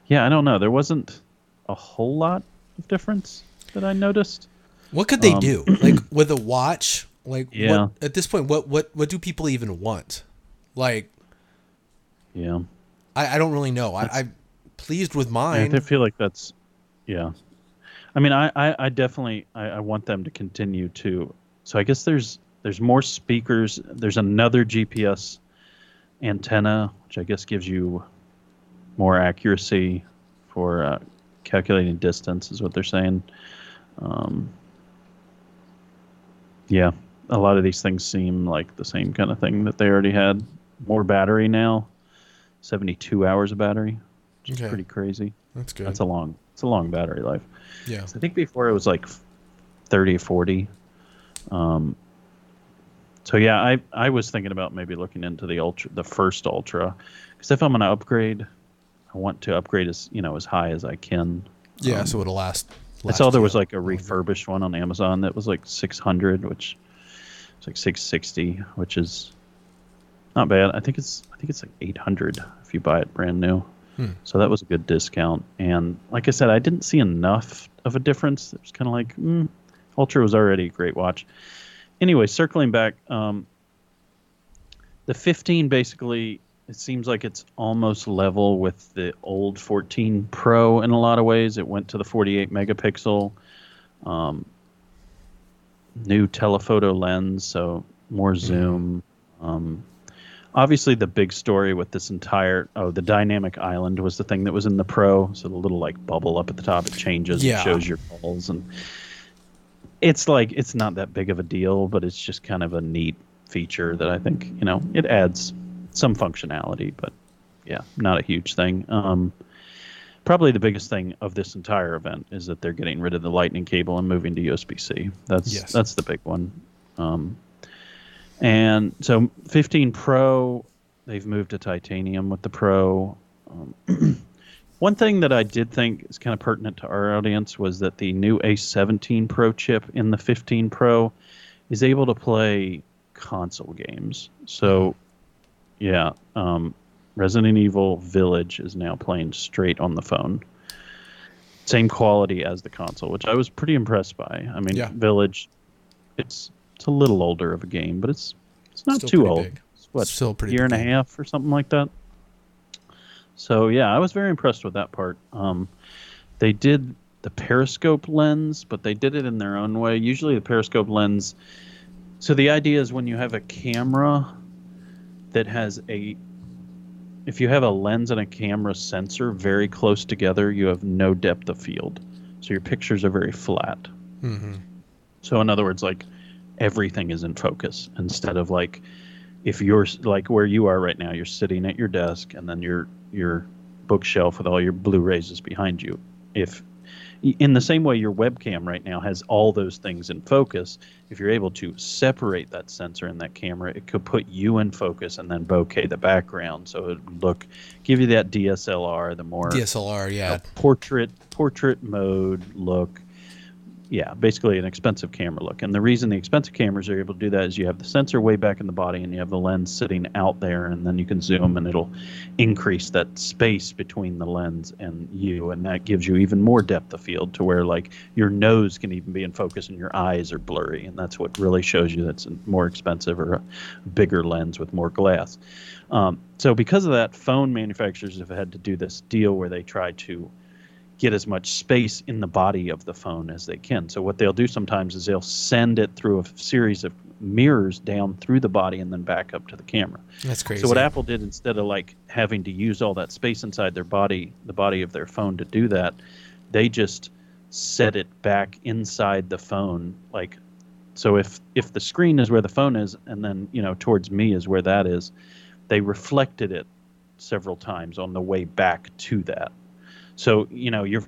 yeah, 0.08 0.26
I 0.26 0.30
don't 0.30 0.44
know. 0.44 0.58
There 0.60 0.72
wasn't 0.72 1.22
a 1.70 1.76
whole 1.76 2.18
lot 2.18 2.44
of 2.78 2.88
difference 2.88 3.44
that 3.74 3.84
I 3.86 3.94
noticed. 3.94 4.48
What 4.92 5.08
could 5.08 5.22
they 5.22 5.34
Um, 5.34 5.40
do? 5.40 5.64
Like 5.82 6.00
with 6.12 6.32
a 6.32 6.36
watch? 6.36 7.08
Like 7.26 7.48
Yeah. 7.52 7.70
what, 7.70 7.92
at 8.02 8.14
this 8.14 8.28
point, 8.28 8.48
what 8.48 8.68
what 8.68 8.90
what 8.94 9.10
do 9.10 9.20
people 9.20 9.50
even 9.50 9.80
want? 9.80 10.24
Like 10.76 11.12
Yeah, 12.34 12.60
I, 13.16 13.36
I 13.36 13.38
don't 13.38 13.52
really 13.52 13.72
know. 13.72 13.96
I, 13.96 14.10
I'm 14.12 14.36
pleased 14.78 15.16
with 15.16 15.30
mine. 15.30 15.76
I 15.76 15.80
feel 15.80 16.00
like 16.00 16.18
that's 16.18 16.54
yeah. 17.06 17.32
I 18.16 18.20
mean, 18.20 18.32
I 18.32 18.52
I, 18.56 18.76
I 18.78 18.90
definitely 18.90 19.46
I, 19.54 19.66
I 19.66 19.80
want 19.80 20.06
them 20.06 20.24
to 20.24 20.32
continue 20.32 20.90
to. 20.90 21.34
So 21.64 21.78
I 21.78 21.84
guess 21.84 22.04
there's 22.04 22.40
there's 22.64 22.82
more 22.82 23.02
speakers. 23.02 23.80
There's 23.84 24.18
another 24.18 24.66
GPS 24.66 25.40
antenna, 26.22 26.92
which 27.06 27.18
I 27.18 27.24
guess 27.24 27.46
gives 27.46 27.68
you 27.68 28.04
more 28.98 29.18
accuracy 29.18 30.04
for 30.50 30.84
uh, 30.84 31.00
calculating 31.44 31.98
distance, 31.98 32.52
is 32.52 32.62
what 32.62 32.74
they're 32.74 32.84
saying. 32.84 33.24
Um, 34.00 34.50
yeah, 36.68 36.92
a 37.32 37.38
lot 37.38 37.58
of 37.58 37.64
these 37.64 37.82
things 37.82 38.04
seem 38.06 38.46
like 38.46 38.76
the 38.76 38.86
same 38.86 39.14
kind 39.14 39.32
of 39.32 39.40
thing 39.40 39.64
that 39.64 39.78
they 39.78 39.86
already 39.88 40.12
had. 40.12 40.44
More 40.86 41.04
battery 41.04 41.48
now, 41.48 41.88
72 42.62 43.26
hours 43.26 43.52
of 43.52 43.58
battery, 43.58 43.98
which 44.42 44.60
is 44.60 44.68
pretty 44.68 44.84
crazy. 44.84 45.34
That's 45.56 45.74
good. 45.74 45.88
That's 45.88 46.00
a 46.00 46.06
long, 46.06 46.36
it's 46.54 46.62
a 46.62 46.68
long 46.68 46.92
battery 46.92 47.22
life. 47.22 47.42
yeah. 47.88 48.02
I 48.04 48.20
think 48.20 48.34
before 48.36 48.68
it 48.70 48.74
was 48.74 48.86
like 48.86 49.06
30 49.86 50.16
or 50.16 50.20
40. 50.20 50.68
Um, 51.52 51.96
so 53.24 53.38
yeah, 53.38 53.62
I 53.62 53.80
I 53.94 54.10
was 54.10 54.32
thinking 54.32 54.52
about 54.52 54.74
maybe 54.74 54.96
looking 54.96 55.24
into 55.24 55.46
the 55.46 55.60
ultra, 55.60 55.92
the 55.94 56.04
first 56.04 56.48
ultra, 56.48 56.96
because 57.38 57.52
if 57.52 57.62
I'm 57.62 57.72
going 57.72 57.82
to 57.82 57.88
upgrade, 57.92 58.46
I 59.14 59.18
want 59.18 59.42
to 59.42 59.56
upgrade 59.56 59.88
as 59.88 60.10
you 60.12 60.22
know 60.22 60.36
as 60.36 60.46
high 60.46 60.72
as 60.72 60.84
I 60.84 60.96
can. 60.96 61.44
Yeah, 61.78 62.00
Um, 62.02 62.08
so 62.08 62.22
it'll 62.22 62.34
last. 62.36 62.72
I 63.08 63.12
saw 63.12 63.30
there 63.32 63.42
was 63.42 63.56
like 63.56 63.74
a 63.74 63.80
refurbished 63.80 64.48
one 64.48 64.62
on 64.64 64.76
Amazon 64.76 65.22
that 65.22 65.36
was 65.36 65.48
like 65.48 65.62
600, 65.64 66.46
which 66.46 66.78
it's 67.62 67.68
like 67.68 67.78
660, 67.78 68.64
which 68.74 68.98
is 68.98 69.32
not 70.36 70.48
bad. 70.48 70.72
I 70.74 70.80
think 70.80 70.98
it's 70.98 71.22
I 71.32 71.38
think 71.38 71.52
it's 71.52 71.62
like 71.62 71.72
800 71.80 72.40
if 72.64 72.74
you 72.74 72.80
buy 72.80 73.02
it 73.02 73.14
brand 73.14 73.40
new. 73.40 73.64
Hmm. 73.98 74.14
So 74.24 74.40
that 74.40 74.50
was 74.50 74.64
a 74.64 74.66
good 74.66 74.88
discount. 74.88 75.46
And 75.60 76.00
like 76.10 76.28
I 76.28 76.32
said, 76.32 76.50
I 76.50 76.58
didn't 76.58 76.84
see 76.84 76.98
enough 76.98 77.70
of 77.86 77.96
a 77.96 78.00
difference. 78.00 78.52
It 78.54 78.62
was 78.62 78.72
kind 78.72 78.88
of 78.88 78.94
like 78.94 79.16
mm, 79.16 79.48
Ultra 79.96 80.24
was 80.24 80.34
already 80.34 80.66
a 80.66 80.70
great 80.70 80.96
watch. 80.96 81.28
Anyway, 82.00 82.26
circling 82.26 82.72
back, 82.72 82.96
um, 83.12 83.46
the 85.06 85.14
15 85.14 85.68
basically 85.68 86.42
it 86.68 86.78
seems 86.78 87.08
like 87.08 87.26
it's 87.26 87.46
almost 87.56 88.08
level 88.08 88.58
with 88.58 88.92
the 88.96 89.14
old 89.22 89.60
14 89.60 90.30
Pro 90.32 90.82
in 90.82 90.90
a 90.90 91.00
lot 91.00 91.20
of 91.20 91.26
ways. 91.26 91.60
It 91.60 91.68
went 91.68 91.90
to 91.90 92.00
the 92.00 92.04
48 92.04 92.52
megapixel, 92.52 93.34
um, 94.04 94.46
new 95.96 96.28
telephoto 96.28 96.94
lens, 96.94 97.44
so 97.44 97.84
more 98.10 98.36
zoom. 98.36 99.04
Um, 99.42 99.84
obviously, 100.54 100.96
the 100.96 101.08
big 101.08 101.34
story 101.34 101.74
with 101.74 101.92
this 101.92 102.10
entire 102.10 102.70
oh, 102.76 102.92
the 102.92 103.02
dynamic 103.02 103.58
island 103.58 104.00
was 104.00 104.18
the 104.18 104.24
thing 104.24 104.46
that 104.46 104.54
was 104.54 104.66
in 104.66 104.78
the 104.78 104.84
Pro. 104.84 105.34
So 105.34 105.48
the 105.48 105.56
little 105.56 105.80
like 105.80 106.04
bubble 106.06 106.38
up 106.38 106.50
at 106.50 106.58
the 106.58 106.64
top, 106.64 106.88
it 106.88 106.94
changes, 106.94 107.44
Yeah. 107.44 107.60
it 107.60 107.64
shows 107.64 107.88
your 107.88 108.00
calls, 108.10 108.50
and 108.50 108.70
it's 110.02 110.28
like 110.28 110.52
it's 110.54 110.74
not 110.76 110.96
that 110.96 111.14
big 111.14 111.30
of 111.30 111.40
a 111.40 111.44
deal, 111.44 111.88
but 111.88 112.04
it's 112.04 112.18
just 112.18 112.44
kind 112.44 112.64
of 112.64 112.74
a 112.74 112.82
neat 112.82 113.16
feature 113.50 113.96
that 113.96 114.10
I 114.10 114.18
think 114.18 114.46
you 114.46 114.66
know 114.66 114.82
it 114.94 115.06
adds 115.06 115.54
some 115.92 116.16
functionality, 116.16 116.94
but 116.96 117.12
yeah, 117.66 117.82
not 117.98 118.20
a 118.20 118.24
huge 118.24 118.56
thing. 118.56 118.86
Um, 118.90 119.34
probably 120.24 120.52
the 120.52 120.60
biggest 120.60 120.90
thing 120.90 121.16
of 121.22 121.34
this 121.36 121.56
entire 121.56 121.96
event 121.96 122.28
is 122.32 122.46
that 122.46 122.62
they're 122.62 122.74
getting 122.74 123.00
rid 123.02 123.14
of 123.14 123.22
the 123.22 123.30
lightning 123.30 123.66
cable 123.66 123.98
and 123.98 124.08
moving 124.08 124.36
to 124.36 124.42
USB-C. 124.42 125.12
That's 125.28 125.54
Yes. 125.54 125.72
that's 125.72 125.96
the 125.96 126.04
big 126.04 126.20
one. 126.24 126.52
Um, 126.98 127.38
and 128.40 128.96
so 129.02 129.30
15 129.48 129.92
Pro, 129.92 130.66
they've 131.06 131.26
moved 131.26 131.52
to 131.52 131.58
titanium 131.58 132.30
with 132.30 132.42
the 132.42 132.50
Pro. 132.50 133.18
Um, 133.50 133.76
one 134.80 134.96
thing 134.96 135.22
that 135.22 135.32
I 135.32 135.44
did 135.44 135.72
think 135.72 136.08
is 136.10 136.18
kind 136.18 136.34
of 136.34 136.40
pertinent 136.40 136.78
to 136.78 136.88
our 136.88 137.16
audience 137.16 137.58
was 137.60 137.80
that 137.80 137.98
the 137.98 138.14
new 138.14 138.40
A17 138.40 139.28
Pro 139.28 139.52
chip 139.54 139.86
in 139.94 140.12
the 140.12 140.18
15 140.18 140.70
Pro 140.70 141.12
is 141.70 141.84
able 141.84 142.08
to 142.08 142.16
play 142.16 142.84
console 143.14 143.74
games. 143.74 144.30
So, 144.46 144.96
yeah, 145.80 146.12
um, 146.36 146.74
Resident 147.22 147.56
Evil 147.56 147.98
Village 147.98 148.60
is 148.60 148.76
now 148.76 148.96
playing 148.96 149.32
straight 149.32 149.80
on 149.80 149.94
the 149.94 150.02
phone. 150.02 150.42
Same 151.66 151.88
quality 151.88 152.44
as 152.44 152.64
the 152.64 152.70
console, 152.70 153.12
which 153.12 153.26
I 153.26 153.36
was 153.36 153.48
pretty 153.48 153.76
impressed 153.76 154.18
by. 154.18 154.50
I 154.56 154.60
mean, 154.60 154.76
Yeah. 154.76 154.90
Village, 154.92 155.48
it's 156.18 156.50
it's 156.78 156.88
a 156.88 156.92
little 156.92 157.22
older 157.22 157.54
of 157.54 157.64
a 157.64 157.68
game, 157.68 158.02
but 158.02 158.10
it's 158.10 158.34
it's 158.72 158.88
not 158.88 158.96
Still 158.96 159.10
too 159.10 159.28
old. 159.28 159.44
big. 159.44 159.62
It's 159.76 159.88
what 159.92 160.08
Still 160.08 160.34
pretty 160.34 160.56
year 160.56 160.64
and 160.64 160.74
a 160.74 160.80
half 160.80 161.20
or 161.20 161.24
something 161.24 161.52
like 161.52 161.70
that. 161.70 161.90
So 163.36 163.68
yeah, 163.68 163.94
I 163.96 164.00
was 164.00 164.14
very 164.14 164.32
impressed 164.32 164.66
with 164.66 164.74
that 164.74 164.92
part. 164.92 165.16
Um, 165.32 165.68
they 166.40 166.54
did 166.54 166.96
the 167.22 167.30
periscope 167.30 168.08
lens, 168.08 168.64
but 168.64 168.82
they 168.82 168.96
did 168.96 169.14
it 169.14 169.26
in 169.28 169.38
their 169.38 169.58
own 169.58 169.80
way. 169.80 169.96
Usually, 169.98 170.34
the 170.34 170.42
periscope 170.42 170.90
lens. 170.90 171.36
So 172.18 172.34
the 172.34 172.50
idea 172.50 172.82
is 172.82 172.92
when 172.92 173.06
you 173.06 173.16
have 173.18 173.36
a 173.36 173.42
camera 173.42 174.36
that 175.34 175.46
has 175.46 175.80
a 175.88 176.18
if 177.26 177.40
you 177.40 177.50
have 177.50 177.64
a 177.64 177.70
lens 177.70 178.12
and 178.12 178.20
a 178.20 178.26
camera 178.26 178.74
sensor 178.76 179.32
very 179.32 179.68
close 179.68 180.06
together, 180.06 180.52
you 180.52 180.68
have 180.68 180.84
no 180.84 181.14
depth 181.14 181.50
of 181.50 181.62
field. 181.62 182.00
So 182.42 182.52
your 182.52 182.62
pictures 182.62 183.06
are 183.06 183.10
very 183.10 183.32
flat. 183.32 183.88
Mm-hmm. 184.22 184.56
So 185.22 185.40
in 185.42 185.50
other 185.50 185.64
words, 185.64 185.84
like 185.84 186.06
everything 186.58 187.12
is 187.12 187.24
in 187.24 187.36
focus 187.36 187.90
instead 187.98 188.38
of 188.38 188.50
like 188.50 188.82
if 189.44 189.62
you're 189.62 189.88
like 190.02 190.30
where 190.30 190.46
you 190.46 190.68
are 190.68 190.80
right 190.80 190.98
now, 190.98 191.12
you're 191.12 191.26
sitting 191.26 191.66
at 191.66 191.78
your 191.78 191.88
desk 191.88 192.34
and 192.34 192.48
then 192.48 192.62
your 192.62 192.88
your 193.12 193.46
bookshelf 193.88 194.38
with 194.38 194.48
all 194.48 194.62
your 194.62 194.72
Blu-rays 194.72 195.32
is 195.32 195.42
behind 195.42 195.82
you. 195.82 196.00
If 196.34 196.64
in 197.22 197.54
the 197.54 197.62
same 197.62 197.84
way 197.84 197.96
your 197.96 198.14
webcam 198.14 198.66
right 198.66 198.84
now 198.84 199.00
has 199.00 199.22
all 199.24 199.54
those 199.54 199.78
things 199.78 200.10
in 200.10 200.22
focus, 200.22 200.80
if 201.10 201.20
you're 201.20 201.30
able 201.30 201.52
to 201.52 201.78
separate 201.78 202.50
that 202.52 202.70
sensor 202.70 203.06
and 203.06 203.22
that 203.22 203.34
camera, 203.34 203.72
it 203.76 203.86
could 203.86 204.04
put 204.04 204.28
you 204.28 204.58
in 204.58 204.72
focus 204.72 205.18
and 205.18 205.30
then 205.30 205.46
bokeh 205.46 205.88
the 205.88 205.98
background 205.98 206.68
so 206.68 206.90
it 206.90 207.06
would 207.06 207.24
look 207.24 207.46
give 207.84 208.00
you 208.00 208.08
that 208.08 208.32
DSLR, 208.32 209.16
the 209.16 209.24
more 209.24 209.50
DSLR, 209.50 210.12
yeah. 210.12 210.40
portrait 210.56 211.12
portrait 211.30 211.84
mode 211.84 212.44
look 212.56 213.02
yeah 213.92 214.14
basically 214.14 214.58
an 214.58 214.64
expensive 214.64 215.12
camera 215.12 215.44
look. 215.44 215.62
And 215.62 215.76
the 215.76 215.82
reason 215.82 216.10
the 216.10 216.16
expensive 216.16 216.54
cameras 216.54 216.90
are 216.90 216.98
able 216.98 217.14
to 217.14 217.20
do 217.20 217.30
that 217.32 217.44
is 217.44 217.58
you 217.58 217.66
have 217.66 217.78
the 217.78 217.86
sensor 217.86 218.22
way 218.22 218.38
back 218.38 218.62
in 218.62 218.66
the 218.66 218.72
body 218.72 219.04
and 219.04 219.14
you 219.14 219.20
have 219.20 219.30
the 219.30 219.38
lens 219.38 219.70
sitting 219.70 220.08
out 220.16 220.40
there 220.40 220.68
and 220.68 220.88
then 220.88 220.98
you 220.98 221.06
can 221.06 221.20
zoom 221.20 221.58
and 221.58 221.68
it'll 221.68 221.92
increase 222.38 222.90
that 222.92 223.20
space 223.20 223.74
between 223.74 224.18
the 224.18 224.26
lens 224.26 224.74
and 224.80 225.10
you 225.14 225.52
and 225.52 225.66
that 225.66 225.84
gives 225.84 226.08
you 226.08 226.16
even 226.16 226.42
more 226.42 226.62
depth 226.62 226.94
of 226.94 227.02
field 227.02 227.34
to 227.34 227.44
where 227.44 227.66
like 227.66 227.92
your 228.16 228.30
nose 228.30 228.78
can 228.78 228.94
even 228.94 229.12
be 229.12 229.24
in 229.24 229.34
focus 229.34 229.68
and 229.68 229.78
your 229.78 229.94
eyes 229.94 230.32
are 230.32 230.40
blurry 230.40 230.86
and 230.86 230.98
that's 230.98 231.20
what 231.20 231.38
really 231.38 231.62
shows 231.62 231.94
you 231.94 232.06
that's 232.06 232.28
more 232.46 232.68
expensive 232.68 233.20
or 233.20 233.34
a 233.34 233.42
bigger 233.90 234.24
lens 234.24 234.58
with 234.58 234.74
more 234.74 234.90
glass. 234.90 235.38
Um, 235.92 236.18
so 236.38 236.56
because 236.56 236.86
of 236.86 236.94
that 236.94 237.14
phone 237.14 237.52
manufacturers 237.52 238.18
have 238.20 238.30
had 238.30 238.54
to 238.54 238.58
do 238.58 238.78
this 238.78 239.02
deal 239.02 239.34
where 239.34 239.50
they 239.50 239.64
try 239.64 239.92
to 239.92 240.32
get 241.02 241.14
as 241.14 241.26
much 241.26 241.50
space 241.54 242.04
in 242.06 242.20
the 242.20 242.28
body 242.28 242.70
of 242.70 242.86
the 242.86 242.94
phone 242.94 243.32
as 243.32 243.48
they 243.48 243.58
can. 243.58 243.90
So 243.90 244.04
what 244.04 244.20
they'll 244.20 244.32
do 244.32 244.46
sometimes 244.46 244.94
is 244.94 245.08
they'll 245.08 245.20
send 245.20 245.80
it 245.80 245.90
through 245.96 246.20
a 246.20 246.26
series 246.36 246.84
of 246.84 246.94
mirrors 247.20 247.80
down 247.80 248.14
through 248.18 248.40
the 248.40 248.50
body 248.50 248.80
and 248.80 248.94
then 248.94 249.02
back 249.02 249.34
up 249.34 249.48
to 249.48 249.56
the 249.56 249.64
camera. 249.64 250.00
That's 250.24 250.44
crazy. 250.44 250.62
So 250.62 250.68
what 250.68 250.78
Apple 250.78 251.02
did 251.02 251.24
instead 251.24 251.58
of 251.58 251.66
like 251.66 251.96
having 252.08 252.44
to 252.44 252.52
use 252.52 252.84
all 252.84 252.94
that 252.94 253.12
space 253.12 253.44
inside 253.44 253.74
their 253.74 253.84
body, 253.84 254.32
the 254.46 254.54
body 254.54 254.84
of 254.84 254.92
their 254.92 255.08
phone 255.08 255.38
to 255.38 255.46
do 255.46 255.68
that, 255.70 255.96
they 256.52 256.70
just 256.70 257.10
set 257.50 257.96
it 257.96 258.08
back 258.22 258.60
inside 258.64 259.28
the 259.30 259.40
phone 259.40 259.96
like 260.14 260.38
so 260.94 261.18
if 261.18 261.42
if 261.56 261.74
the 261.74 261.80
screen 261.80 262.20
is 262.20 262.30
where 262.30 262.42
the 262.42 262.50
phone 262.50 262.76
is 262.76 262.96
and 263.08 263.26
then, 263.26 263.48
you 263.52 263.64
know, 263.64 263.76
towards 263.80 264.12
me 264.12 264.36
is 264.36 264.48
where 264.48 264.62
that 264.62 264.86
is, 264.86 265.12
they 265.68 265.82
reflected 265.82 266.52
it 266.52 266.68
several 267.18 267.56
times 267.56 267.98
on 267.98 268.14
the 268.14 268.22
way 268.22 268.44
back 268.44 268.96
to 268.98 269.24
that. 269.24 269.52
So, 270.22 270.48
you 270.52 270.70
know, 270.70 270.84
you're 270.84 271.04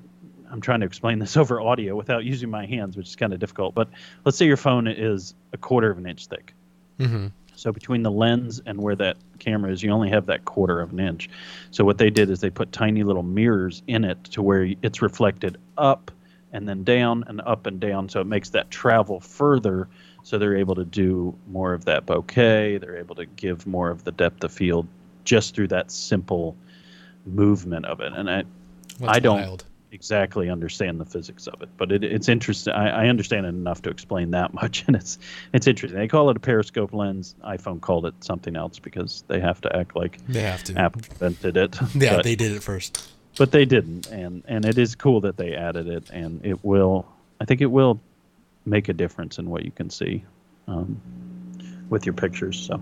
I'm 0.52 0.60
trying 0.60 0.80
to 0.80 0.88
explain 0.88 1.20
this 1.20 1.38
over 1.42 1.62
audio 1.62 1.96
without 1.96 2.26
using 2.26 2.50
my 2.50 2.66
hands, 2.66 2.98
which 2.98 3.10
is 3.10 3.16
kind 3.16 3.32
of 3.32 3.40
difficult. 3.40 3.76
But 3.76 3.90
let's 4.26 4.38
say 4.38 4.48
your 4.48 4.58
phone 4.58 4.88
is 4.88 5.36
a 5.54 5.58
quarter 5.58 5.92
of 5.92 6.00
an 6.00 6.08
inch 6.08 6.26
thick. 6.28 6.54
hmm 7.00 7.28
So 7.56 7.72
between 7.72 8.02
the 8.02 8.12
lens 8.12 8.60
and 8.66 8.82
where 8.82 8.96
that 8.96 9.18
camera 9.38 9.72
is, 9.72 9.84
you 9.84 9.92
only 9.92 10.10
have 10.10 10.26
that 10.26 10.46
quarter 10.46 10.82
of 10.82 10.92
an 10.92 11.00
inch. 11.00 11.30
So 11.70 11.86
what 11.86 12.00
they 12.00 12.10
did 12.10 12.32
is 12.32 12.40
they 12.40 12.50
put 12.50 12.72
tiny 12.72 13.04
little 13.04 13.22
mirrors 13.22 13.84
in 13.86 14.04
it 14.04 14.24
to 14.26 14.42
where 14.42 14.74
it's 14.82 15.02
reflected 15.04 15.58
up 15.78 16.10
and 16.52 16.68
then 16.68 16.84
down 16.84 17.24
and 17.28 17.40
up 17.42 17.68
and 17.68 17.80
down. 17.80 18.10
So 18.10 18.20
it 18.20 18.28
makes 18.28 18.50
that 18.50 18.72
travel 18.72 19.20
further. 19.20 19.88
So 20.24 20.40
they're 20.40 20.58
able 20.58 20.76
to 20.76 20.86
do 20.86 21.36
more 21.48 21.74
of 21.74 21.86
that 21.86 22.08
bokeh. 22.08 22.80
They're 22.80 22.98
able 22.98 23.16
to 23.16 23.26
give 23.26 23.68
more 23.68 23.92
of 23.92 24.06
the 24.06 24.12
depth 24.12 24.44
of 24.44 24.52
field 24.52 24.88
just 25.24 25.54
through 25.54 25.68
that 25.68 25.92
simple 25.92 26.56
movement 27.26 27.86
of 27.86 28.00
it. 28.00 28.14
And 28.14 28.30
I 28.30 28.44
That's 29.00 29.18
I 29.18 29.20
don't- 29.20 29.42
wild. 29.42 29.66
exactly 29.92 30.50
understand 30.50 31.00
the 31.00 31.06
physics 31.06 31.46
of 31.46 31.62
it, 31.62 31.70
but 31.78 31.92
it, 31.92 32.04
it's 32.04 32.28
interesting. 32.28 32.74
I, 32.74 33.06
I 33.06 33.08
understand 33.10 33.46
it 33.46 33.50
enough 33.50 33.82
to 33.84 33.90
explain 33.92 34.32
that 34.32 34.54
much, 34.62 34.84
and 34.88 34.96
it's 34.96 35.20
it's 35.54 35.68
interesting. 35.68 36.00
They 36.00 36.08
call 36.08 36.30
it 36.32 36.38
a 36.38 36.40
periscope 36.40 36.94
lens. 36.94 37.36
iPhone 37.46 37.80
called 37.82 38.06
it 38.06 38.16
something 38.24 38.56
else 38.56 38.80
because 38.80 39.24
they 39.28 39.40
have 39.40 39.62
to 39.62 39.76
act 39.76 39.96
like 39.96 40.18
They 40.28 40.42
have 40.42 40.64
to. 40.66 40.78
Apple 40.80 41.02
invented 41.12 41.58
it. 41.58 41.78
Yeah, 41.96 42.16
but, 42.18 42.24
they 42.24 42.36
did 42.36 42.52
it 42.54 42.64
first. 42.64 43.08
but 43.38 43.52
they 43.52 43.66
didn't, 43.66 44.08
and 44.08 44.44
and 44.48 44.66
it 44.66 44.78
is 44.78 44.96
cool 44.96 45.22
that 45.22 45.38
they 45.38 45.54
added 45.56 45.88
it, 45.88 46.10
and 46.12 46.46
it 46.46 46.64
will. 46.66 47.06
I 47.42 47.46
think 47.46 47.62
it 47.62 47.68
will 47.72 48.00
make 48.66 48.88
a 48.90 48.94
difference 48.94 49.38
in 49.40 49.50
what 49.50 49.66
you 49.66 49.72
can 49.72 49.90
see 49.90 50.24
um, 50.68 51.02
with 51.90 52.06
your 52.06 52.14
pictures. 52.14 52.58
So 52.58 52.80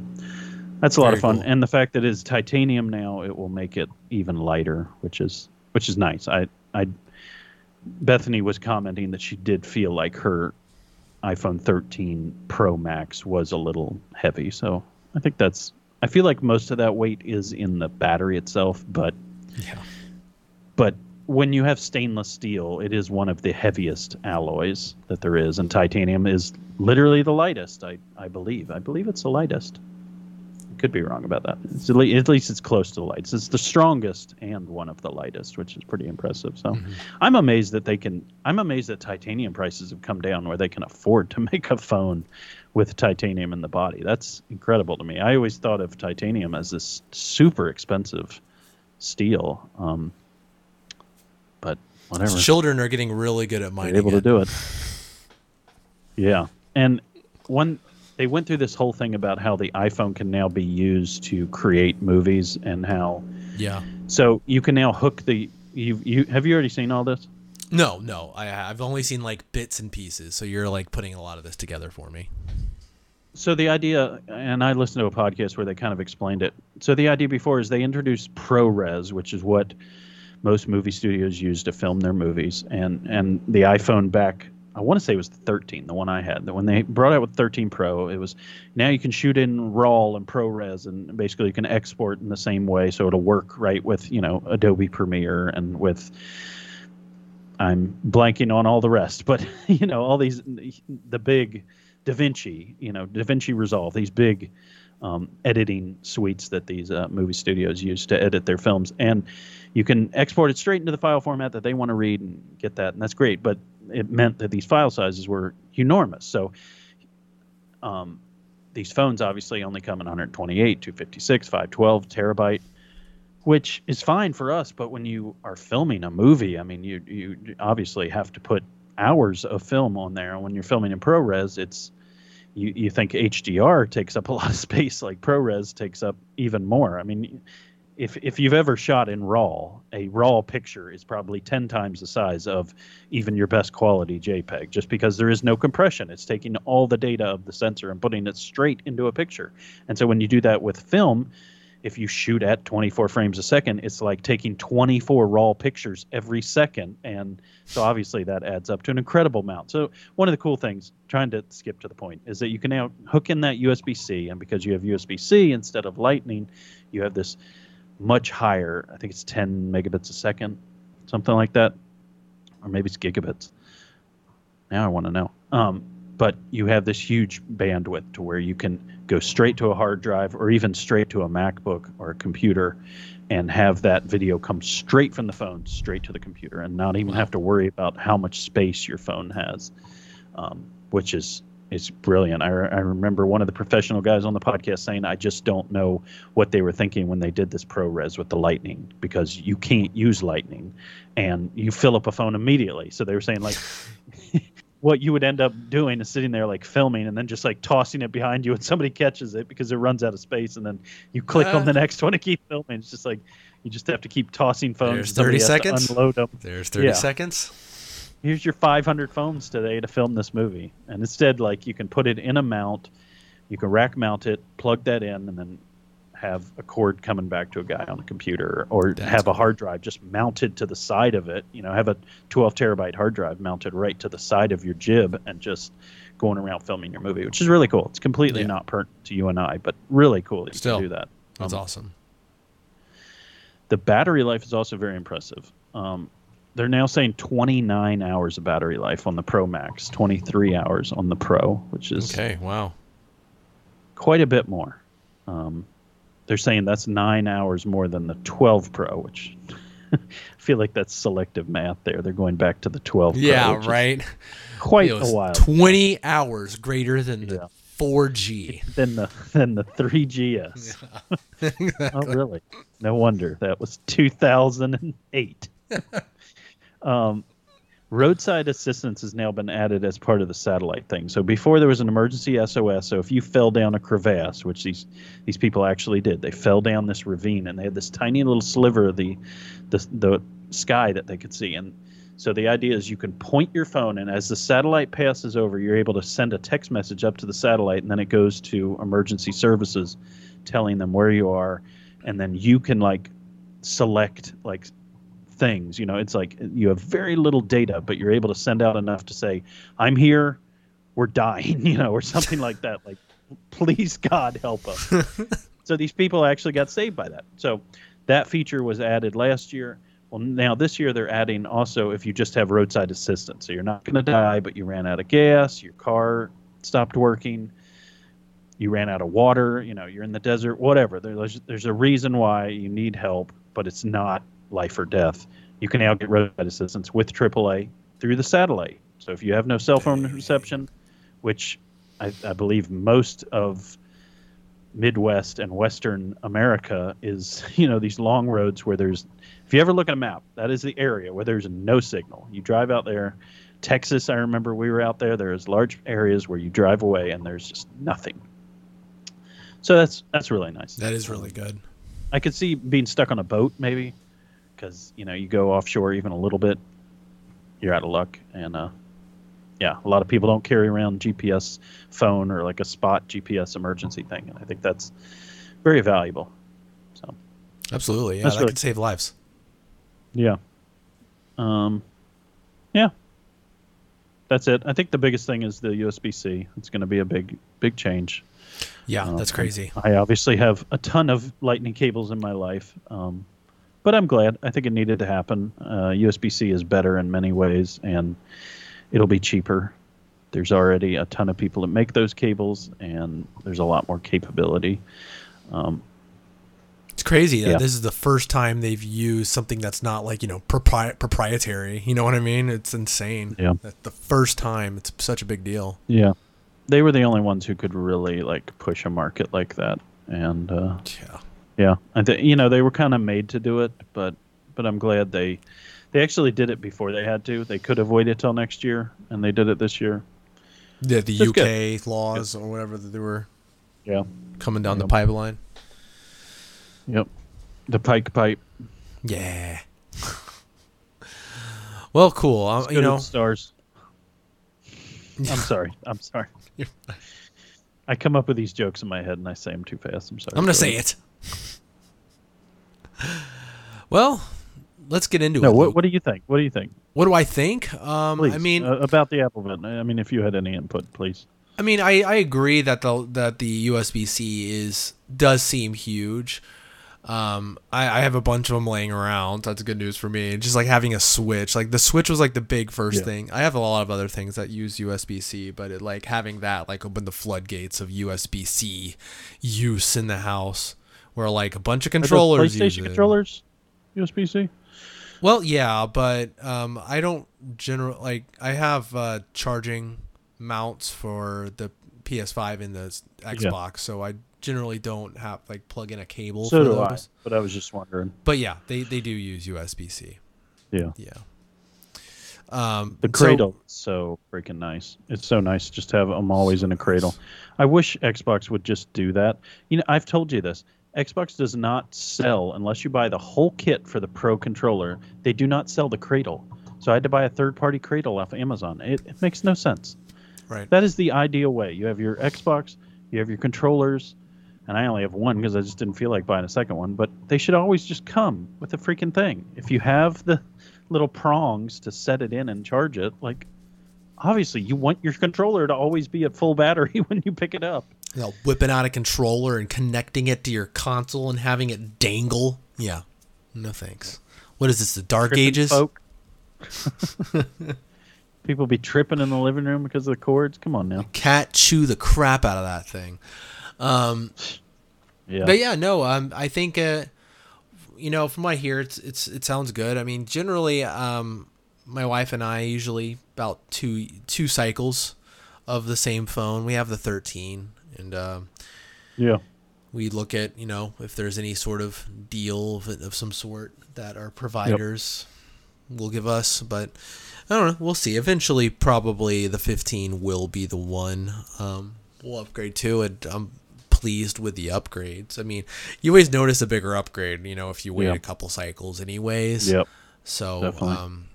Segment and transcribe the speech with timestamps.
[0.80, 1.45] that's a lot Very of fun, cool.
[1.51, 5.20] and the fact that it is titanium now, it will make it even lighter, which
[5.20, 6.28] is which is nice.
[6.28, 6.88] I I
[7.86, 10.53] Bethany was commenting that she did feel like her
[11.24, 14.84] iPhone 13 Pro Max was a little heavy, so
[15.15, 15.74] I think that's.
[16.03, 19.13] I feel like most of that weight is in the battery itself, but
[19.57, 19.78] Yeah.
[20.76, 20.95] but
[21.28, 25.59] when you have stainless steel, it is one of the heaviest alloys that there is,
[25.59, 27.84] and titanium is literally the lightest.
[27.84, 28.72] I, I believe.
[28.72, 29.80] I believe it's the lightest.
[30.82, 31.60] Could be wrong about that.
[31.76, 33.34] It's at, least, at least it's close to the lights.
[33.34, 36.58] It's the strongest and one of the lightest, which is pretty impressive.
[36.58, 36.94] So, mm-hmm.
[37.22, 38.26] I'm amazed that they can.
[38.46, 41.78] I'm amazed that titanium prices have come down where they can afford to make a
[41.78, 42.26] phone
[42.74, 44.02] with titanium in the body.
[44.02, 45.20] That's incredible to me.
[45.20, 48.42] I always thought of titanium as this super expensive
[48.98, 49.70] steel.
[49.78, 50.12] Um,
[51.60, 51.78] but
[52.10, 52.40] whatever.
[52.40, 53.94] Children are getting really good at mining.
[53.94, 54.24] They're able it.
[54.24, 54.50] to do it.
[56.16, 57.02] Yeah, and
[57.46, 57.78] one
[58.22, 61.47] they went through this whole thing about how the iPhone can now be used to
[61.47, 63.24] create movies and how.
[63.57, 63.82] Yeah.
[64.05, 67.28] So you can now hook the you you have you already seen all this?
[67.72, 68.32] No, no.
[68.36, 70.36] I I've only seen like bits and pieces.
[70.36, 72.30] So you're like putting a lot of this together for me.
[73.34, 76.53] So the idea, and I listened to a podcast where they kind of explained it.
[76.80, 79.74] So the idea before is they introduced ProRes, which is what
[80.43, 84.45] most movie studios use to film their movies, and and the iPhone back.
[84.74, 86.45] I want to say it was the 13, the one I had.
[86.45, 88.36] That when they brought out with 13 Pro, it was
[88.76, 92.38] now you can shoot in RAW and ProRes, and basically you can export in the
[92.38, 96.09] same way, so it'll work right with you know Adobe Premiere and with
[97.59, 101.65] I'm blanking on all the rest, but you know all these the big
[102.05, 104.51] DaVinci, you know DaVinci Resolve, these big
[105.01, 109.24] um, editing suites that these uh, movie studios use to edit their films, and
[109.74, 112.57] you can export it straight into the file format that they want to read and
[112.57, 113.43] get that, and that's great.
[113.43, 113.57] But
[113.94, 116.26] it meant that these file sizes were enormous.
[116.26, 116.54] So
[117.82, 118.20] um,
[118.74, 122.62] these phones obviously only come in 128, 256, 512 terabyte
[123.44, 124.72] which is fine for us.
[124.72, 128.64] But when you are filming a movie, I mean, you you obviously have to put
[128.98, 130.34] hours of film on there.
[130.34, 131.92] And when you're filming in ProRes, it's
[132.54, 136.66] you, you think HDR takes up a lot of space, like ProRes takes up even
[136.66, 137.00] more.
[137.00, 137.42] I mean,
[137.98, 142.08] if if you've ever shot in RAW, a RAW picture is probably ten times the
[142.08, 142.74] size of
[143.12, 146.10] even your best quality JPEG, just because there is no compression.
[146.10, 149.52] It's taking all the data of the sensor and putting it straight into a picture.
[149.88, 151.32] And so when you do that with film,
[151.84, 156.42] if you shoot at 24 frames a second, it's like taking 24 raw pictures every
[156.42, 156.98] second.
[157.04, 159.72] And so obviously that adds up to an incredible amount.
[159.72, 162.60] So one of the cool things, trying to skip to the point, is that you
[162.60, 164.30] can now hook in that USB C.
[164.30, 166.50] And because you have USB C instead of Lightning,
[166.92, 167.38] you have this
[168.02, 170.58] much higher, I think it's 10 megabits a second,
[171.06, 171.74] something like that.
[172.64, 173.52] Or maybe it's gigabits.
[174.70, 175.32] Now I want to know.
[175.52, 175.84] Um,
[176.18, 180.02] but you have this huge bandwidth to where you can go straight to a hard
[180.02, 182.78] drive or even straight to a MacBook or a computer
[183.30, 186.95] and have that video come straight from the phone straight to the computer and not
[186.95, 189.72] even have to worry about how much space your phone has,
[190.36, 191.41] um, which is
[191.72, 192.43] is brilliant.
[192.43, 195.45] I, re- I remember one of the professional guys on the podcast saying, "I just
[195.45, 196.03] don't know
[196.34, 199.95] what they were thinking when they did this ProRes with the Lightning because you can't
[199.95, 200.74] use Lightning,
[201.15, 203.57] and you fill up a phone immediately." So they were saying like,
[204.82, 207.61] what you would end up doing is sitting there like filming and then just like
[207.61, 210.65] tossing it behind you and somebody catches it because it runs out of space and
[210.65, 210.80] then
[211.13, 212.80] you click uh, on the next one to keep filming.
[212.80, 213.19] It's just like
[213.63, 215.13] you just have to keep tossing phones.
[215.13, 215.89] There's 30 seconds.
[215.89, 216.30] unload them.
[216.41, 216.93] There's 30 yeah.
[216.93, 217.51] seconds.
[218.22, 220.74] Here's your 500 phones today to film this movie.
[220.88, 222.89] And instead, like you can put it in a mount,
[223.49, 225.57] you can rack mount it, plug that in, and then
[226.22, 229.34] have a cord coming back to a guy on a computer or That's have a
[229.34, 231.97] hard drive just mounted to the side of it you know have a
[232.30, 235.74] 12 terabyte hard drive mounted right to the side of your jib and just
[236.19, 237.88] going around filming your movie which is really cool.
[237.89, 238.47] It's completely yeah.
[238.47, 241.09] not pertinent to you and i but really cool that you can do that.
[241.39, 241.93] that's um, awesome.
[243.69, 245.51] the battery life is also very impressive.
[245.74, 246.11] Um,
[246.56, 251.10] they're now saying 29 hours of battery life on the pro max 23 hours on
[251.10, 252.74] the pro which is okay wow
[253.95, 254.82] quite a bit more
[255.28, 255.66] um,
[256.32, 259.36] they're saying that's nine hours more than the 12 Pro, which
[259.93, 259.97] I
[260.38, 262.02] feel like that's selective math there.
[262.02, 264.02] They're going back to the 12 yeah, right.
[264.60, 265.34] Quite a while.
[265.34, 267.28] 20 hours greater than yeah.
[267.28, 267.49] the
[267.80, 268.64] 4G.
[268.76, 270.78] Than the than the 3GS.
[271.41, 271.49] Yeah.
[271.49, 271.89] exactly.
[271.93, 272.41] oh, really?
[272.80, 273.38] No wonder.
[273.41, 275.49] That was 2008.
[276.82, 277.24] Um,
[277.92, 281.10] roadside assistance has now been added as part of the satellite thing.
[281.10, 282.88] So before there was an emergency SOS.
[282.88, 284.88] So if you fell down a crevasse, which these
[285.26, 288.42] these people actually did, they fell down this ravine and they had this tiny little
[288.42, 289.18] sliver of the
[289.70, 291.54] the, the sky that they could see.
[291.54, 291.74] And
[292.16, 295.58] so the idea is you can point your phone, and as the satellite passes over,
[295.58, 298.40] you're able to send a text message up to the satellite, and then it goes
[298.42, 299.98] to emergency services,
[300.46, 301.64] telling them where you are,
[302.06, 303.10] and then you can like
[303.62, 304.68] select like
[305.42, 305.80] things.
[305.80, 308.78] You know, it's like you have very little data, but you're able to send out
[308.78, 309.44] enough to say,
[309.78, 310.39] "I'm here,
[310.96, 312.86] we're dying," you know, or something like that.
[312.86, 312.98] Like,
[313.50, 314.94] please God help us.
[315.64, 317.26] so these people actually got saved by that.
[317.36, 317.60] So
[318.06, 319.80] that feature was added last year.
[320.12, 323.64] Well, now this year they're adding also if you just have roadside assistance, so you're
[323.64, 326.30] not going to die, but you ran out of gas, your car
[326.62, 327.52] stopped working,
[328.60, 331.00] you ran out of water, you know, you're in the desert, whatever.
[331.00, 334.22] There's there's a reason why you need help, but it's not
[334.52, 335.26] life or death.
[335.60, 338.80] You can now get roadside assistance with AAA through the satellite.
[338.99, 340.70] So if you have no cell phone reception,
[341.22, 341.60] which
[341.99, 343.78] I, I believe most of
[344.74, 349.06] Midwest and Western America is, you know, these long roads where there's,
[349.45, 352.28] if you ever look at a map, that is the area where there's no signal.
[352.32, 353.16] You drive out there.
[353.62, 355.18] Texas, I remember we were out there.
[355.18, 358.20] There's large areas where you drive away and there's just nothing.
[359.62, 360.76] So that's that's really nice.
[360.78, 361.60] That is really good.
[362.12, 363.93] I could see being stuck on a boat maybe,
[364.62, 366.59] because you know you go offshore even a little bit,
[367.59, 368.20] you're out of luck.
[368.34, 368.70] And uh,
[369.59, 371.57] yeah, a lot of people don't carry around GPS
[371.89, 374.91] phone or like a spot GPS emergency thing, and I think that's
[375.64, 376.32] very valuable.
[376.93, 377.14] So
[377.72, 379.14] Absolutely, yeah, that really- could save lives.
[380.14, 380.36] yeah,
[381.38, 381.82] um,
[382.74, 382.89] yeah,
[384.28, 384.62] that's it.
[384.66, 386.47] I think the biggest thing is the USB C.
[386.57, 388.24] It's going to be a big big change.
[388.86, 389.72] Yeah, Um, that's crazy.
[389.76, 393.26] I obviously have a ton of lightning cables in my life, um,
[393.84, 394.38] but I'm glad.
[394.44, 395.52] I think it needed to happen.
[395.62, 398.16] Uh, USB C is better in many ways, and
[398.92, 399.74] it'll be cheaper.
[400.32, 404.00] There's already a ton of people that make those cables, and there's a lot more
[404.00, 404.80] capability.
[405.52, 405.82] Um,
[406.94, 407.58] It's crazy that Yeah.
[407.58, 411.82] this is the first time they've used something that's not like you know propri- proprietary.
[411.86, 412.48] You know what I mean?
[412.50, 413.36] It's insane.
[413.40, 413.54] Yeah.
[413.62, 414.78] That's the first time.
[414.78, 415.80] It's such a big deal.
[415.88, 416.12] yeah,
[416.68, 420.52] they were the only ones who could really like push a market like that, and
[420.52, 421.18] uh, Yeah.
[421.62, 424.16] Yeah, I think you know they were kind of made to do it, but
[424.55, 425.38] but I'm glad they
[425.91, 427.43] they actually did it before they had to.
[427.43, 430.01] They could have waited till next year, and they did it this year.
[430.82, 433.28] The the That's UK laws or whatever that they were
[433.86, 434.03] Yeah.
[434.39, 435.38] coming down the pipeline.
[436.88, 437.07] Yep.
[437.70, 438.39] The Pike Pipe.
[439.03, 439.59] Yeah.
[441.93, 442.47] well, cool.
[442.47, 443.53] Uh, Let's you know, stars.
[445.20, 445.72] I'm sorry.
[445.86, 446.26] I'm sorry.
[447.88, 450.09] I come up with these jokes in my head and I say them too fast.
[450.12, 450.32] I'm sorry.
[450.36, 450.95] I'm gonna Go say it.
[453.89, 454.22] Well,
[454.89, 455.49] let's get into No.
[455.51, 455.55] it.
[455.55, 456.24] What What do you think?
[456.28, 456.72] What do you think?
[456.93, 457.74] What do I think?
[457.76, 458.34] Um, Please.
[458.34, 459.65] I mean, uh, about the Apple event.
[459.65, 461.26] I mean, if you had any input, please.
[461.57, 466.41] I mean, I, I agree that the that the USB C is does seem huge.
[467.03, 469.43] Um, I, I have a bunch of them laying around.
[469.43, 470.38] That's good news for me.
[470.38, 473.05] Just like having a switch, like the switch was like the big first Yeah.
[473.05, 473.32] thing.
[473.32, 476.41] I have a lot of other things that use USB C, but it like having
[476.41, 478.95] that like opened the floodgates of USB C
[479.39, 480.76] use in the house,
[481.14, 482.55] where like a bunch of controllers.
[482.55, 483.43] PlayStation controllers.
[483.95, 484.49] USB C.
[485.22, 489.97] Well, yeah, but um, I don't general like I have uh, charging
[490.39, 491.70] mounts for the
[492.03, 496.64] PS5 and the Xbox, so I generally don't have like plug in a cable So
[496.64, 496.89] for do I.
[496.89, 497.09] those.
[497.24, 498.12] But I was just wondering.
[498.24, 500.18] But yeah, they they do use USB C.
[500.72, 500.91] Yeah.
[500.95, 501.12] Yeah.
[502.49, 504.97] Um, The cradle is so freaking nice.
[505.07, 507.16] It's so nice just to have them always in a cradle.
[507.57, 509.38] I wish Xbox would just do that.
[509.70, 510.64] You know, I've told you this.
[510.96, 515.00] Xbox does not sell unless you buy the whole kit for the Pro controller.
[515.24, 516.46] They do not sell the cradle.
[516.80, 518.82] So I had to buy a third-party cradle off Amazon.
[518.82, 519.96] It, it makes no sense.
[520.50, 520.70] right.
[520.70, 521.74] That is the ideal way.
[521.74, 522.76] You have your Xbox,
[523.12, 524.16] you have your controllers,
[524.68, 526.96] and I only have one because I just didn't feel like buying a second one.
[526.96, 529.46] But they should always just come with a freaking thing.
[529.56, 530.42] If you have the
[530.89, 533.48] little prongs to set it in and charge it, like
[534.18, 537.64] obviously you want your controller to always be at full battery when you pick it
[537.64, 537.86] up.
[538.16, 541.97] You know, whipping out a controller and connecting it to your console and having it
[541.99, 542.59] dangle.
[542.78, 543.01] Yeah.
[543.53, 544.20] No thanks.
[544.57, 544.95] What is this?
[544.95, 545.72] The Dark Tripping Ages?
[548.43, 550.57] People be tripping in the living room because of the cords.
[550.57, 551.05] Come on now.
[551.14, 553.20] Cat chew the crap out of that thing.
[553.80, 554.32] Um,
[555.28, 555.45] Yeah.
[555.45, 557.05] But yeah, no, um, I think, uh,
[557.97, 559.97] you know, from what I hear, it's it's it sounds good.
[559.97, 561.47] I mean, generally, um,
[561.86, 565.16] my wife and I usually about two two cycles
[565.68, 566.66] of the same phone.
[566.66, 567.72] We have the 13,
[568.02, 568.49] and um,
[569.18, 569.38] yeah.
[569.93, 573.74] we look at you know if there's any sort of deal of, of some sort
[573.95, 575.26] that our providers
[575.89, 576.89] will give us, but.
[577.49, 577.78] I don't know.
[577.86, 578.16] We'll see.
[578.16, 583.02] Eventually, probably the 15 will be the one um, we'll upgrade to.
[583.02, 583.52] And I'm
[583.89, 585.38] pleased with the upgrades.
[585.38, 585.66] I mean,
[586.02, 588.14] you always notice a bigger upgrade, you know, if you wait Yeah.
[588.14, 589.70] a couple cycles, anyways.
[589.70, 589.88] Yep.
[590.24, 591.28] So, um,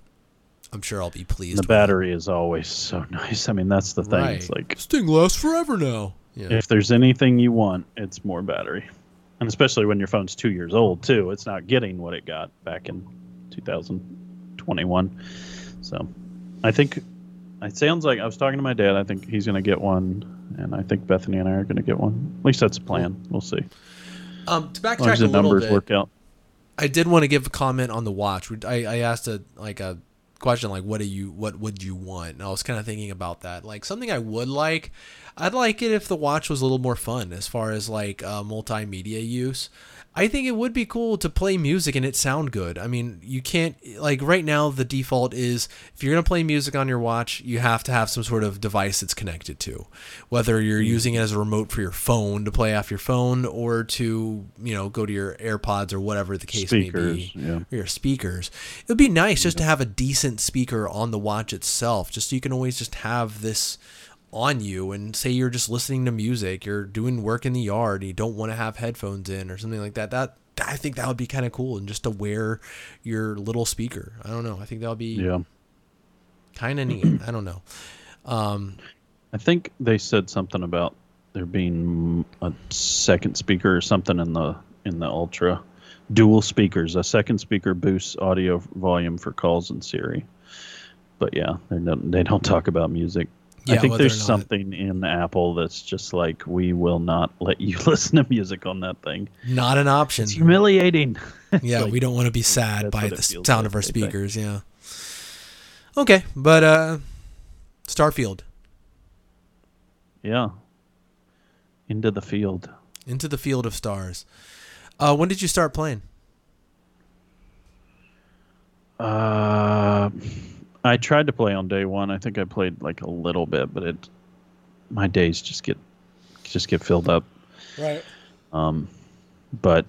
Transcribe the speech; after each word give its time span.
I'm 0.77 0.83
sure 0.83 1.01
I'll 1.01 1.09
be 1.09 1.23
pleased. 1.23 1.57
The 1.57 1.65
battery 1.65 2.11
is 2.13 2.27
always 2.29 2.67
so 2.67 3.03
nice. 3.09 3.49
I 3.49 3.53
mean, 3.53 3.67
that's 3.67 3.93
the 3.93 4.03
thing. 4.03 4.23
It's 4.25 4.51
like 4.51 4.75
this 4.75 4.85
thing 4.85 5.07
lasts 5.07 5.35
forever 5.35 5.75
now. 5.75 6.13
Yeah. 6.35 6.49
if 6.51 6.67
there's 6.67 6.91
anything 6.91 7.39
you 7.39 7.51
want, 7.51 7.87
it's 7.97 8.23
more 8.23 8.43
battery. 8.43 8.87
And 9.39 9.49
especially 9.49 9.87
when 9.87 9.97
your 9.97 10.07
phone's 10.07 10.35
two 10.35 10.51
years 10.51 10.75
old, 10.75 11.01
too. 11.01 11.31
It's 11.31 11.47
not 11.47 11.65
getting 11.65 11.97
what 11.97 12.13
it 12.13 12.27
got 12.27 12.51
back 12.63 12.89
in 12.89 13.07
2021. 13.49 15.23
So 15.81 16.07
I 16.63 16.69
think 16.69 16.97
it 17.63 17.75
sounds 17.75 18.05
like 18.05 18.19
I 18.19 18.25
was 18.27 18.37
talking 18.37 18.59
to 18.59 18.63
my 18.63 18.73
dad. 18.73 18.95
I 18.95 19.03
think 19.03 19.27
he's 19.27 19.47
going 19.47 19.55
to 19.55 19.67
get 19.67 19.81
one. 19.81 20.53
And 20.59 20.75
I 20.75 20.83
think 20.83 21.07
Bethany 21.07 21.39
and 21.39 21.49
I 21.49 21.53
are 21.53 21.63
going 21.63 21.77
to 21.77 21.81
get 21.81 21.99
one. 21.99 22.35
At 22.41 22.45
least 22.45 22.59
that's 22.59 22.77
the 22.77 22.85
plan. 22.85 23.19
We'll 23.31 23.41
see. 23.41 23.63
Um, 24.47 24.71
to 24.73 24.87
As 24.87 24.97
backtrack 24.97 25.13
as 25.13 25.19
the 25.21 25.25
a 25.25 25.27
little 25.27 25.41
numbers 25.41 25.63
bit. 25.63 25.71
work 25.73 25.89
out. 25.89 26.09
I 26.77 26.85
did 26.85 27.07
want 27.07 27.23
to 27.23 27.27
give 27.27 27.47
a 27.47 27.49
comment 27.49 27.89
on 27.89 28.03
the 28.03 28.11
watch. 28.11 28.51
I, 28.63 28.83
I 28.85 28.97
asked 28.97 29.27
a 29.27 29.41
like 29.55 29.79
a 29.79 29.97
question 30.39 30.69
like 30.69 30.83
what 30.83 30.99
do 30.99 31.05
you 31.05 31.31
what 31.31 31.59
would 31.59 31.83
you 31.83 31.95
want? 31.95 32.33
And 32.33 32.43
I 32.43 32.49
was 32.49 32.63
kind 32.63 32.79
of 32.79 32.85
thinking 32.85 33.11
about 33.11 33.41
that. 33.41 33.65
Like 33.65 33.85
something 33.85 34.11
I 34.11 34.19
would 34.19 34.47
like, 34.47 34.91
I'd 35.35 35.53
like 35.53 35.81
it 35.81 35.91
if 35.91 36.07
the 36.07 36.15
watch 36.15 36.49
was 36.49 36.61
a 36.61 36.65
little 36.65 36.79
more 36.79 36.95
fun 36.95 37.33
as 37.33 37.47
far 37.47 37.71
as 37.71 37.89
like 37.89 38.23
uh, 38.23 38.43
multimedia 38.43 39.25
use. 39.25 39.69
I 40.17 40.27
think 40.27 40.47
it 40.47 40.55
would 40.55 40.73
be 40.73 40.87
cool 40.87 41.17
to 41.19 41.29
play 41.29 41.57
music 41.57 41.95
and 41.95 42.03
it 42.03 42.15
sound 42.15 42.51
good. 42.51 42.79
I 42.79 42.87
mean, 42.87 43.19
you 43.23 43.39
can't 43.39 43.75
like 43.99 44.19
right 44.23 44.43
now 44.43 44.71
the 44.71 44.83
default 44.83 45.31
is 45.31 45.69
if 45.93 46.01
you're 46.01 46.11
going 46.11 46.23
to 46.23 46.27
play 46.27 46.41
music 46.43 46.75
on 46.75 46.87
your 46.87 46.97
watch, 46.97 47.41
you 47.41 47.59
have 47.59 47.83
to 47.83 47.91
have 47.91 48.09
some 48.09 48.23
sort 48.23 48.43
of 48.43 48.59
device 48.59 49.03
it's 49.03 49.13
connected 49.13 49.59
to. 49.59 49.85
Whether 50.29 50.59
you're 50.59 50.79
mm-hmm. 50.79 50.87
using 50.87 51.13
it 51.13 51.19
as 51.19 51.33
a 51.33 51.39
remote 51.39 51.71
for 51.71 51.81
your 51.81 51.91
phone 51.91 52.45
to 52.45 52.51
play 52.51 52.75
off 52.75 52.89
your 52.89 52.97
phone 52.97 53.45
or 53.45 53.83
to, 53.83 54.47
you 54.59 54.73
know, 54.73 54.89
go 54.89 55.05
to 55.05 55.13
your 55.13 55.35
AirPods 55.35 55.93
or 55.93 55.99
whatever 55.99 56.35
the 56.35 56.47
case 56.47 56.71
may 56.71 56.89
be. 56.89 57.31
yeah. 57.35 57.59
Your 57.69 57.85
speakers. 57.85 58.49
It 58.79 58.89
would 58.89 58.97
be 58.97 59.09
nice 59.09 59.43
just 59.43 59.59
to 59.59 59.63
have 59.63 59.81
a 59.81 59.85
decent 59.85 60.39
speaker 60.39 60.89
on 60.89 61.11
the 61.11 61.19
watch 61.19 61.53
itself 61.53 62.09
just 62.09 62.31
so 62.31 62.35
you 62.35 62.41
can 62.41 62.51
always 62.51 62.79
just 62.79 62.95
have 62.95 63.41
this 63.41 63.77
on 64.31 64.59
you 64.61 64.91
and 64.91 65.15
say 65.15 65.29
you're 65.29 65.49
just 65.49 65.69
listening 65.69 66.05
to 66.05 66.11
music, 66.11 66.65
you're 66.65 66.83
doing 66.85 67.23
work 67.23 67.45
in 67.45 67.53
the 67.53 67.61
yard, 67.61 68.01
and 68.01 68.07
you 68.07 68.13
don't 68.13 68.35
want 68.35 68.51
to 68.51 68.55
have 68.55 68.75
headphones 68.77 69.29
in 69.29 69.49
or 69.49 69.57
something 69.57 69.79
like 69.79 69.93
that. 69.93 70.11
That 70.11 70.37
I 70.65 70.75
think 70.75 70.95
that 70.95 71.07
would 71.07 71.17
be 71.17 71.27
kind 71.27 71.45
of 71.45 71.51
cool, 71.51 71.77
and 71.77 71.87
just 71.87 72.03
to 72.03 72.09
wear 72.09 72.59
your 73.03 73.37
little 73.37 73.65
speaker. 73.65 74.13
I 74.23 74.29
don't 74.29 74.43
know. 74.43 74.57
I 74.59 74.65
think 74.65 74.81
that 74.81 74.89
would 74.89 74.97
be 74.97 75.15
Yeah. 75.15 75.39
kind 76.55 76.79
of 76.79 76.87
neat. 76.87 77.21
I 77.27 77.31
don't 77.31 77.45
know. 77.45 77.61
Um, 78.25 78.77
I 79.31 79.37
think 79.37 79.71
they 79.79 79.97
said 79.97 80.29
something 80.29 80.63
about 80.63 80.95
there 81.33 81.45
being 81.45 82.25
a 82.41 82.51
second 82.69 83.35
speaker 83.35 83.75
or 83.75 83.81
something 83.81 84.19
in 84.19 84.33
the 84.33 84.55
in 84.85 84.99
the 84.99 85.05
Ultra. 85.07 85.61
Dual 86.11 86.41
speakers. 86.41 86.95
A 86.95 87.03
second 87.03 87.37
speaker 87.39 87.73
boosts 87.73 88.15
audio 88.17 88.59
volume 88.75 89.17
for 89.17 89.33
calls 89.33 89.69
and 89.69 89.83
Siri. 89.83 90.25
But 91.19 91.35
yeah, 91.35 91.57
they 91.69 91.77
don't 91.79 92.11
they 92.11 92.23
don't 92.23 92.43
talk 92.43 92.67
about 92.67 92.89
music. 92.89 93.27
I 93.69 93.77
think 93.77 93.97
there's 93.97 94.15
or 94.15 94.19
not- 94.19 94.25
something 94.25 94.73
in 94.73 95.03
Apple 95.03 95.53
that's 95.55 95.81
just 95.81 96.13
like 96.13 96.43
we 96.47 96.73
will 96.73 96.99
not 96.99 97.31
let 97.39 97.59
you 97.61 97.77
listen 97.87 98.17
to 98.17 98.25
music 98.29 98.65
on 98.65 98.79
that 98.81 98.97
thing. 99.03 99.27
not 99.47 99.77
an 99.77 99.87
option. 99.87 100.23
It's 100.23 100.33
humiliating. 100.33 101.17
yeah, 101.61 101.81
like- 101.81 101.91
we 101.91 101.99
don't 101.99 102.15
want 102.15 102.25
to 102.27 102.31
be 102.31 102.41
sad 102.41 102.91
by 102.91 103.07
the 103.07 103.13
it 103.15 103.19
s- 103.19 103.31
feels 103.31 103.47
sound 103.47 103.59
like, 103.63 103.67
of 103.67 103.75
our 103.75 103.79
I 103.79 103.83
think. 103.83 103.95
speakers. 103.95 104.35
Yeah. 104.37 104.59
Okay, 105.97 106.23
but 106.35 106.63
uh, 106.63 106.97
Starfield 107.87 108.41
yeah. 110.23 110.49
Into 111.89 112.11
the 112.11 112.21
field. 112.21 112.69
into 113.05 113.27
the 113.29 113.37
field 113.37 113.65
of 113.65 113.73
stars. 113.73 114.25
Uh, 114.99 115.15
when 115.15 115.29
did 115.29 115.41
you 115.41 115.47
start 115.47 115.73
playing? 115.73 116.01
Uh, 118.99 120.09
I 120.87 120.97
tried 120.97 121.27
to 121.27 121.33
play 121.33 121.53
on 121.53 121.67
day 121.67 121.85
one. 121.85 122.11
I 122.11 122.17
think 122.17 122.37
I 122.37 122.43
played 122.43 122.81
like 122.81 123.01
a 123.01 123.09
little 123.09 123.45
bit, 123.45 123.73
but 123.73 123.83
it 123.83 124.09
my 124.89 125.07
days 125.07 125.41
just 125.41 125.63
get 125.63 125.77
just 126.43 126.67
get 126.67 126.83
filled 126.83 127.09
up. 127.09 127.23
Right. 127.77 128.03
Um, 128.53 128.87
but 129.61 129.85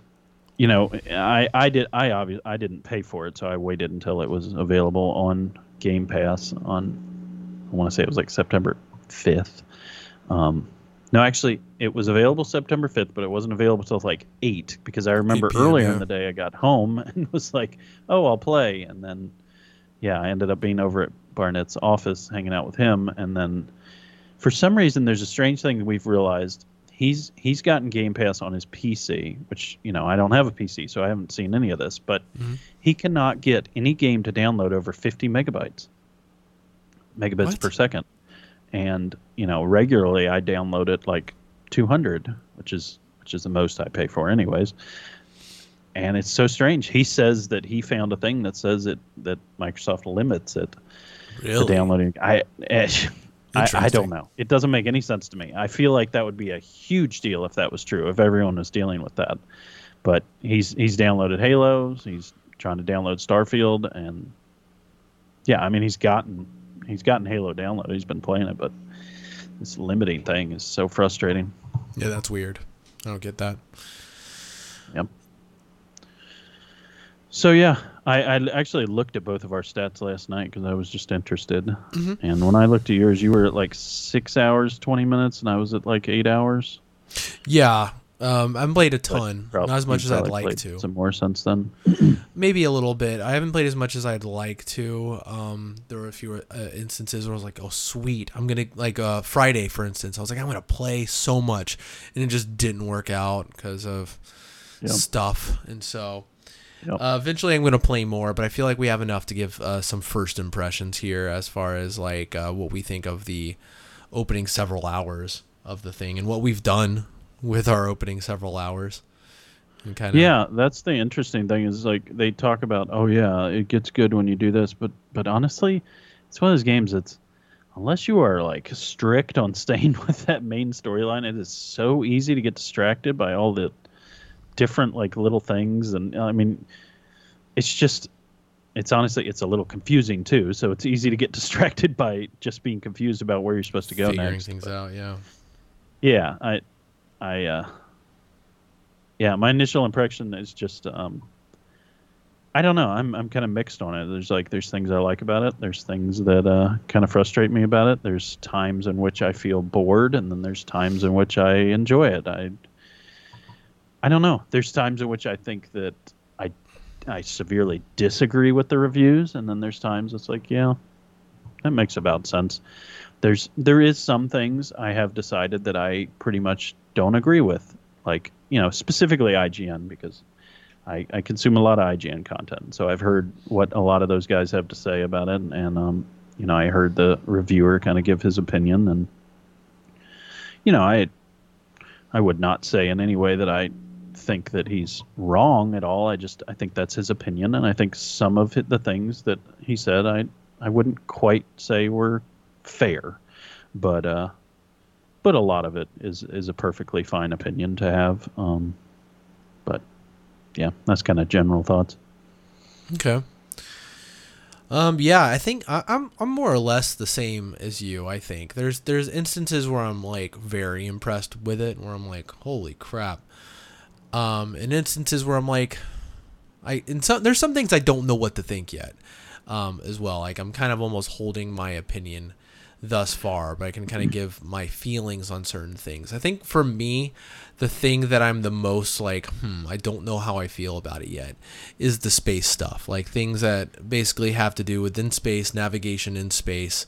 you 0.56 0.66
know, 0.66 0.90
I 1.10 1.48
I 1.54 1.68
did 1.68 1.86
I 1.92 2.10
obviously 2.10 2.42
I 2.44 2.56
didn't 2.56 2.82
pay 2.82 3.02
for 3.02 3.26
it, 3.26 3.38
so 3.38 3.46
I 3.46 3.56
waited 3.56 3.90
until 3.90 4.22
it 4.22 4.30
was 4.30 4.52
available 4.52 5.12
on 5.12 5.58
Game 5.80 6.06
Pass 6.06 6.52
on 6.64 7.68
I 7.72 7.76
want 7.76 7.90
to 7.90 7.94
say 7.94 8.02
it 8.02 8.08
was 8.08 8.16
like 8.16 8.30
September 8.30 8.76
fifth. 9.08 9.62
Um, 10.30 10.68
no, 11.10 11.22
actually, 11.22 11.60
it 11.78 11.94
was 11.94 12.08
available 12.08 12.44
September 12.44 12.88
fifth, 12.88 13.14
but 13.14 13.24
it 13.24 13.30
wasn't 13.30 13.52
available 13.52 13.84
till 13.84 14.00
like 14.04 14.26
eight 14.42 14.76
because 14.84 15.06
I 15.06 15.12
remember 15.12 15.48
p.m., 15.48 15.62
earlier 15.62 15.86
yeah. 15.86 15.92
in 15.94 15.98
the 15.98 16.06
day 16.06 16.28
I 16.28 16.32
got 16.32 16.54
home 16.54 16.98
and 17.14 17.32
was 17.32 17.54
like, 17.54 17.78
"Oh, 18.08 18.26
I'll 18.26 18.38
play," 18.38 18.82
and 18.82 19.02
then 19.02 19.30
yeah, 20.00 20.20
I 20.20 20.28
ended 20.28 20.50
up 20.50 20.60
being 20.60 20.80
over 20.80 21.02
at 21.02 21.12
Barnett's 21.34 21.76
office 21.80 22.28
hanging 22.28 22.52
out 22.52 22.66
with 22.66 22.76
him, 22.76 23.08
and 23.16 23.36
then 23.36 23.68
for 24.38 24.50
some 24.50 24.76
reason 24.76 25.04
there's 25.04 25.22
a 25.22 25.26
strange 25.26 25.60
thing 25.62 25.78
that 25.78 25.84
we've 25.84 26.06
realized 26.06 26.64
he's 26.92 27.30
he's 27.36 27.62
gotten 27.62 27.90
Game 27.90 28.14
Pass 28.14 28.42
on 28.42 28.52
his 28.52 28.66
PC, 28.66 29.36
which 29.48 29.78
you 29.82 29.92
know 29.92 30.06
I 30.06 30.16
don't 30.16 30.32
have 30.32 30.46
a 30.46 30.50
PC, 30.52 30.88
so 30.90 31.02
I 31.04 31.08
haven't 31.08 31.32
seen 31.32 31.54
any 31.54 31.70
of 31.70 31.78
this, 31.78 31.98
but 31.98 32.22
Mhm. 32.38 32.58
he 32.80 32.94
cannot 32.94 33.40
get 33.40 33.68
any 33.76 33.94
game 33.94 34.22
to 34.24 34.32
download 34.32 34.72
over 34.72 34.92
50 34.92 35.28
megabytes, 35.28 35.88
megabits 37.18 37.46
What? 37.46 37.60
per 37.60 37.70
second, 37.70 38.04
and 38.72 39.14
you 39.36 39.46
know 39.46 39.62
regularly 39.64 40.28
I 40.28 40.40
download 40.40 40.88
it 40.88 41.06
like 41.06 41.34
200, 41.70 42.34
which 42.56 42.72
is 42.72 42.98
which 43.20 43.34
is 43.34 43.42
the 43.42 43.48
most 43.50 43.80
I 43.80 43.88
pay 43.88 44.06
for 44.06 44.30
anyways. 44.30 44.72
And 45.98 46.16
it's 46.16 46.30
so 46.30 46.46
strange. 46.46 46.88
He 46.88 47.02
says 47.02 47.48
that 47.48 47.64
he 47.64 47.80
found 47.80 48.12
a 48.12 48.16
thing 48.16 48.42
that 48.44 48.56
says 48.56 48.86
it 48.86 48.98
that 49.18 49.38
Microsoft 49.58 50.06
limits 50.06 50.54
it 50.56 50.76
Really? 51.42 51.66
the 51.66 51.74
downloading. 51.74 52.14
I, 52.20 52.42
eh, 52.70 52.88
I 53.54 53.68
I 53.74 53.88
don't 53.88 54.08
know. 54.08 54.28
It 54.36 54.46
doesn't 54.48 54.70
make 54.70 54.86
any 54.86 55.00
sense 55.00 55.28
to 55.30 55.36
me. 55.36 55.52
I 55.56 55.66
feel 55.66 55.92
like 55.92 56.12
that 56.12 56.24
would 56.24 56.36
be 56.36 56.50
a 56.50 56.58
huge 56.58 57.20
deal 57.20 57.44
if 57.44 57.54
that 57.54 57.72
was 57.72 57.82
true. 57.82 58.08
If 58.08 58.20
everyone 58.20 58.56
was 58.56 58.70
dealing 58.70 59.02
with 59.02 59.14
that, 59.16 59.38
but 60.02 60.22
he's 60.40 60.72
he's 60.72 60.96
downloaded 60.96 61.40
Halos. 61.40 62.04
He's 62.04 62.32
trying 62.58 62.78
to 62.78 62.84
download 62.84 63.16
Starfield, 63.24 63.90
and 63.94 64.30
yeah, 65.46 65.60
I 65.60 65.68
mean 65.68 65.82
he's 65.82 65.96
gotten 65.96 66.46
he's 66.86 67.02
gotten 67.02 67.26
Halo 67.26 67.52
downloaded. 67.54 67.92
He's 67.92 68.04
been 68.04 68.20
playing 68.20 68.48
it, 68.48 68.56
but 68.56 68.70
this 69.58 69.78
limiting 69.78 70.22
thing 70.22 70.52
is 70.52 70.62
so 70.62 70.86
frustrating. 70.86 71.52
Yeah, 71.96 72.08
that's 72.08 72.30
weird. 72.30 72.60
I 73.04 73.10
don't 73.10 73.22
get 73.22 73.38
that. 73.38 73.56
Yep. 74.94 75.06
So 77.38 77.52
yeah, 77.52 77.76
I, 78.04 78.22
I 78.22 78.34
actually 78.52 78.86
looked 78.86 79.14
at 79.14 79.22
both 79.22 79.44
of 79.44 79.52
our 79.52 79.62
stats 79.62 80.00
last 80.00 80.28
night 80.28 80.46
because 80.50 80.64
I 80.64 80.74
was 80.74 80.90
just 80.90 81.12
interested. 81.12 81.66
Mhm. 81.92 82.18
And 82.20 82.44
when 82.44 82.56
I 82.56 82.66
looked 82.66 82.90
at 82.90 82.96
yours, 82.96 83.22
you 83.22 83.30
were 83.30 83.46
at 83.46 83.54
like 83.54 83.74
six 83.76 84.36
hours 84.36 84.76
twenty 84.76 85.04
minutes, 85.04 85.38
and 85.38 85.48
I 85.48 85.54
was 85.54 85.72
at 85.72 85.86
like 85.86 86.08
eight 86.08 86.26
hours. 86.26 86.80
Yeah. 87.46 87.90
Um, 88.20 88.56
I 88.56 88.60
haven't 88.62 88.74
played 88.74 88.92
a 88.94 88.98
ton, 88.98 89.46
prob- 89.52 89.68
not 89.68 89.76
as 89.76 89.86
much 89.86 90.04
as 90.04 90.10
I'd 90.10 90.26
like 90.26 90.56
to. 90.56 90.80
Some 90.80 90.94
more 90.94 91.12
since 91.12 91.44
then. 91.44 91.70
Maybe 92.34 92.64
a 92.64 92.72
little 92.72 92.96
bit. 92.96 93.20
I 93.20 93.30
haven't 93.30 93.52
played 93.52 93.66
as 93.66 93.76
much 93.76 93.94
as 93.94 94.04
I'd 94.04 94.24
like 94.24 94.64
to. 94.64 95.20
Um, 95.24 95.76
there 95.86 95.98
were 95.98 96.08
a 96.08 96.12
few 96.12 96.42
uh, 96.50 96.68
instances 96.74 97.26
where 97.28 97.34
I 97.34 97.36
was 97.36 97.44
like, 97.44 97.62
"Oh, 97.62 97.68
sweet, 97.68 98.32
I'm 98.34 98.48
gonna 98.48 98.66
like 98.74 98.98
uh, 98.98 99.22
Friday, 99.22 99.68
for 99.68 99.84
instance." 99.84 100.18
I 100.18 100.20
was 100.22 100.30
like, 100.30 100.40
"I'm 100.40 100.46
gonna 100.48 100.60
play 100.60 101.06
so 101.06 101.40
much," 101.40 101.78
and 102.16 102.24
it 102.24 102.26
just 102.26 102.56
didn't 102.56 102.84
work 102.84 103.10
out 103.10 103.46
because 103.54 103.86
of 103.86 104.18
stuff. 104.86 105.56
And 105.68 105.84
so, 105.84 106.24
Yep. 106.86 107.00
uh, 107.00 107.18
eventually, 107.20 107.54
I'm 107.54 107.64
gonna 107.64 107.78
play 107.78 108.04
more. 108.04 108.32
But 108.34 108.44
I 108.44 108.48
feel 108.48 108.66
like 108.66 108.78
we 108.78 108.86
have 108.88 109.00
enough 109.00 109.26
to 109.26 109.34
give 109.34 109.60
uh, 109.60 109.80
some 109.80 110.00
first 110.00 110.38
impressions 110.38 110.98
here, 110.98 111.26
as 111.26 111.48
far 111.48 111.76
as 111.76 111.98
like 111.98 112.34
uh, 112.34 112.52
what 112.52 112.72
we 112.72 112.82
think 112.82 113.06
of 113.06 113.24
the 113.24 113.56
opening 114.12 114.46
several 114.46 114.86
hours 114.86 115.42
of 115.64 115.82
the 115.82 115.92
thing 115.92 116.18
and 116.18 116.26
what 116.26 116.40
we've 116.40 116.62
done 116.62 117.06
with 117.42 117.68
our 117.68 117.86
opening 117.86 118.20
several 118.20 118.56
hours. 118.56 119.02
And 119.84 119.94
kind 119.94 120.14
of 120.14 120.20
Yeah, 120.20 120.46
that's 120.50 120.82
the 120.82 120.94
interesting 120.94 121.48
thing 121.48 121.64
is 121.64 121.84
like 121.84 122.16
they 122.16 122.30
talk 122.30 122.62
about, 122.62 122.88
oh 122.90 123.06
yeah, 123.06 123.46
it 123.46 123.68
gets 123.68 123.90
good 123.90 124.14
when 124.14 124.26
you 124.26 124.36
do 124.36 124.50
this, 124.50 124.74
but 124.74 124.90
but 125.12 125.26
honestly, 125.26 125.82
it's 126.28 126.40
one 126.40 126.50
of 126.50 126.52
those 126.52 126.64
games 126.64 126.92
that's 126.92 127.18
unless 127.76 128.08
you 128.08 128.18
are 128.20 128.42
like 128.42 128.70
strict 128.72 129.38
on 129.38 129.54
staying 129.54 129.92
with 130.06 130.26
that 130.26 130.42
main 130.42 130.72
storyline, 130.72 131.24
it 131.24 131.36
is 131.36 131.48
so 131.48 132.04
easy 132.04 132.34
to 132.34 132.40
get 132.40 132.54
distracted 132.54 133.16
by 133.16 133.34
all 133.34 133.52
the 133.52 133.72
different 134.58 134.94
like 134.94 135.16
little 135.16 135.40
things 135.40 135.94
and 135.94 136.14
I 136.14 136.32
mean 136.32 136.64
it's 137.56 137.72
just 137.72 138.10
it's 138.78 138.92
honestly 138.92 139.26
it's 139.26 139.42
a 139.42 139.46
little 139.46 139.64
confusing 139.64 140.22
too, 140.22 140.52
so 140.52 140.70
it's 140.70 140.86
easy 140.86 141.10
to 141.10 141.16
get 141.16 141.32
distracted 141.38 141.96
by 141.96 142.28
just 142.40 142.62
being 142.62 142.80
confused 142.80 143.22
about 143.22 143.42
where 143.42 143.54
you're 143.54 143.64
supposed 143.64 143.88
to 143.88 143.96
go 143.96 144.10
figuring 144.10 144.32
next. 144.32 144.46
things 144.46 144.66
out. 144.68 144.92
Yeah. 144.92 145.16
Yeah, 146.00 146.36
I, 146.40 146.60
I, 147.20 147.44
uh, 147.46 147.68
yeah, 149.18 149.34
my 149.34 149.50
initial 149.50 149.84
impression 149.84 150.32
is 150.32 150.52
just, 150.52 150.86
um, 150.86 151.22
I 152.54 152.62
don't 152.62 152.76
know. 152.76 152.88
I'm 152.88 153.16
I'm 153.16 153.28
kind 153.28 153.44
of 153.44 153.50
mixed 153.50 153.82
on 153.82 153.96
it. 153.96 154.06
There's 154.06 154.30
like 154.30 154.48
there's 154.48 154.70
things 154.70 154.92
I 154.92 154.98
like 154.98 155.22
about 155.22 155.42
it. 155.42 155.54
There's 155.58 155.82
things 155.82 156.22
that 156.22 156.46
uh, 156.46 156.76
kind 156.86 157.04
of 157.04 157.10
frustrate 157.10 157.50
me 157.50 157.64
about 157.64 157.88
it. 157.88 158.02
There's 158.02 158.36
times 158.36 158.86
in 158.86 158.96
which 158.96 159.22
I 159.22 159.32
feel 159.32 159.60
bored, 159.60 160.14
and 160.14 160.30
then 160.30 160.42
there's 160.42 160.64
times 160.64 161.02
in 161.02 161.14
which 161.14 161.36
I 161.36 161.56
enjoy 161.56 162.08
it. 162.08 162.26
I, 162.26 162.50
I 164.02 164.08
don't 164.08 164.22
know. 164.22 164.42
There's 164.50 164.72
times 164.72 165.00
in 165.02 165.08
which 165.08 165.26
I 165.26 165.36
think 165.36 165.72
that 165.72 165.94
I, 166.38 166.52
I 167.06 167.22
severely 167.22 167.82
disagree 167.96 168.52
with 168.52 168.68
the 168.68 168.78
reviews, 168.78 169.34
and 169.34 169.48
then 169.48 169.60
there's 169.60 169.80
times 169.80 170.14
it's 170.14 170.28
like, 170.28 170.50
yeah, 170.50 170.74
that 171.62 171.70
makes 171.70 171.96
about 171.96 172.26
sense 172.26 172.60
there's 173.20 173.48
there 173.56 173.80
is 173.80 173.98
some 173.98 174.28
things 174.28 174.72
I 174.72 174.92
have 174.92 175.14
decided 175.14 175.64
that 175.64 175.76
I 175.76 176.08
pretty 176.18 176.40
much 176.40 176.74
don't 176.94 177.14
agree 177.14 177.40
with, 177.40 177.76
like 178.04 178.32
you 178.48 178.60
know 178.60 178.70
specifically 178.70 179.32
IGN 179.32 179.88
because 179.88 180.22
I, 180.86 181.06
I 181.12 181.20
consume 181.20 181.56
a 181.56 181.60
lot 181.60 181.78
of 181.78 181.98
IGN 181.98 182.24
content, 182.24 182.74
so 182.74 182.88
I've 182.88 183.00
heard 183.00 183.32
what 183.46 183.74
a 183.74 183.80
lot 183.80 184.02
of 184.02 184.08
those 184.08 184.26
guys 184.26 184.50
have 184.52 184.68
to 184.68 184.74
say 184.74 185.02
about 185.02 185.28
it, 185.28 185.40
and 185.40 185.78
um, 185.78 186.06
you 186.38 186.46
know 186.46 186.56
I 186.56 186.66
heard 186.66 186.94
the 186.94 187.18
reviewer 187.26 187.80
kind 187.80 187.98
of 187.98 188.04
give 188.04 188.22
his 188.22 188.38
opinion, 188.38 188.88
and 188.88 189.08
you 190.64 190.72
know 190.72 190.82
I 190.82 191.08
I 192.12 192.20
would 192.20 192.40
not 192.40 192.64
say 192.64 192.88
in 192.88 193.00
any 193.00 193.16
way 193.16 193.36
that 193.36 193.48
I 193.48 193.70
think 194.28 194.50
that 194.50 194.68
he's 194.68 195.02
wrong 195.16 195.74
at 195.74 195.82
all. 195.82 196.06
I 196.06 196.16
just 196.16 196.42
I 196.46 196.52
think 196.52 196.74
that's 196.74 196.94
his 196.94 197.08
opinion, 197.08 197.54
and 197.54 197.64
I 197.64 197.72
think 197.72 197.94
some 197.94 198.36
of 198.36 198.52
the 198.68 198.78
things 198.78 199.22
that 199.22 199.38
he 199.58 199.74
said, 199.74 200.04
I 200.04 200.26
I 200.60 200.68
wouldn't 200.68 201.06
quite 201.06 201.46
say 201.56 201.88
were 201.88 202.20
fair, 202.62 203.18
but 203.74 204.04
uh, 204.04 204.28
but 205.22 205.34
a 205.34 205.40
lot 205.40 205.64
of 205.64 205.78
it 205.78 205.88
is 206.02 206.24
is 206.24 206.50
a 206.50 206.52
perfectly 206.52 207.04
fine 207.04 207.32
opinion 207.32 207.76
to 207.76 207.90
have. 207.90 208.28
Um, 208.36 208.74
but 209.64 209.80
yeah, 210.56 210.70
that's 210.84 211.00
kind 211.00 211.18
of 211.18 211.30
general 211.30 211.62
thoughts. 211.62 211.96
Okay. 212.92 213.22
Um, 214.70 215.00
yeah, 215.00 215.24
I 215.24 215.38
think 215.38 215.64
I, 215.66 215.84
I'm 215.88 216.10
I'm 216.18 216.28
more 216.28 216.52
or 216.52 216.58
less 216.58 216.94
the 216.94 217.06
same 217.06 217.56
as 217.58 217.80
you. 217.80 218.06
I 218.06 218.18
think 218.18 218.52
there's 218.52 218.80
there's 218.80 219.08
instances 219.08 219.66
where 219.66 219.80
I'm 219.80 220.04
like 220.04 220.36
very 220.36 220.84
impressed 220.84 221.40
with 221.40 221.62
it, 221.62 221.78
where 221.80 221.94
I'm 221.94 222.06
like, 222.06 222.30
holy 222.42 222.74
crap. 222.74 223.22
Um, 224.12 224.54
and 224.54 224.72
instances 224.72 225.24
where 225.24 225.36
I'm 225.36 225.48
like, 225.48 225.78
I 226.64 226.82
in 226.86 227.02
some 227.02 227.22
there's 227.22 227.38
some 227.38 227.54
things 227.54 227.72
I 227.72 227.78
don't 227.78 228.06
know 228.06 228.14
what 228.14 228.34
to 228.36 228.42
think 228.42 228.72
yet, 228.72 228.94
um, 229.46 229.80
as 229.84 230.00
well. 230.00 230.20
Like 230.20 230.38
I'm 230.38 230.52
kind 230.52 230.72
of 230.72 230.80
almost 230.80 231.12
holding 231.12 231.52
my 231.52 231.70
opinion 231.70 232.32
thus 232.80 233.12
far, 233.12 233.56
but 233.56 233.66
I 233.66 233.70
can 233.72 233.86
kind 233.86 234.02
of 234.04 234.10
give 234.10 234.42
my 234.42 234.66
feelings 234.68 235.30
on 235.32 235.44
certain 235.44 235.74
things. 235.74 236.12
I 236.12 236.18
think 236.18 236.44
for 236.44 236.62
me, 236.62 237.12
the 237.58 237.68
thing 237.68 238.02
that 238.02 238.22
I'm 238.22 238.42
the 238.42 238.52
most 238.52 239.00
like, 239.00 239.26
hmm, 239.26 239.66
I 239.68 239.76
don't 239.76 240.04
know 240.04 240.18
how 240.18 240.38
I 240.38 240.46
feel 240.46 240.76
about 240.78 241.02
it 241.02 241.08
yet, 241.08 241.34
is 241.78 241.98
the 242.00 242.10
space 242.10 242.46
stuff. 242.46 242.88
Like 242.88 243.08
things 243.08 243.40
that 243.40 243.88
basically 243.90 244.32
have 244.32 244.54
to 244.56 244.64
do 244.64 244.80
with 244.80 244.96
in 244.98 245.10
space, 245.10 245.52
navigation 245.52 246.16
in 246.16 246.30
space, 246.30 246.86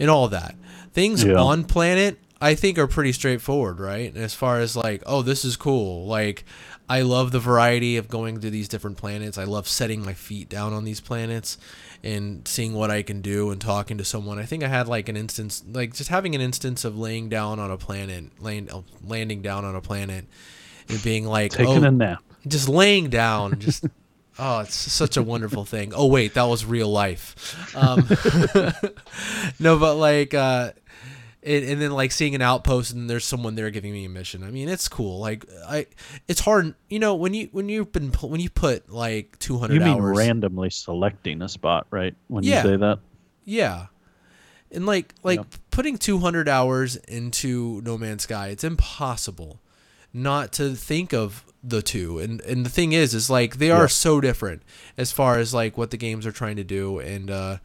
and 0.00 0.08
all 0.10 0.26
that. 0.28 0.54
Things 0.94 1.22
Yeah. 1.22 1.34
on 1.34 1.64
planet, 1.64 2.18
I 2.40 2.54
think 2.54 2.78
are 2.78 2.86
pretty 2.86 3.12
straightforward, 3.12 3.80
right? 3.80 4.14
As 4.16 4.34
far 4.34 4.60
as 4.60 4.76
like, 4.76 5.02
oh, 5.06 5.22
this 5.22 5.44
is 5.44 5.56
cool. 5.56 6.06
Like, 6.06 6.44
I 6.88 7.02
love 7.02 7.32
the 7.32 7.40
variety 7.40 7.96
of 7.96 8.08
going 8.08 8.40
to 8.40 8.50
these 8.50 8.68
different 8.68 8.96
planets. 8.98 9.38
I 9.38 9.44
love 9.44 9.66
setting 9.66 10.04
my 10.04 10.12
feet 10.12 10.48
down 10.48 10.72
on 10.72 10.84
these 10.84 11.00
planets 11.00 11.58
and 12.04 12.46
seeing 12.46 12.74
what 12.74 12.90
I 12.90 13.02
can 13.02 13.22
do 13.22 13.50
and 13.50 13.60
talking 13.60 13.98
to 13.98 14.04
someone. 14.04 14.38
I 14.38 14.44
think 14.44 14.62
I 14.62 14.68
had 14.68 14.86
like 14.86 15.08
an 15.08 15.16
instance, 15.16 15.64
like 15.70 15.94
just 15.94 16.10
having 16.10 16.34
an 16.34 16.40
instance 16.40 16.84
of 16.84 16.98
laying 16.98 17.28
down 17.28 17.58
on 17.58 17.70
a 17.70 17.76
planet, 17.76 18.24
laying, 18.38 18.70
uh, 18.70 18.82
landing 19.04 19.42
down 19.42 19.64
on 19.64 19.74
a 19.74 19.80
planet, 19.80 20.26
and 20.88 21.02
being 21.02 21.24
like, 21.24 21.52
Taking 21.52 21.84
oh, 21.84 21.88
a 21.88 21.90
nap. 21.90 22.22
just 22.46 22.68
laying 22.68 23.08
down, 23.08 23.58
just 23.58 23.84
oh, 24.38 24.60
it's 24.60 24.74
such 24.74 25.16
a 25.16 25.22
wonderful 25.22 25.64
thing. 25.64 25.92
Oh 25.94 26.06
wait, 26.06 26.34
that 26.34 26.44
was 26.44 26.64
real 26.64 26.88
life. 26.88 27.74
Um, 27.74 28.06
no, 29.58 29.78
but 29.78 29.96
like, 29.96 30.34
uh, 30.34 30.72
it, 31.46 31.62
and 31.64 31.80
then 31.80 31.92
like 31.92 32.10
seeing 32.12 32.34
an 32.34 32.42
outpost 32.42 32.92
and 32.92 33.08
there's 33.08 33.24
someone 33.24 33.54
there 33.54 33.70
giving 33.70 33.92
me 33.92 34.04
a 34.04 34.08
mission. 34.08 34.42
I 34.42 34.50
mean, 34.50 34.68
it's 34.68 34.88
cool. 34.88 35.20
Like 35.20 35.46
I, 35.68 35.86
it's 36.28 36.40
hard, 36.40 36.74
you 36.90 36.98
know, 36.98 37.14
when 37.14 37.32
you 37.34 37.48
when 37.52 37.68
you've 37.68 37.92
been 37.92 38.08
when 38.12 38.40
you 38.40 38.50
put 38.50 38.90
like 38.90 39.38
200 39.38 39.74
You 39.74 39.80
mean 39.80 39.88
hours. 40.00 40.18
randomly 40.18 40.70
selecting 40.70 41.40
a 41.42 41.48
spot, 41.48 41.86
right? 41.90 42.14
When 42.28 42.42
Yeah. 42.44 42.62
you 42.64 42.70
say 42.70 42.76
that. 42.78 42.98
Yeah. 43.44 43.86
And 44.72 44.84
like 44.86 45.14
like 45.22 45.38
Yep. 45.38 45.46
putting 45.70 45.98
200 45.98 46.48
hours 46.48 46.96
into 46.96 47.80
No 47.84 47.96
Man's 47.96 48.24
Sky, 48.24 48.48
it's 48.48 48.64
impossible 48.64 49.60
not 50.12 50.52
to 50.54 50.74
think 50.74 51.12
of 51.14 51.44
the 51.62 51.80
two. 51.82 52.18
And 52.18 52.40
and 52.40 52.66
the 52.66 52.70
thing 52.70 52.92
is 52.92 53.14
is 53.14 53.30
like 53.30 53.58
they 53.58 53.70
are 53.70 53.82
Yeah. 53.82 53.86
so 53.86 54.20
different 54.20 54.62
as 54.98 55.12
far 55.12 55.38
as 55.38 55.54
like 55.54 55.78
what 55.78 55.90
the 55.92 55.96
games 55.96 56.26
are 56.26 56.32
trying 56.32 56.56
to 56.56 56.64
do 56.64 56.98
and 56.98 57.30
uh 57.30 57.58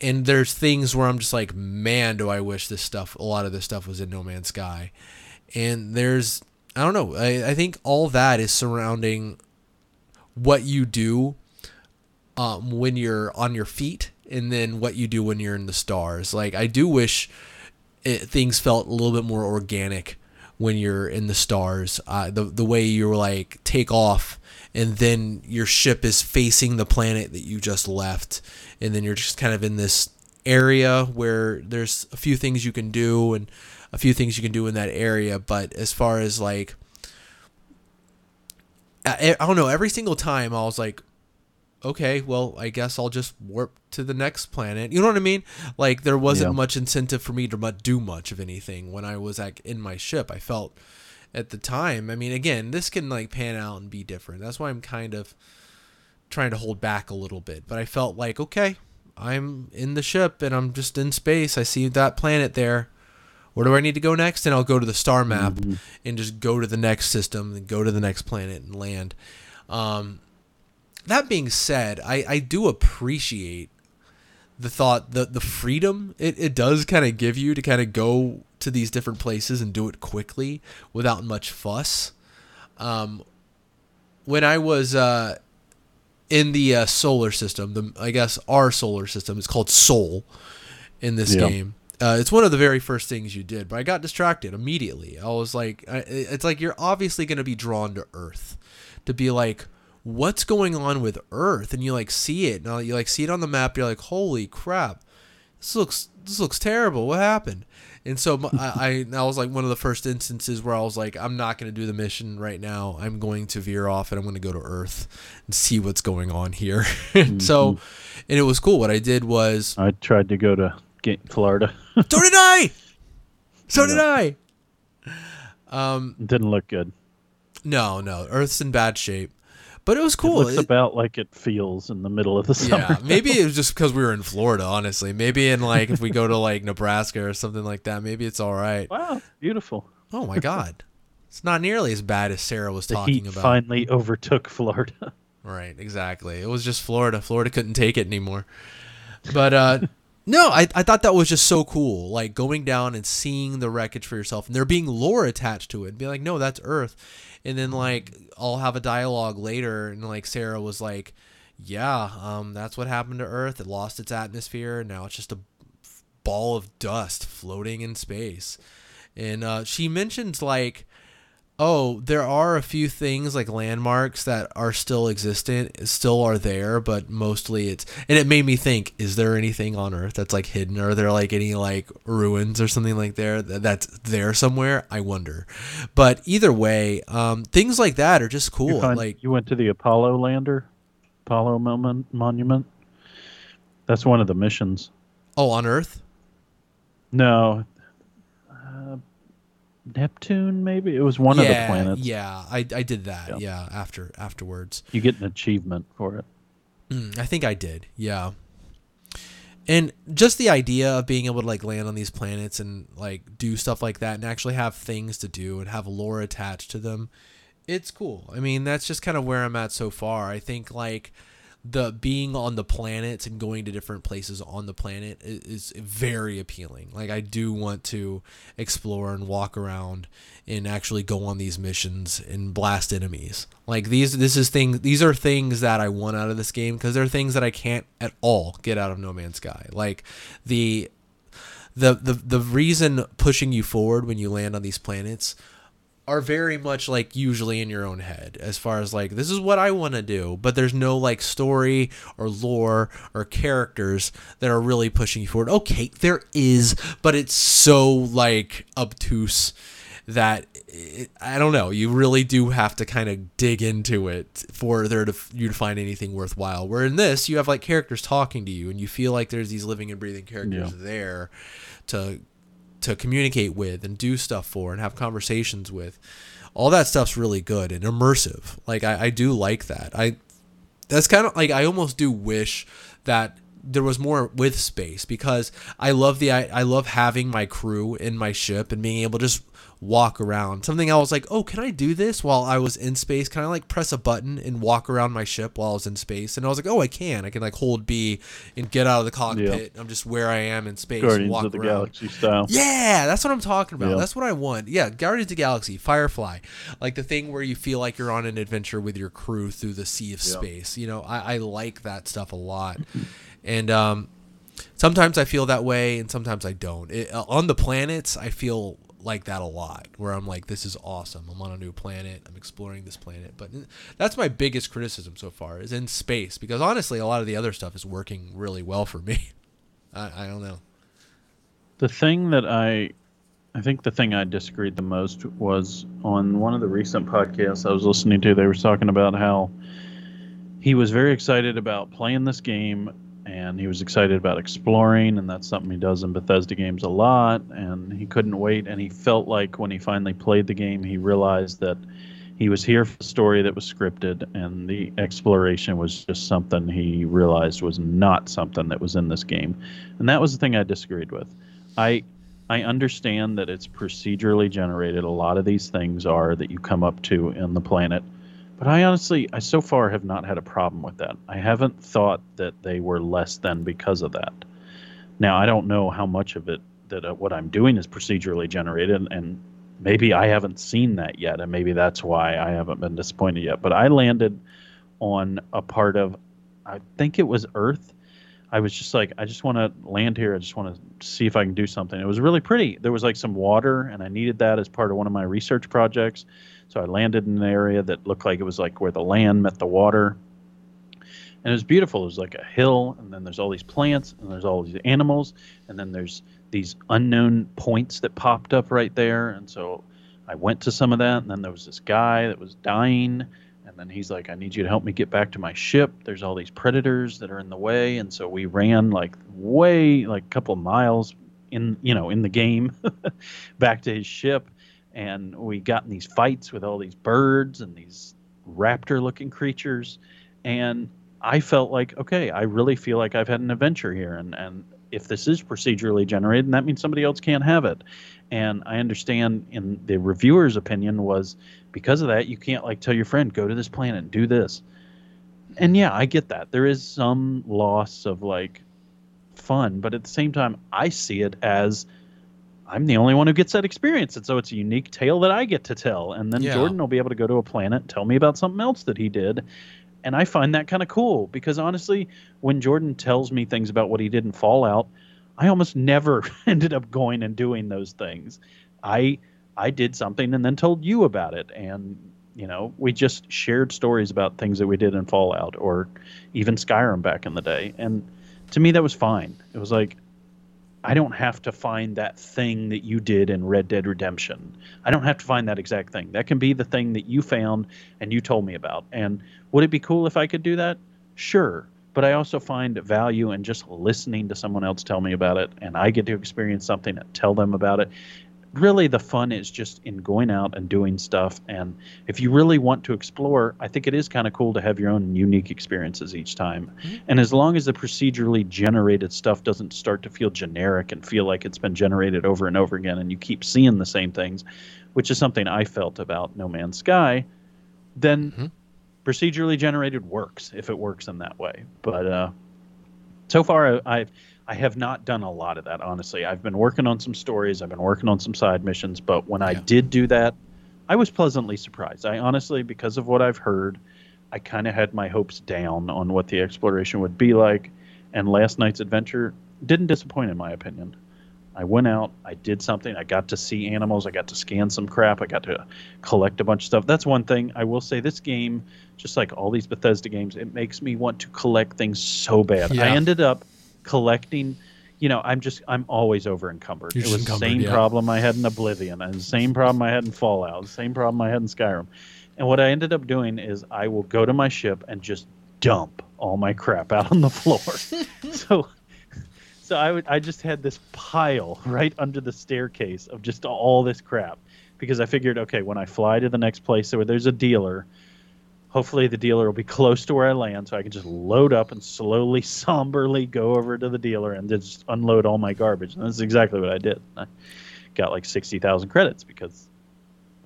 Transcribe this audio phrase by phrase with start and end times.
[0.00, 3.46] and there's things where I'm just like, man, do I wish this stuff a lot
[3.46, 4.92] of this stuff was in No Man's Sky.
[5.54, 6.42] And there's
[6.76, 7.16] I don't know.
[7.16, 9.40] I, I think all that is surrounding
[10.34, 11.34] what you do
[12.36, 15.72] um, when you're on your feet and then what you do when you're in the
[15.72, 16.32] stars.
[16.32, 17.28] Like I do wish
[18.04, 20.16] it, things felt a little bit more organic
[20.58, 22.00] when you're in the stars.
[22.06, 24.38] Uh, the the way you're like take off
[24.74, 28.40] and then your ship is facing the planet that you just left,
[28.80, 30.10] and then you're just kind of in this
[30.46, 33.50] area where there's a few things you can do and
[33.92, 35.38] a few things you can do in that area.
[35.38, 36.74] But as far as like
[39.04, 41.02] I, I don't know, every single time I was like,
[41.84, 44.92] okay, well, I guess I'll just warp to the next planet.
[44.92, 45.44] You know what I mean?
[45.76, 46.56] Like there wasn't Yeah.
[46.56, 49.96] much incentive for me to do much of anything when I was like in my
[49.96, 50.30] ship.
[50.30, 50.76] I felt
[51.34, 52.10] at the time.
[52.10, 54.40] I mean, again, this can like pan out and be different.
[54.42, 55.34] That's why I'm kind of
[56.30, 57.64] trying to hold back a little bit.
[57.66, 58.76] But I felt like, okay,
[59.16, 61.58] I'm in the ship and I'm just in space.
[61.58, 62.88] I see that planet there.
[63.54, 64.46] Where do I need to go next?
[64.46, 65.58] And I'll go to the star map
[66.04, 69.16] and just go to the next system and go to the next planet and land.
[69.68, 70.20] Um,
[71.06, 73.70] that being said, I, I do appreciate
[74.60, 77.92] the thought the the freedom it, it does kind of give you to kind of
[77.92, 80.60] go to these different places and do it quickly
[80.92, 82.12] without much fuss.
[82.76, 83.24] Um,
[84.24, 85.38] when I was uh,
[86.30, 90.24] in the uh, solar system, the I guess our solar system is called Sol
[91.00, 91.48] in this Yeah.
[91.48, 91.74] game.
[92.00, 95.18] Uh, it's one of the very first things you did, but I got distracted immediately.
[95.18, 98.56] I was like, I, it's like you're obviously going to be drawn to Earth,
[99.04, 99.66] to be like,
[100.04, 103.30] what's going on with Earth, and you like see it, now you like see it
[103.30, 103.76] on the map.
[103.76, 105.02] You're like, holy crap,
[105.58, 107.08] this looks this looks terrible.
[107.08, 107.64] What happened?
[108.04, 110.96] And so I, I that was like one of the first instances where I was
[110.96, 112.96] like, I'm not going to do the mission right now.
[113.00, 115.06] I'm going to veer off and I'm going to go to Earth
[115.46, 116.84] and see what's going on here.
[117.14, 117.78] And So,
[118.28, 118.78] and it was cool.
[118.78, 120.74] What I did was I tried to go to
[121.28, 121.72] Florida.
[121.96, 122.70] so did I.
[123.68, 124.36] So did I.
[125.68, 126.92] Um, It didn't look good.
[127.64, 129.30] no, no, Earth's in bad shape,
[129.88, 130.44] but it was It cool.
[130.44, 132.84] looks It- about like it feels in the middle of the summer.
[132.90, 134.62] yeah, maybe it was just because we were in Florida.
[134.64, 138.26] Honestly, maybe in like if we go to like Nebraska or something like that, maybe
[138.26, 138.88] it's all right.
[138.90, 139.88] Wow, beautiful.
[140.12, 140.84] Oh my God,
[141.26, 143.42] it's not nearly as bad as Sarah was The talking heat about.
[143.42, 145.12] finally overtook Florida.
[145.42, 146.42] Right, exactly.
[146.42, 147.22] It was just Florida.
[147.22, 148.44] Florida couldn't take it anymore.
[149.32, 149.78] But uh
[150.28, 152.10] no, I, I thought that was just so cool.
[152.10, 155.86] Like going down and seeing the wreckage for yourself and there being lore attached to
[155.86, 156.94] it and be like, no, that's Earth.
[157.46, 161.14] And then like I'll have a dialogue later and like Sarah was like,
[161.56, 163.58] Yeah, um, that's what happened to Earth.
[163.58, 165.38] It lost its atmosphere and now it's just a
[166.24, 168.58] ball of dust floating in space.
[169.16, 170.86] And uh, she mentions like
[171.60, 176.80] Oh, there are a few things like landmarks that are still existent, still are there,
[176.80, 180.46] but mostly it's and it made me think, is there anything on Earth that's like
[180.46, 180.78] hidden?
[180.78, 184.86] Are there like any like ruins or something like there that's there somewhere?
[184.88, 185.48] I wonder.
[185.96, 188.74] But either way, um, things like that are just cool.
[188.74, 190.64] You, find, like you went to the Apollo lander,
[191.26, 192.66] Apollo mon- monument.
[193.86, 194.92] That's one of the missions.
[195.36, 196.02] Oh, on Earth?
[197.10, 197.64] No,
[199.96, 202.00] Neptune, maybe it was one yeah, of the planets.
[202.02, 203.28] Yeah, I, I did that.
[203.30, 203.36] Yeah.
[203.38, 203.68] yeah.
[203.72, 206.24] after afterwards, you get an achievement for it.
[206.90, 207.86] Mm, I think I did.
[207.96, 208.32] Yeah,
[209.68, 213.36] and just the idea of being able to like land on these planets and like
[213.36, 216.78] do stuff like that and actually have things to do and have lore attached to
[216.78, 217.10] them,
[217.66, 218.32] it's cool.
[218.34, 220.30] I mean, that's just kind of where I'm at so far.
[220.30, 221.12] I think like
[221.64, 225.72] the being on the planets and going to different places on the planet is, is,
[225.76, 226.90] very appealing.
[226.92, 228.22] Like I do want to
[228.56, 230.06] explore and walk around
[230.46, 233.46] and actually go on these missions and blast enemies.
[233.66, 236.76] Like these this is things these are things that I want out of this game
[236.76, 239.66] because they're things that I can't at all get out of No Man's Sky.
[239.72, 240.04] Like
[240.46, 240.90] the
[241.76, 245.34] the the the reason pushing you forward when you land on these planets
[246.08, 249.38] are very much like usually in your own head as far as like this is
[249.38, 254.50] what I want to do, but there's no like story or lore or characters that
[254.50, 255.50] are really pushing you forward.
[255.50, 259.52] Okay, there is, but it's so like obtuse
[260.06, 261.68] that it, I don't know.
[261.68, 265.54] You really do have to kind of dig into it for there to you to
[265.54, 266.66] find anything worthwhile.
[266.66, 269.50] Where in this, you have like characters talking to you, and you feel like there's
[269.50, 270.78] these living and breathing characters yeah.
[270.78, 271.30] there
[271.88, 272.20] to
[272.88, 275.98] to communicate with and do stuff for and have conversations with.
[276.54, 278.58] All that stuff's really good and immersive.
[278.66, 279.92] Like I, I do like that.
[279.94, 280.16] I
[280.88, 282.66] that's kind of like I almost do wish
[283.04, 283.36] that
[283.70, 287.94] there was more with space because I love the I, I love having my crew
[287.96, 289.42] in my ship and being able to just
[289.80, 290.64] walk around.
[290.64, 293.28] Something I was like, oh, can I do this while I was in space?
[293.28, 295.96] Can I like press a button and walk around my ship while I was in
[295.96, 296.36] space?
[296.36, 297.24] And I was like, oh, I can.
[297.24, 298.20] I can like hold B
[298.56, 299.74] and get out of the cockpit.
[299.76, 301.02] I'm just where I am in space.
[301.02, 301.68] Guardians and walk of the around.
[301.68, 302.46] Galaxy style.
[302.48, 303.98] Yeah, that's what I'm talking about.
[303.98, 304.68] That's what I want.
[304.68, 306.40] Yeah, Guardians of the Galaxy, Firefly,
[306.80, 309.74] like the thing where you feel like you're on an adventure with your crew through
[309.74, 310.76] the sea of space.
[310.76, 312.78] You know, I, I like that stuff a lot,
[313.48, 314.08] and um,
[314.76, 316.90] sometimes I feel that way, and sometimes I don't.
[316.90, 320.66] It, uh, on the planets, I feel like that a lot where I'm like this
[320.66, 321.26] is awesome.
[321.30, 322.22] I'm on a new planet.
[322.28, 323.34] I'm exploring this planet.
[323.36, 323.50] But
[323.96, 327.36] that's my biggest criticism so far is in space because honestly a lot of the
[327.36, 329.30] other stuff is working really well for me.
[329.94, 330.58] I, I don't know.
[331.78, 332.90] The thing that I
[333.54, 337.68] I think the thing I disagreed the most was on one of the recent podcasts
[337.68, 339.50] I was listening to they were talking about how
[340.60, 342.90] he was very excited about playing this game
[343.28, 346.88] and he was excited about exploring, and that's something he does in Bethesda games a
[346.88, 347.42] lot.
[347.50, 350.96] And he couldn't wait, and he felt like when he finally played the game, he
[350.96, 351.76] realized that
[352.38, 356.68] he was here for a story that was scripted, and the exploration was just something
[356.68, 359.60] he realized was not something that was in this game.
[359.98, 361.28] And that was the thing I disagreed with.
[361.76, 362.04] I
[362.50, 365.04] I understand that it's procedurally generated.
[365.04, 368.02] A lot of these things are that you come up to in the planet
[368.58, 371.16] but I honestly, I so far have not had a problem with that.
[371.28, 374.32] I haven't thought that they were less than because of that.
[375.18, 378.48] Now, I don't know how much of it that uh, what I'm doing is procedurally
[378.48, 379.40] generated, and
[379.80, 383.62] maybe I haven't seen that yet, and maybe that's why I haven't been disappointed yet.
[383.62, 384.40] But I landed
[385.00, 386.16] on a part of,
[386.66, 387.92] I think it was Earth.
[388.50, 390.34] I was just like, I just want to land here.
[390.34, 392.00] I just want to see if I can do something.
[392.00, 392.78] It was really pretty.
[392.80, 395.22] There was like some water, and I needed that as part of one of my
[395.22, 396.24] research projects.
[396.68, 399.42] So I landed in an area that looked like it was like where the land
[399.42, 400.16] met the water.
[401.44, 402.02] And it was beautiful.
[402.02, 404.76] It was like a hill, and then there's all these plants, and there's all these
[404.84, 405.34] animals,
[405.68, 409.30] and then there's these unknown points that popped up right there.
[409.30, 409.84] And so
[410.26, 413.24] I went to some of that, and then there was this guy that was dying,
[413.64, 415.92] and then he's like, I need you to help me get back to my ship.
[416.04, 417.98] There's all these predators that are in the way.
[417.98, 421.14] And so we ran like way, like a couple of miles
[421.50, 422.72] in, you know, in the game
[423.58, 424.48] back to his ship
[424.94, 428.14] and we got in these fights with all these birds and these
[428.48, 429.98] raptor looking creatures.
[430.44, 430.90] And
[431.20, 434.14] i felt like okay i really feel like i've had an adventure here.
[434.14, 437.82] And and if this is procedurally generated that means somebody else can't have it.
[438.30, 441.36] And i understand in the reviewer's opinion was
[441.72, 444.26] because of that you can't like tell your friend go to this planet and do
[444.26, 444.62] this.
[445.56, 446.50] And yeah i get that.
[446.50, 448.62] There is some loss of like
[449.34, 451.86] fun but at the same time i see it as
[452.68, 455.30] I'm the only one who gets that experience, and so it's a unique tale that
[455.30, 456.12] I get to tell.
[456.12, 456.54] And then yeah.
[456.54, 458.98] Jordan will be able to go to a planet, tell me about something else that
[458.98, 459.44] he did,
[460.04, 462.08] and I find that kind of cool because honestly,
[462.40, 464.88] when Jordan tells me things about what he did in Fallout,
[465.36, 468.40] I almost never ended up going and doing those things.
[468.82, 469.18] I
[469.56, 471.50] I did something and then told you about it.
[471.54, 475.88] And, you know, we just shared stories about things that we did in Fallout or
[476.32, 477.74] even Skyrim back in the day.
[477.76, 478.06] And
[478.52, 479.36] to me, that was fine.
[479.52, 479.96] It was like,
[480.84, 484.56] I don't have to find that thing that you did in Red Dead Redemption.
[484.84, 486.12] I don't have to find that exact thing.
[486.12, 487.66] That can be the thing that you found
[488.00, 488.84] and you told me about.
[488.92, 489.22] And
[489.52, 490.78] would it be cool if I could do that?
[491.16, 491.66] Sure.
[491.94, 495.50] But I also find value in just listening to someone else tell me about it
[495.60, 497.90] and I get to experience something and tell them about it
[498.54, 501.76] really the fun is just in going out and doing stuff and
[502.06, 504.80] if you really want to explore i think it is kind of cool to have
[504.80, 506.96] your own unique experiences each time mm-hmm.
[507.08, 511.24] and as long as the procedurally generated stuff doesn't start to feel generic and feel
[511.24, 514.44] like it's been generated over and over again and you keep seeing the same things
[514.94, 517.24] which is something i felt about no man's sky
[517.96, 518.46] then mm-hmm.
[519.04, 522.30] procedurally generated works if it works in that way but uh
[523.28, 524.10] so far i've
[524.48, 526.24] I have not done a lot of that, honestly.
[526.24, 529.42] I've been working on some stories, I've been working on some side missions, but when
[529.42, 529.48] yeah.
[529.48, 530.34] I did do that,
[530.88, 532.06] I was pleasantly surprised.
[532.06, 533.78] I honestly, because of what I've heard,
[534.32, 537.70] I kind of had my hopes down on what the exploration would be like,
[538.14, 539.34] and last night's adventure
[539.64, 540.96] didn't disappoint, in my opinion.
[541.54, 544.70] I went out, I did something, I got to see animals, I got to scan
[544.70, 545.66] some crap, I got to
[546.00, 546.86] collect a bunch of stuff.
[546.86, 548.00] That's one thing I will say.
[548.00, 548.62] This game,
[548.96, 552.72] just like all these Bethesda games, it makes me want to collect things so bad.
[552.72, 552.84] Yeah.
[552.84, 553.44] I ended up
[553.88, 554.56] collecting
[554.98, 556.96] you know, I'm just I'm always over encumbered.
[556.96, 557.70] It was the same yeah.
[557.70, 560.92] problem I had in Oblivion, and the same problem I had in Fallout, the same
[560.92, 561.86] problem I had in Skyrim.
[562.36, 565.26] And what I ended up doing is I will go to my ship and just
[565.60, 567.60] dump all my crap out on the floor.
[568.32, 568.68] so
[569.62, 573.82] so I would I just had this pile right under the staircase of just all
[573.84, 574.38] this crap
[574.78, 577.86] because I figured okay, when I fly to the next place where there's a dealer,
[578.68, 581.52] hopefully the dealer will be close to where I land so I can just load
[581.52, 585.94] up and slowly, somberly go over to the dealer and just unload all my garbage.
[585.94, 587.00] And that's exactly what I did.
[587.16, 587.26] I
[587.94, 589.67] got like 60,000 credits because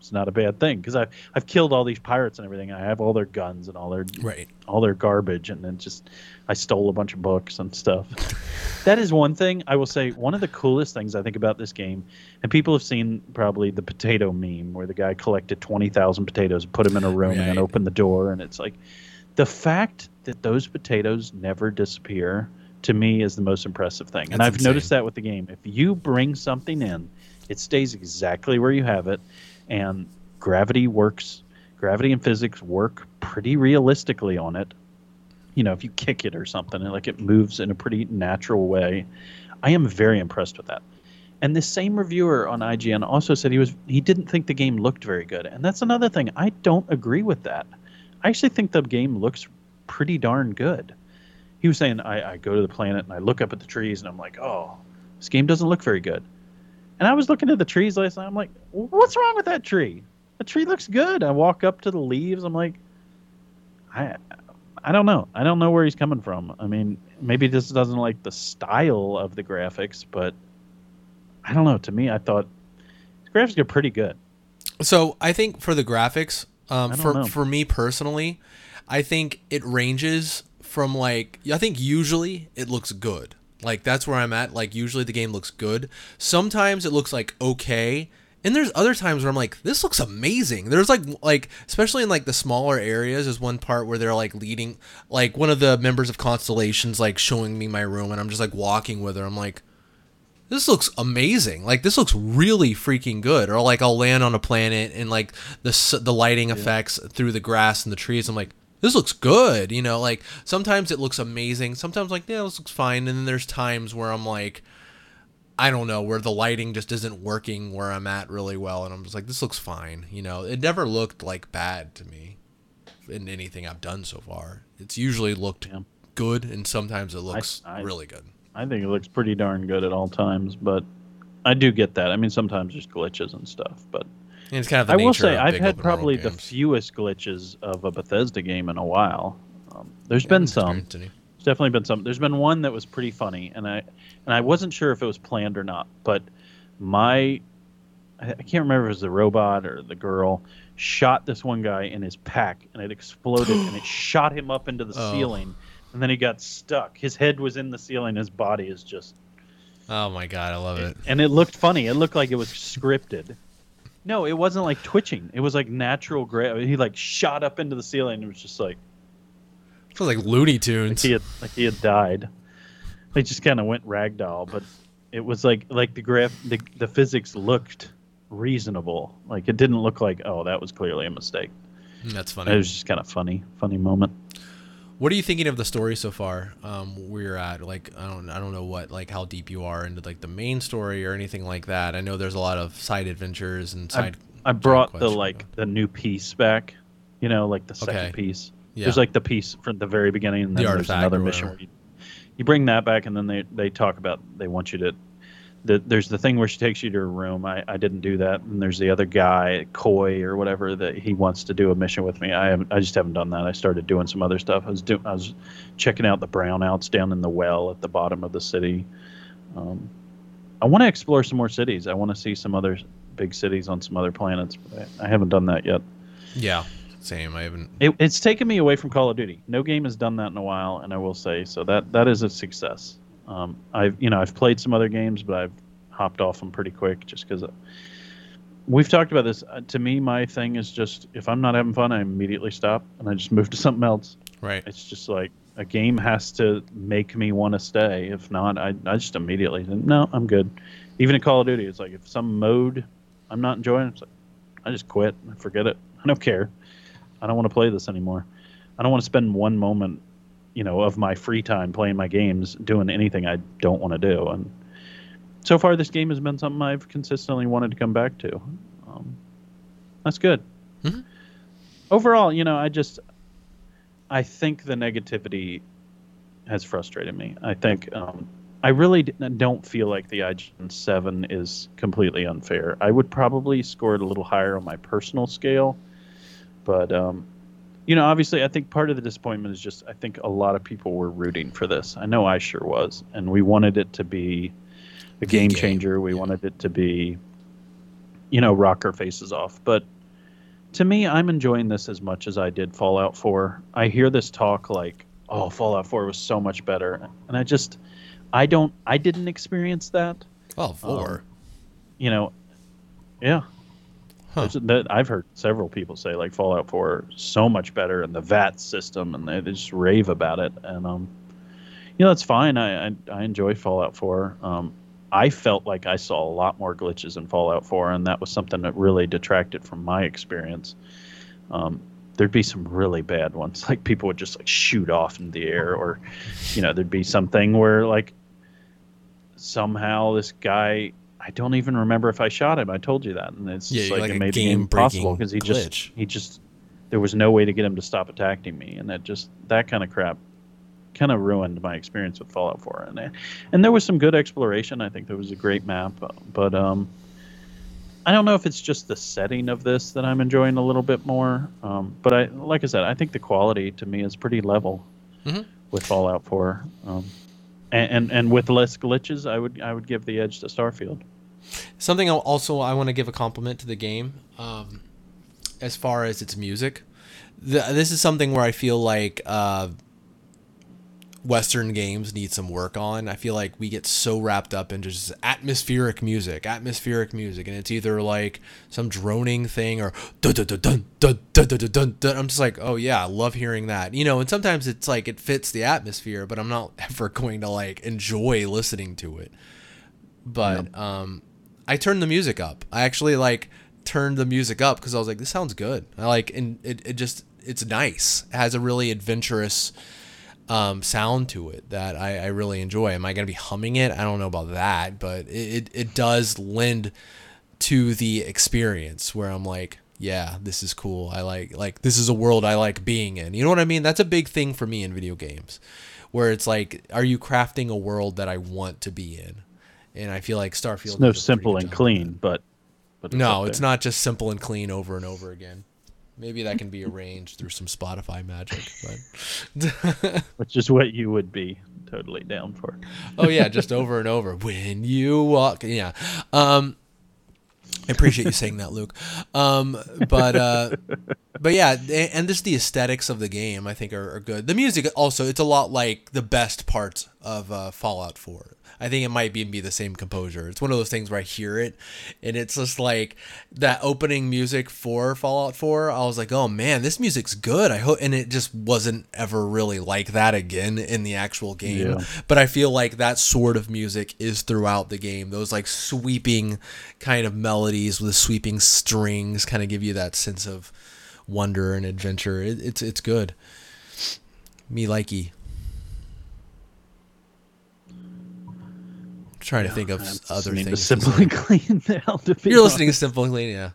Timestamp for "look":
53.19-53.41, 55.69-55.83, 179.81-180.01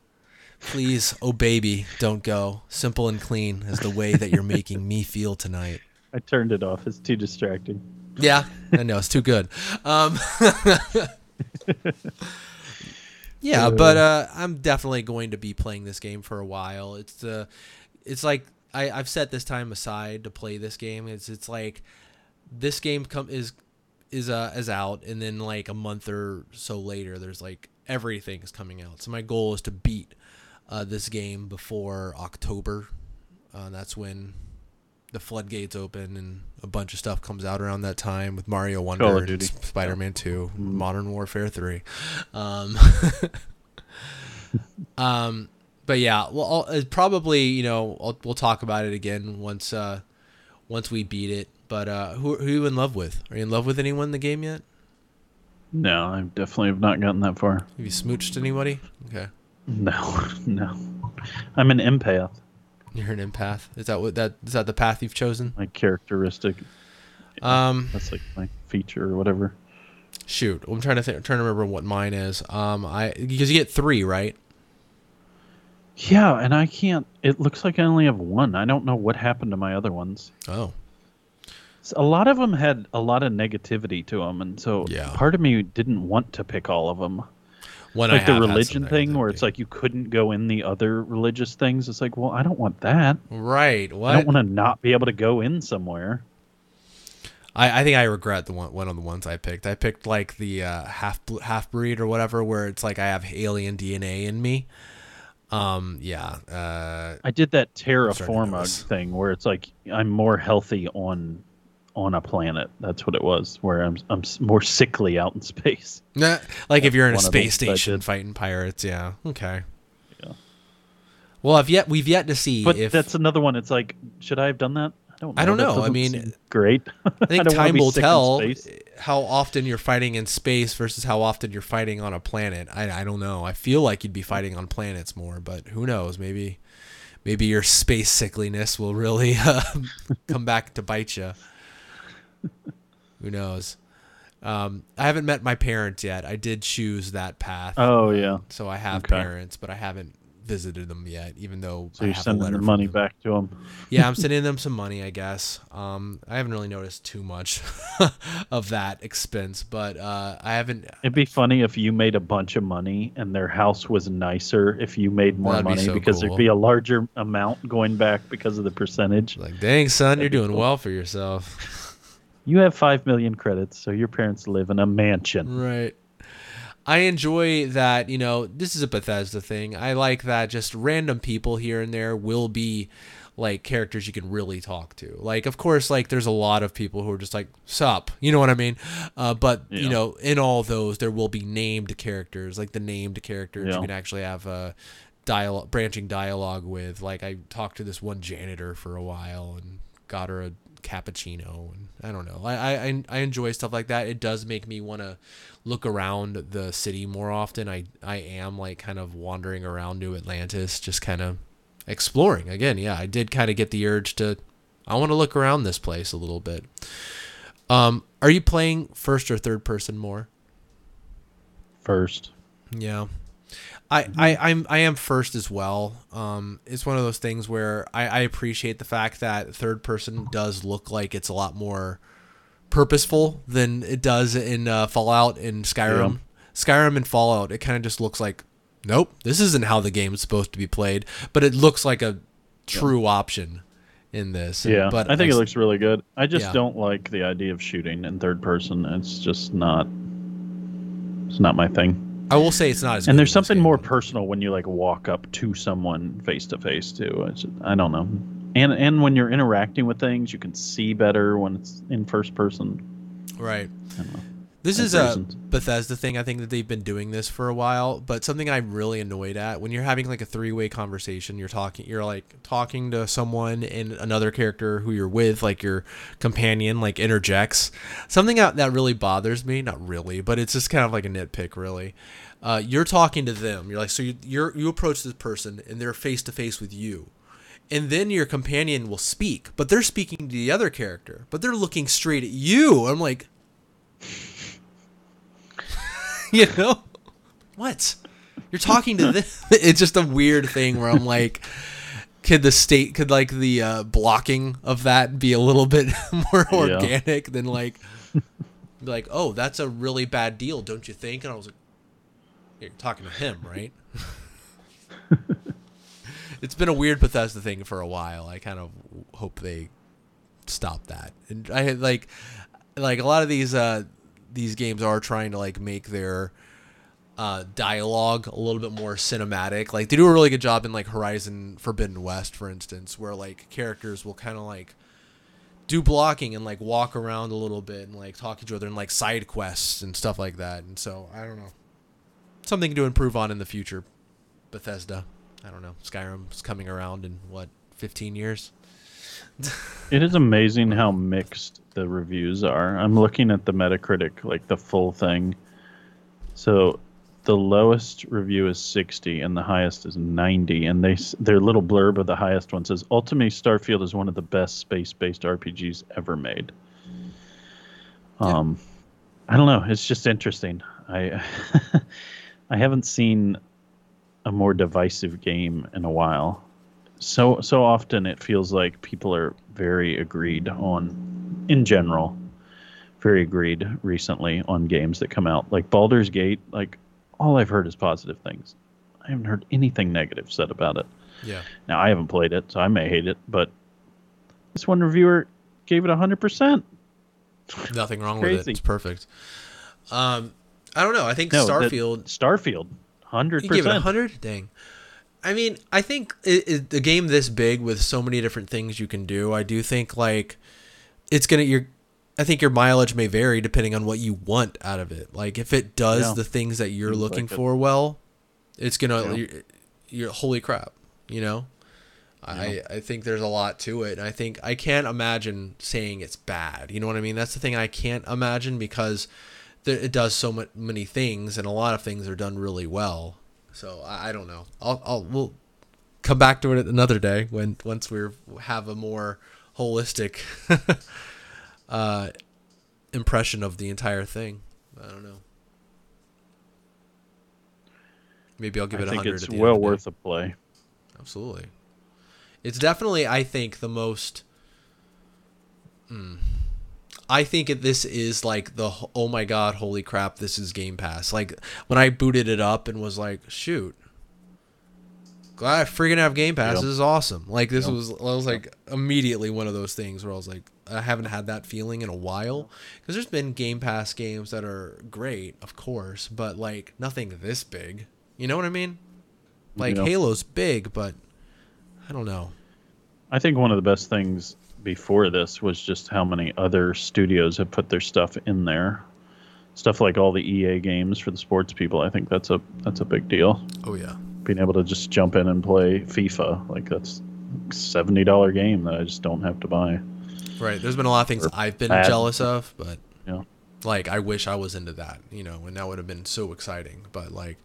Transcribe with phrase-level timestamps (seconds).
[0.60, 2.64] Please, oh baby, don't go.
[2.68, 5.82] Simple and clean is the way that you're making me feel tonight.
[6.14, 6.88] I turned it off.
[6.88, 7.82] It's too distracting.
[8.18, 9.50] Yeah, I know it's too good.
[9.86, 10.18] Um,
[13.40, 16.96] yeah, but uh, I'm definitely going to be playing this game for a while.
[16.96, 17.48] It's the,
[18.04, 21.08] it's like I, I've set this time aside to play this game.
[21.08, 21.84] It's it's like
[22.52, 23.54] this game come is
[24.12, 28.42] is uh is out, and then like a month or so later, there's like everything
[28.42, 29.02] is coming out.
[29.02, 30.14] So my goal is to beat
[30.70, 32.88] uh, this game before October.
[33.54, 34.34] Uh, that's when
[35.14, 38.82] the floodgates open and a bunch of stuff comes out around that time with Mario
[38.82, 41.82] Wonder, and Spider-Man 2, Modern Warfare 3.
[42.34, 42.78] Um,
[44.98, 45.50] um,
[45.86, 49.74] but yeah, well, I'll, uh, probably you know I'll, we'll talk about it again once
[49.74, 50.02] uh,
[50.68, 51.50] once we beat it.
[51.68, 53.22] But uh, who, who are you in love with?
[53.30, 54.62] Are you in love with anyone in the game yet?
[55.74, 57.56] No, I definitely have not gotten that far.
[57.56, 58.80] Have you smooched anybody?
[59.10, 59.28] Okay,
[59.68, 60.78] No, no.
[61.58, 62.32] I'm an empath.
[62.94, 63.68] you're an empath.
[63.76, 65.54] Is that what that is that the path you've chosen?
[65.58, 66.56] My characteristic.
[67.42, 69.54] Um, That's like my feature or whatever.
[70.26, 72.42] shoot, I'm trying to think, trying to remember what mine is.
[72.50, 74.36] Um, I because you get three, right?
[75.98, 77.06] Yeah, and I can't.
[77.24, 78.56] It looks like I only have one.
[78.56, 80.32] I don't know what happened to my other ones.
[80.48, 80.74] Oh,
[81.96, 85.12] A lot of them had a lot of negativity to them, and so Yeah.
[85.16, 87.24] part of me didn't want to pick all of them.
[87.94, 90.32] one like I the have had some religion thing, where it's like you couldn't go
[90.32, 91.90] in the other religious things.
[91.90, 93.18] It's like, well, I don't want that.
[93.32, 93.92] right.
[93.92, 94.12] What?
[94.12, 96.22] I don't want to not be able to go in somewhere.
[97.56, 99.66] I, I think I regret the one one of the ones I picked.
[99.66, 103.26] I picked like the uh, half half breed or whatever, where it's like I have
[103.34, 104.68] alien DNA in me.
[105.50, 106.36] Um, yeah.
[106.52, 111.42] Uh, I did that Terra Firma thing where it's like I'm more healthy on
[111.98, 112.70] on a planet.
[112.80, 113.58] That's what it was.
[113.62, 116.02] Where I'm I'm more sickly out in space.
[116.16, 116.38] nah,
[116.70, 119.14] like if you're in a space I station fighting pirates, yeah.
[119.26, 119.64] Okay.
[120.24, 120.34] Yeah.
[121.42, 123.56] Well, I've yet we've yet to see But if that's another one.
[123.56, 124.94] It's like, should I have done that?
[125.16, 125.36] I don't.
[125.36, 125.42] Know.
[125.42, 125.84] I don't know.
[125.84, 126.84] I mean, great.
[127.06, 128.42] I think don't time will tell
[129.00, 132.68] how often you're fighting in space versus how often you're fighting on a planet.
[132.72, 133.44] I, I don't know.
[133.44, 136.20] I feel like you'd be fighting on planets more, but who knows?
[136.20, 136.60] Maybe
[137.26, 139.62] maybe your space sickliness will really uh,
[140.28, 141.34] come back to bite you.
[143.22, 143.78] Who knows?
[144.44, 146.24] Um, I haven't met my parents yet.
[146.26, 147.74] I did choose that path.
[147.78, 148.38] Oh yeah.
[148.50, 149.16] So I have Okay.
[149.16, 150.14] parents, but I haven't
[150.46, 152.94] visited them yet, even though So I you're sending the money them.
[152.94, 153.50] back to them.
[153.90, 155.60] Yeah, I'm sending them some money, I guess.
[155.72, 157.62] Um, I haven't really noticed too much
[158.52, 160.86] of that expense, but uh, I haven't.
[161.04, 164.80] It'd be funny if you made a bunch of money and their house was nicer
[164.80, 166.30] if you made more That'd be money so because cool.
[166.30, 169.36] there'd be a larger amount going back because of the percentage.
[169.36, 170.60] Like, dang, son, you're That'd be doing cool.
[170.60, 171.77] well for yourself.
[172.48, 175.60] You have five million credits, so your parents live in a mansion.
[175.60, 175.94] Right.
[176.86, 179.76] I enjoy that, you know, this is a Bethesda thing.
[179.76, 182.88] I like that just random people here and there will be
[183.36, 185.18] like characters you can really talk to.
[185.20, 188.32] Like, of course, like there's a lot of people who are just like, sup, you
[188.32, 188.78] know what I mean?
[189.18, 193.22] Uh, but, you know, in all those, there will be named characters, like the named
[193.22, 193.76] characters Yeah.
[193.76, 194.74] you can actually have a
[195.26, 197.02] dialogue, branching dialogue with.
[197.02, 200.52] Like, I talked to this one janitor for a while and got her a
[200.82, 202.42] cappuccino and I don't know.
[202.44, 204.08] I, I I enjoy stuff like that.
[204.08, 205.18] It does make me want to
[205.66, 207.68] look around the city more often.
[207.68, 211.38] I I am like kind of wandering around New Atlantis, just kind of
[211.88, 212.50] exploring.
[212.50, 214.38] Again, yeah, I did kind of get the urge to
[214.88, 216.64] I want to look around this place a little bit.
[217.70, 220.30] Um, are you playing first or third person more?
[221.82, 222.32] First,
[222.72, 223.08] Yeah.
[223.90, 225.96] I, I, I'm I am first as well.
[226.12, 230.28] Um, it's one of those things where I, I appreciate the fact that third person
[230.32, 232.00] does look like it's a lot more
[232.70, 236.20] purposeful than it does in uh, Fallout and Skyrim.
[236.54, 238.44] Skyrim and Fallout, it kind of just looks like,
[238.86, 241.06] nope, this isn't how the game is supposed to be played.
[241.32, 242.18] But it looks like a
[242.66, 243.62] true option
[244.12, 244.66] in this.
[244.66, 246.02] yeah, but I think it looks really good.
[246.18, 246.54] I just Yeah.
[246.54, 248.86] don't like the idea of shooting in third person.
[248.86, 249.88] It's just not.
[251.30, 252.04] It's not my thing.
[252.30, 253.06] I will say it's not as.
[253.06, 256.58] good And there's something more personal when you like walk up to someone face to
[256.58, 257.26] face too.
[257.30, 258.08] It's I don't know.
[258.56, 262.36] And and when you're interacting with things, you can see better when it's in first
[262.36, 262.82] person.
[263.38, 263.70] Right.
[264.64, 264.80] I don't know.
[264.80, 265.26] This is a.
[265.48, 266.18] Bethesda thing.
[266.18, 269.38] I think that they've been doing this for a while, but something I'm really annoyed
[269.38, 273.64] at when you're having like a three-way conversation, you're talking you're like talking to someone
[273.64, 275.86] and another character who you're with, like your
[276.20, 277.72] companion, like interjects.
[278.08, 281.10] Something that, that really bothers me, not really, but it's just kind of like a
[281.10, 281.96] nitpick really.
[282.44, 283.70] Uh, you're talking to them.
[283.70, 286.74] You're like so you you're, you approach this person and they're face to face with
[286.74, 287.10] you.
[287.72, 291.56] And then your companion will speak, but they're speaking to the other character, but they're
[291.56, 292.86] looking straight at you.
[292.88, 293.28] I'm like,
[296.32, 296.84] you know?
[297.56, 297.96] What?
[298.52, 301.42] You're talking to this it's just a weird thing where i'm like
[302.24, 305.88] could the state could like the uh, blocking of that be a little bit
[306.34, 306.76] more Yeah.
[306.76, 307.80] organic than like
[308.82, 311.24] like oh that's a really bad deal don't you think?
[311.24, 311.56] And i was like
[312.62, 313.72] you're talking to him right?
[316.42, 318.28] It's been a weird bethesda thing for a while.
[318.28, 318.70] I kind of
[319.16, 319.70] hope they
[320.46, 321.12] stop that.
[321.30, 322.08] And i had like
[322.78, 323.84] like a lot of these uh
[324.38, 326.32] these games are trying to like make their
[327.18, 329.74] uh, dialogue a little bit more cinematic.
[329.74, 333.16] Like they do a really good job in like Horizon Forbidden West, for instance, where
[333.16, 334.76] like characters will kind of like
[335.66, 338.68] do blocking and like walk around a little bit and like talk to each other
[338.68, 340.64] and like side quests and stuff like that.
[340.64, 341.52] And so I don't know,
[342.46, 343.84] something to improve on in the future.
[344.52, 345.04] Bethesda,
[345.44, 345.76] I don't know.
[345.84, 348.52] Skyrim's coming around in what 15 years.
[349.90, 352.78] It is amazing how mixed the reviews are.
[352.78, 355.36] I'm looking at the Metacritic, like the full thing.
[356.36, 356.80] So
[357.24, 361.98] the lowest review is 60 and the highest is 90 and they their little blurb
[361.98, 366.16] of the highest one says ultimately starfield is one of the best space-based rpgs ever
[366.16, 366.54] made.
[368.22, 368.58] Um
[369.28, 369.64] i don't know.
[369.68, 370.64] It's just interesting.
[370.88, 371.22] I
[372.50, 373.38] i haven't seen
[374.26, 376.47] a more divisive game in a while
[377.00, 382.18] so so often it feels like people are very agreed on in general
[383.02, 386.78] very agreed recently on games that come out like Baldur's Gate like
[387.20, 388.56] all I've heard is positive things
[389.06, 390.86] I haven't heard anything negative said about it
[391.24, 391.42] Yeah.
[391.68, 393.50] now I haven't played it so I may hate it but
[394.54, 395.28] this one reviewer
[395.66, 396.64] gave it 100%
[397.74, 398.48] Nothing wrong with it.
[398.48, 399.08] It's perfect.
[399.92, 400.34] Um,
[400.76, 401.06] I don't know.
[401.06, 402.04] I think no Starfield.
[402.04, 402.68] Starfield
[403.12, 404.20] 100% You gave it a hundred?
[404.20, 404.50] Dang.
[405.30, 408.80] I mean, I think it, it, a game this big with so many different things
[408.80, 409.34] you can do.
[409.34, 410.38] I do think like
[411.12, 411.68] it's gonna your.
[412.20, 415.14] I think your mileage may vary depending on what you want out of it.
[415.14, 416.14] Like if it does Yeah.
[416.16, 417.36] the things that you're Seems looking like it.
[417.36, 418.00] for well,
[418.58, 419.04] it's gonna.
[419.04, 419.14] Yeah.
[419.16, 419.30] You're,
[419.90, 420.74] you're holy crap.
[421.10, 421.46] You know.
[422.24, 424.00] I, I think there's a lot to it.
[424.00, 426.72] And I think I can't imagine saying it's bad.
[426.72, 427.16] You know what I mean?
[427.16, 429.08] That's the thing I can't imagine because
[429.64, 432.68] there, it does so mu- many things, and a lot of things are done really
[432.68, 433.18] well.
[433.58, 434.46] So I, I don't know.
[434.62, 435.34] I'll, I'll we'll
[436.04, 438.08] come back to it another day when once we
[438.42, 439.18] have a more
[439.58, 440.20] holistic
[441.70, 442.10] uh,
[442.94, 444.42] impression of the entire thing.
[444.80, 445.18] I don't know.
[448.38, 449.66] Maybe I'll give it a think it's well of the day.
[449.72, 450.36] worth a play
[451.00, 451.46] Absolutely.
[452.44, 454.24] It's definitely, I think, the most.
[455.88, 456.18] Hmm.
[457.10, 461.14] I think this is like the oh my god, holy crap, this is Game Pass.
[461.14, 463.76] Like when I booted it up and was like, shoot,
[465.36, 466.56] glad I freaking have Game Pass.
[466.56, 466.64] Yep.
[466.64, 467.26] This is awesome.
[467.28, 467.74] Like this Yep.
[467.74, 471.06] was, I was like immediately one of those things where I was like, I haven't
[471.06, 472.50] had that feeling in a while
[472.82, 477.44] because there's been Game Pass games that are great, of course, but like nothing this
[477.46, 477.88] big.
[478.18, 478.80] You know what I mean?
[479.56, 479.78] Like.
[479.78, 480.94] Halo's big, but
[481.90, 482.32] I don't know.
[483.10, 487.38] I think one of the best things before this was just how many other studios
[487.38, 488.84] have put their stuff in there.
[489.56, 491.82] Stuff like all the EA games for the sports people.
[491.82, 493.42] I think that's a that's a big deal.
[493.64, 493.96] Oh yeah.
[494.24, 497.02] Being able to just jump in and play FIFA, like that's
[497.50, 499.80] a seventy dollar game that I just don't have to buy.
[500.40, 500.62] Right.
[500.62, 501.88] There's been a lot of things Or I've been bad.
[501.88, 502.78] jealous of, but
[503.08, 503.24] Yeah.
[503.64, 506.32] like I wish I was into that, you know, and that would have been so
[506.34, 506.86] exciting.
[506.92, 507.38] But like,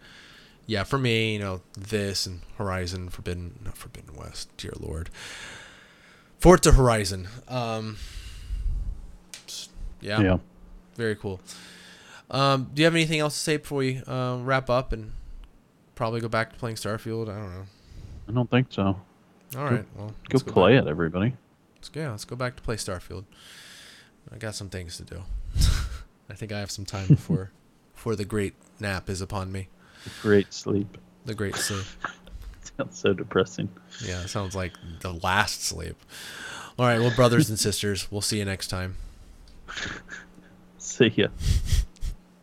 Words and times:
yeah, 0.67 0.85
for 0.85 0.99
me, 0.99 1.33
you 1.33 1.39
know, 1.39 1.63
this 1.79 2.27
and 2.27 2.41
Horizon 2.59 3.09
Forbidden, 3.09 3.59
not 3.65 3.79
Forbidden 3.79 4.15
West, 4.17 4.55
dear 4.59 4.73
Lord, 4.79 5.09
Forza 6.43 6.73
Horizon. 6.73 7.29
Um, 7.47 7.97
yeah, 10.01 10.21
Yeah. 10.21 10.39
very 10.97 11.15
cool. 11.15 11.41
Um, 12.33 12.69
do 12.75 12.83
you 12.83 12.87
have 12.87 12.95
anything 12.97 13.21
else 13.21 13.35
to 13.35 13.41
say 13.41 13.57
before 13.59 13.79
we 13.79 13.99
uh, 14.09 14.39
wrap 14.39 14.69
up 14.69 14.93
and 14.93 15.13
probably 15.95 16.21
go 16.21 16.27
back 16.29 16.53
to 16.53 16.59
playing 16.59 16.75
Starfield? 16.77 17.29
I 17.29 17.39
don't 17.39 17.55
know. 17.55 17.65
I 18.29 18.33
don't 18.33 18.51
think 18.51 18.67
so. 18.71 18.83
All 19.57 19.65
right, 19.65 19.85
well, 19.95 20.09
Go 20.09 20.15
let's 20.33 20.43
play 20.43 20.75
back. 20.77 20.87
it, 20.87 20.89
everybody. 20.91 21.35
Let's 21.77 21.89
go. 21.91 22.11
Let's 22.11 22.25
go 22.25 22.35
back 22.35 22.57
to 22.57 22.63
play 22.63 22.75
Starfield. 22.75 23.25
I 24.33 24.39
got 24.39 24.57
some 24.57 24.69
things 24.69 24.97
to 24.97 25.05
do. 25.05 25.23
I 26.29 26.35
think 26.35 26.51
I 26.51 26.59
have 26.59 26.73
some 26.73 26.85
time 26.87 27.07
before 27.09 27.53
before 27.95 28.17
the 28.17 28.25
great 28.25 28.55
nap 28.81 29.09
is 29.09 29.21
upon 29.21 29.53
me. 29.53 29.69
Great 30.23 30.53
sleep. 30.53 30.99
The 31.25 31.35
great 31.37 31.55
sleep. 31.55 31.85
Sounds 32.79 32.99
so 32.99 33.13
depressing. 33.13 33.69
Yeah, 34.05 34.23
it 34.23 34.29
sounds 34.29 34.57
like 34.57 34.73
the 35.01 35.13
last 35.13 35.63
sleep. 35.63 35.97
All 36.79 36.87
right, 36.87 36.99
well, 37.01 37.15
brothers 37.15 37.51
and 37.51 37.59
sisters, 37.59 38.11
we'll 38.11 38.23
see 38.23 38.39
you 38.39 38.45
next 38.45 38.69
time. 38.69 38.97
See 40.79 41.13
ya. 41.17 41.29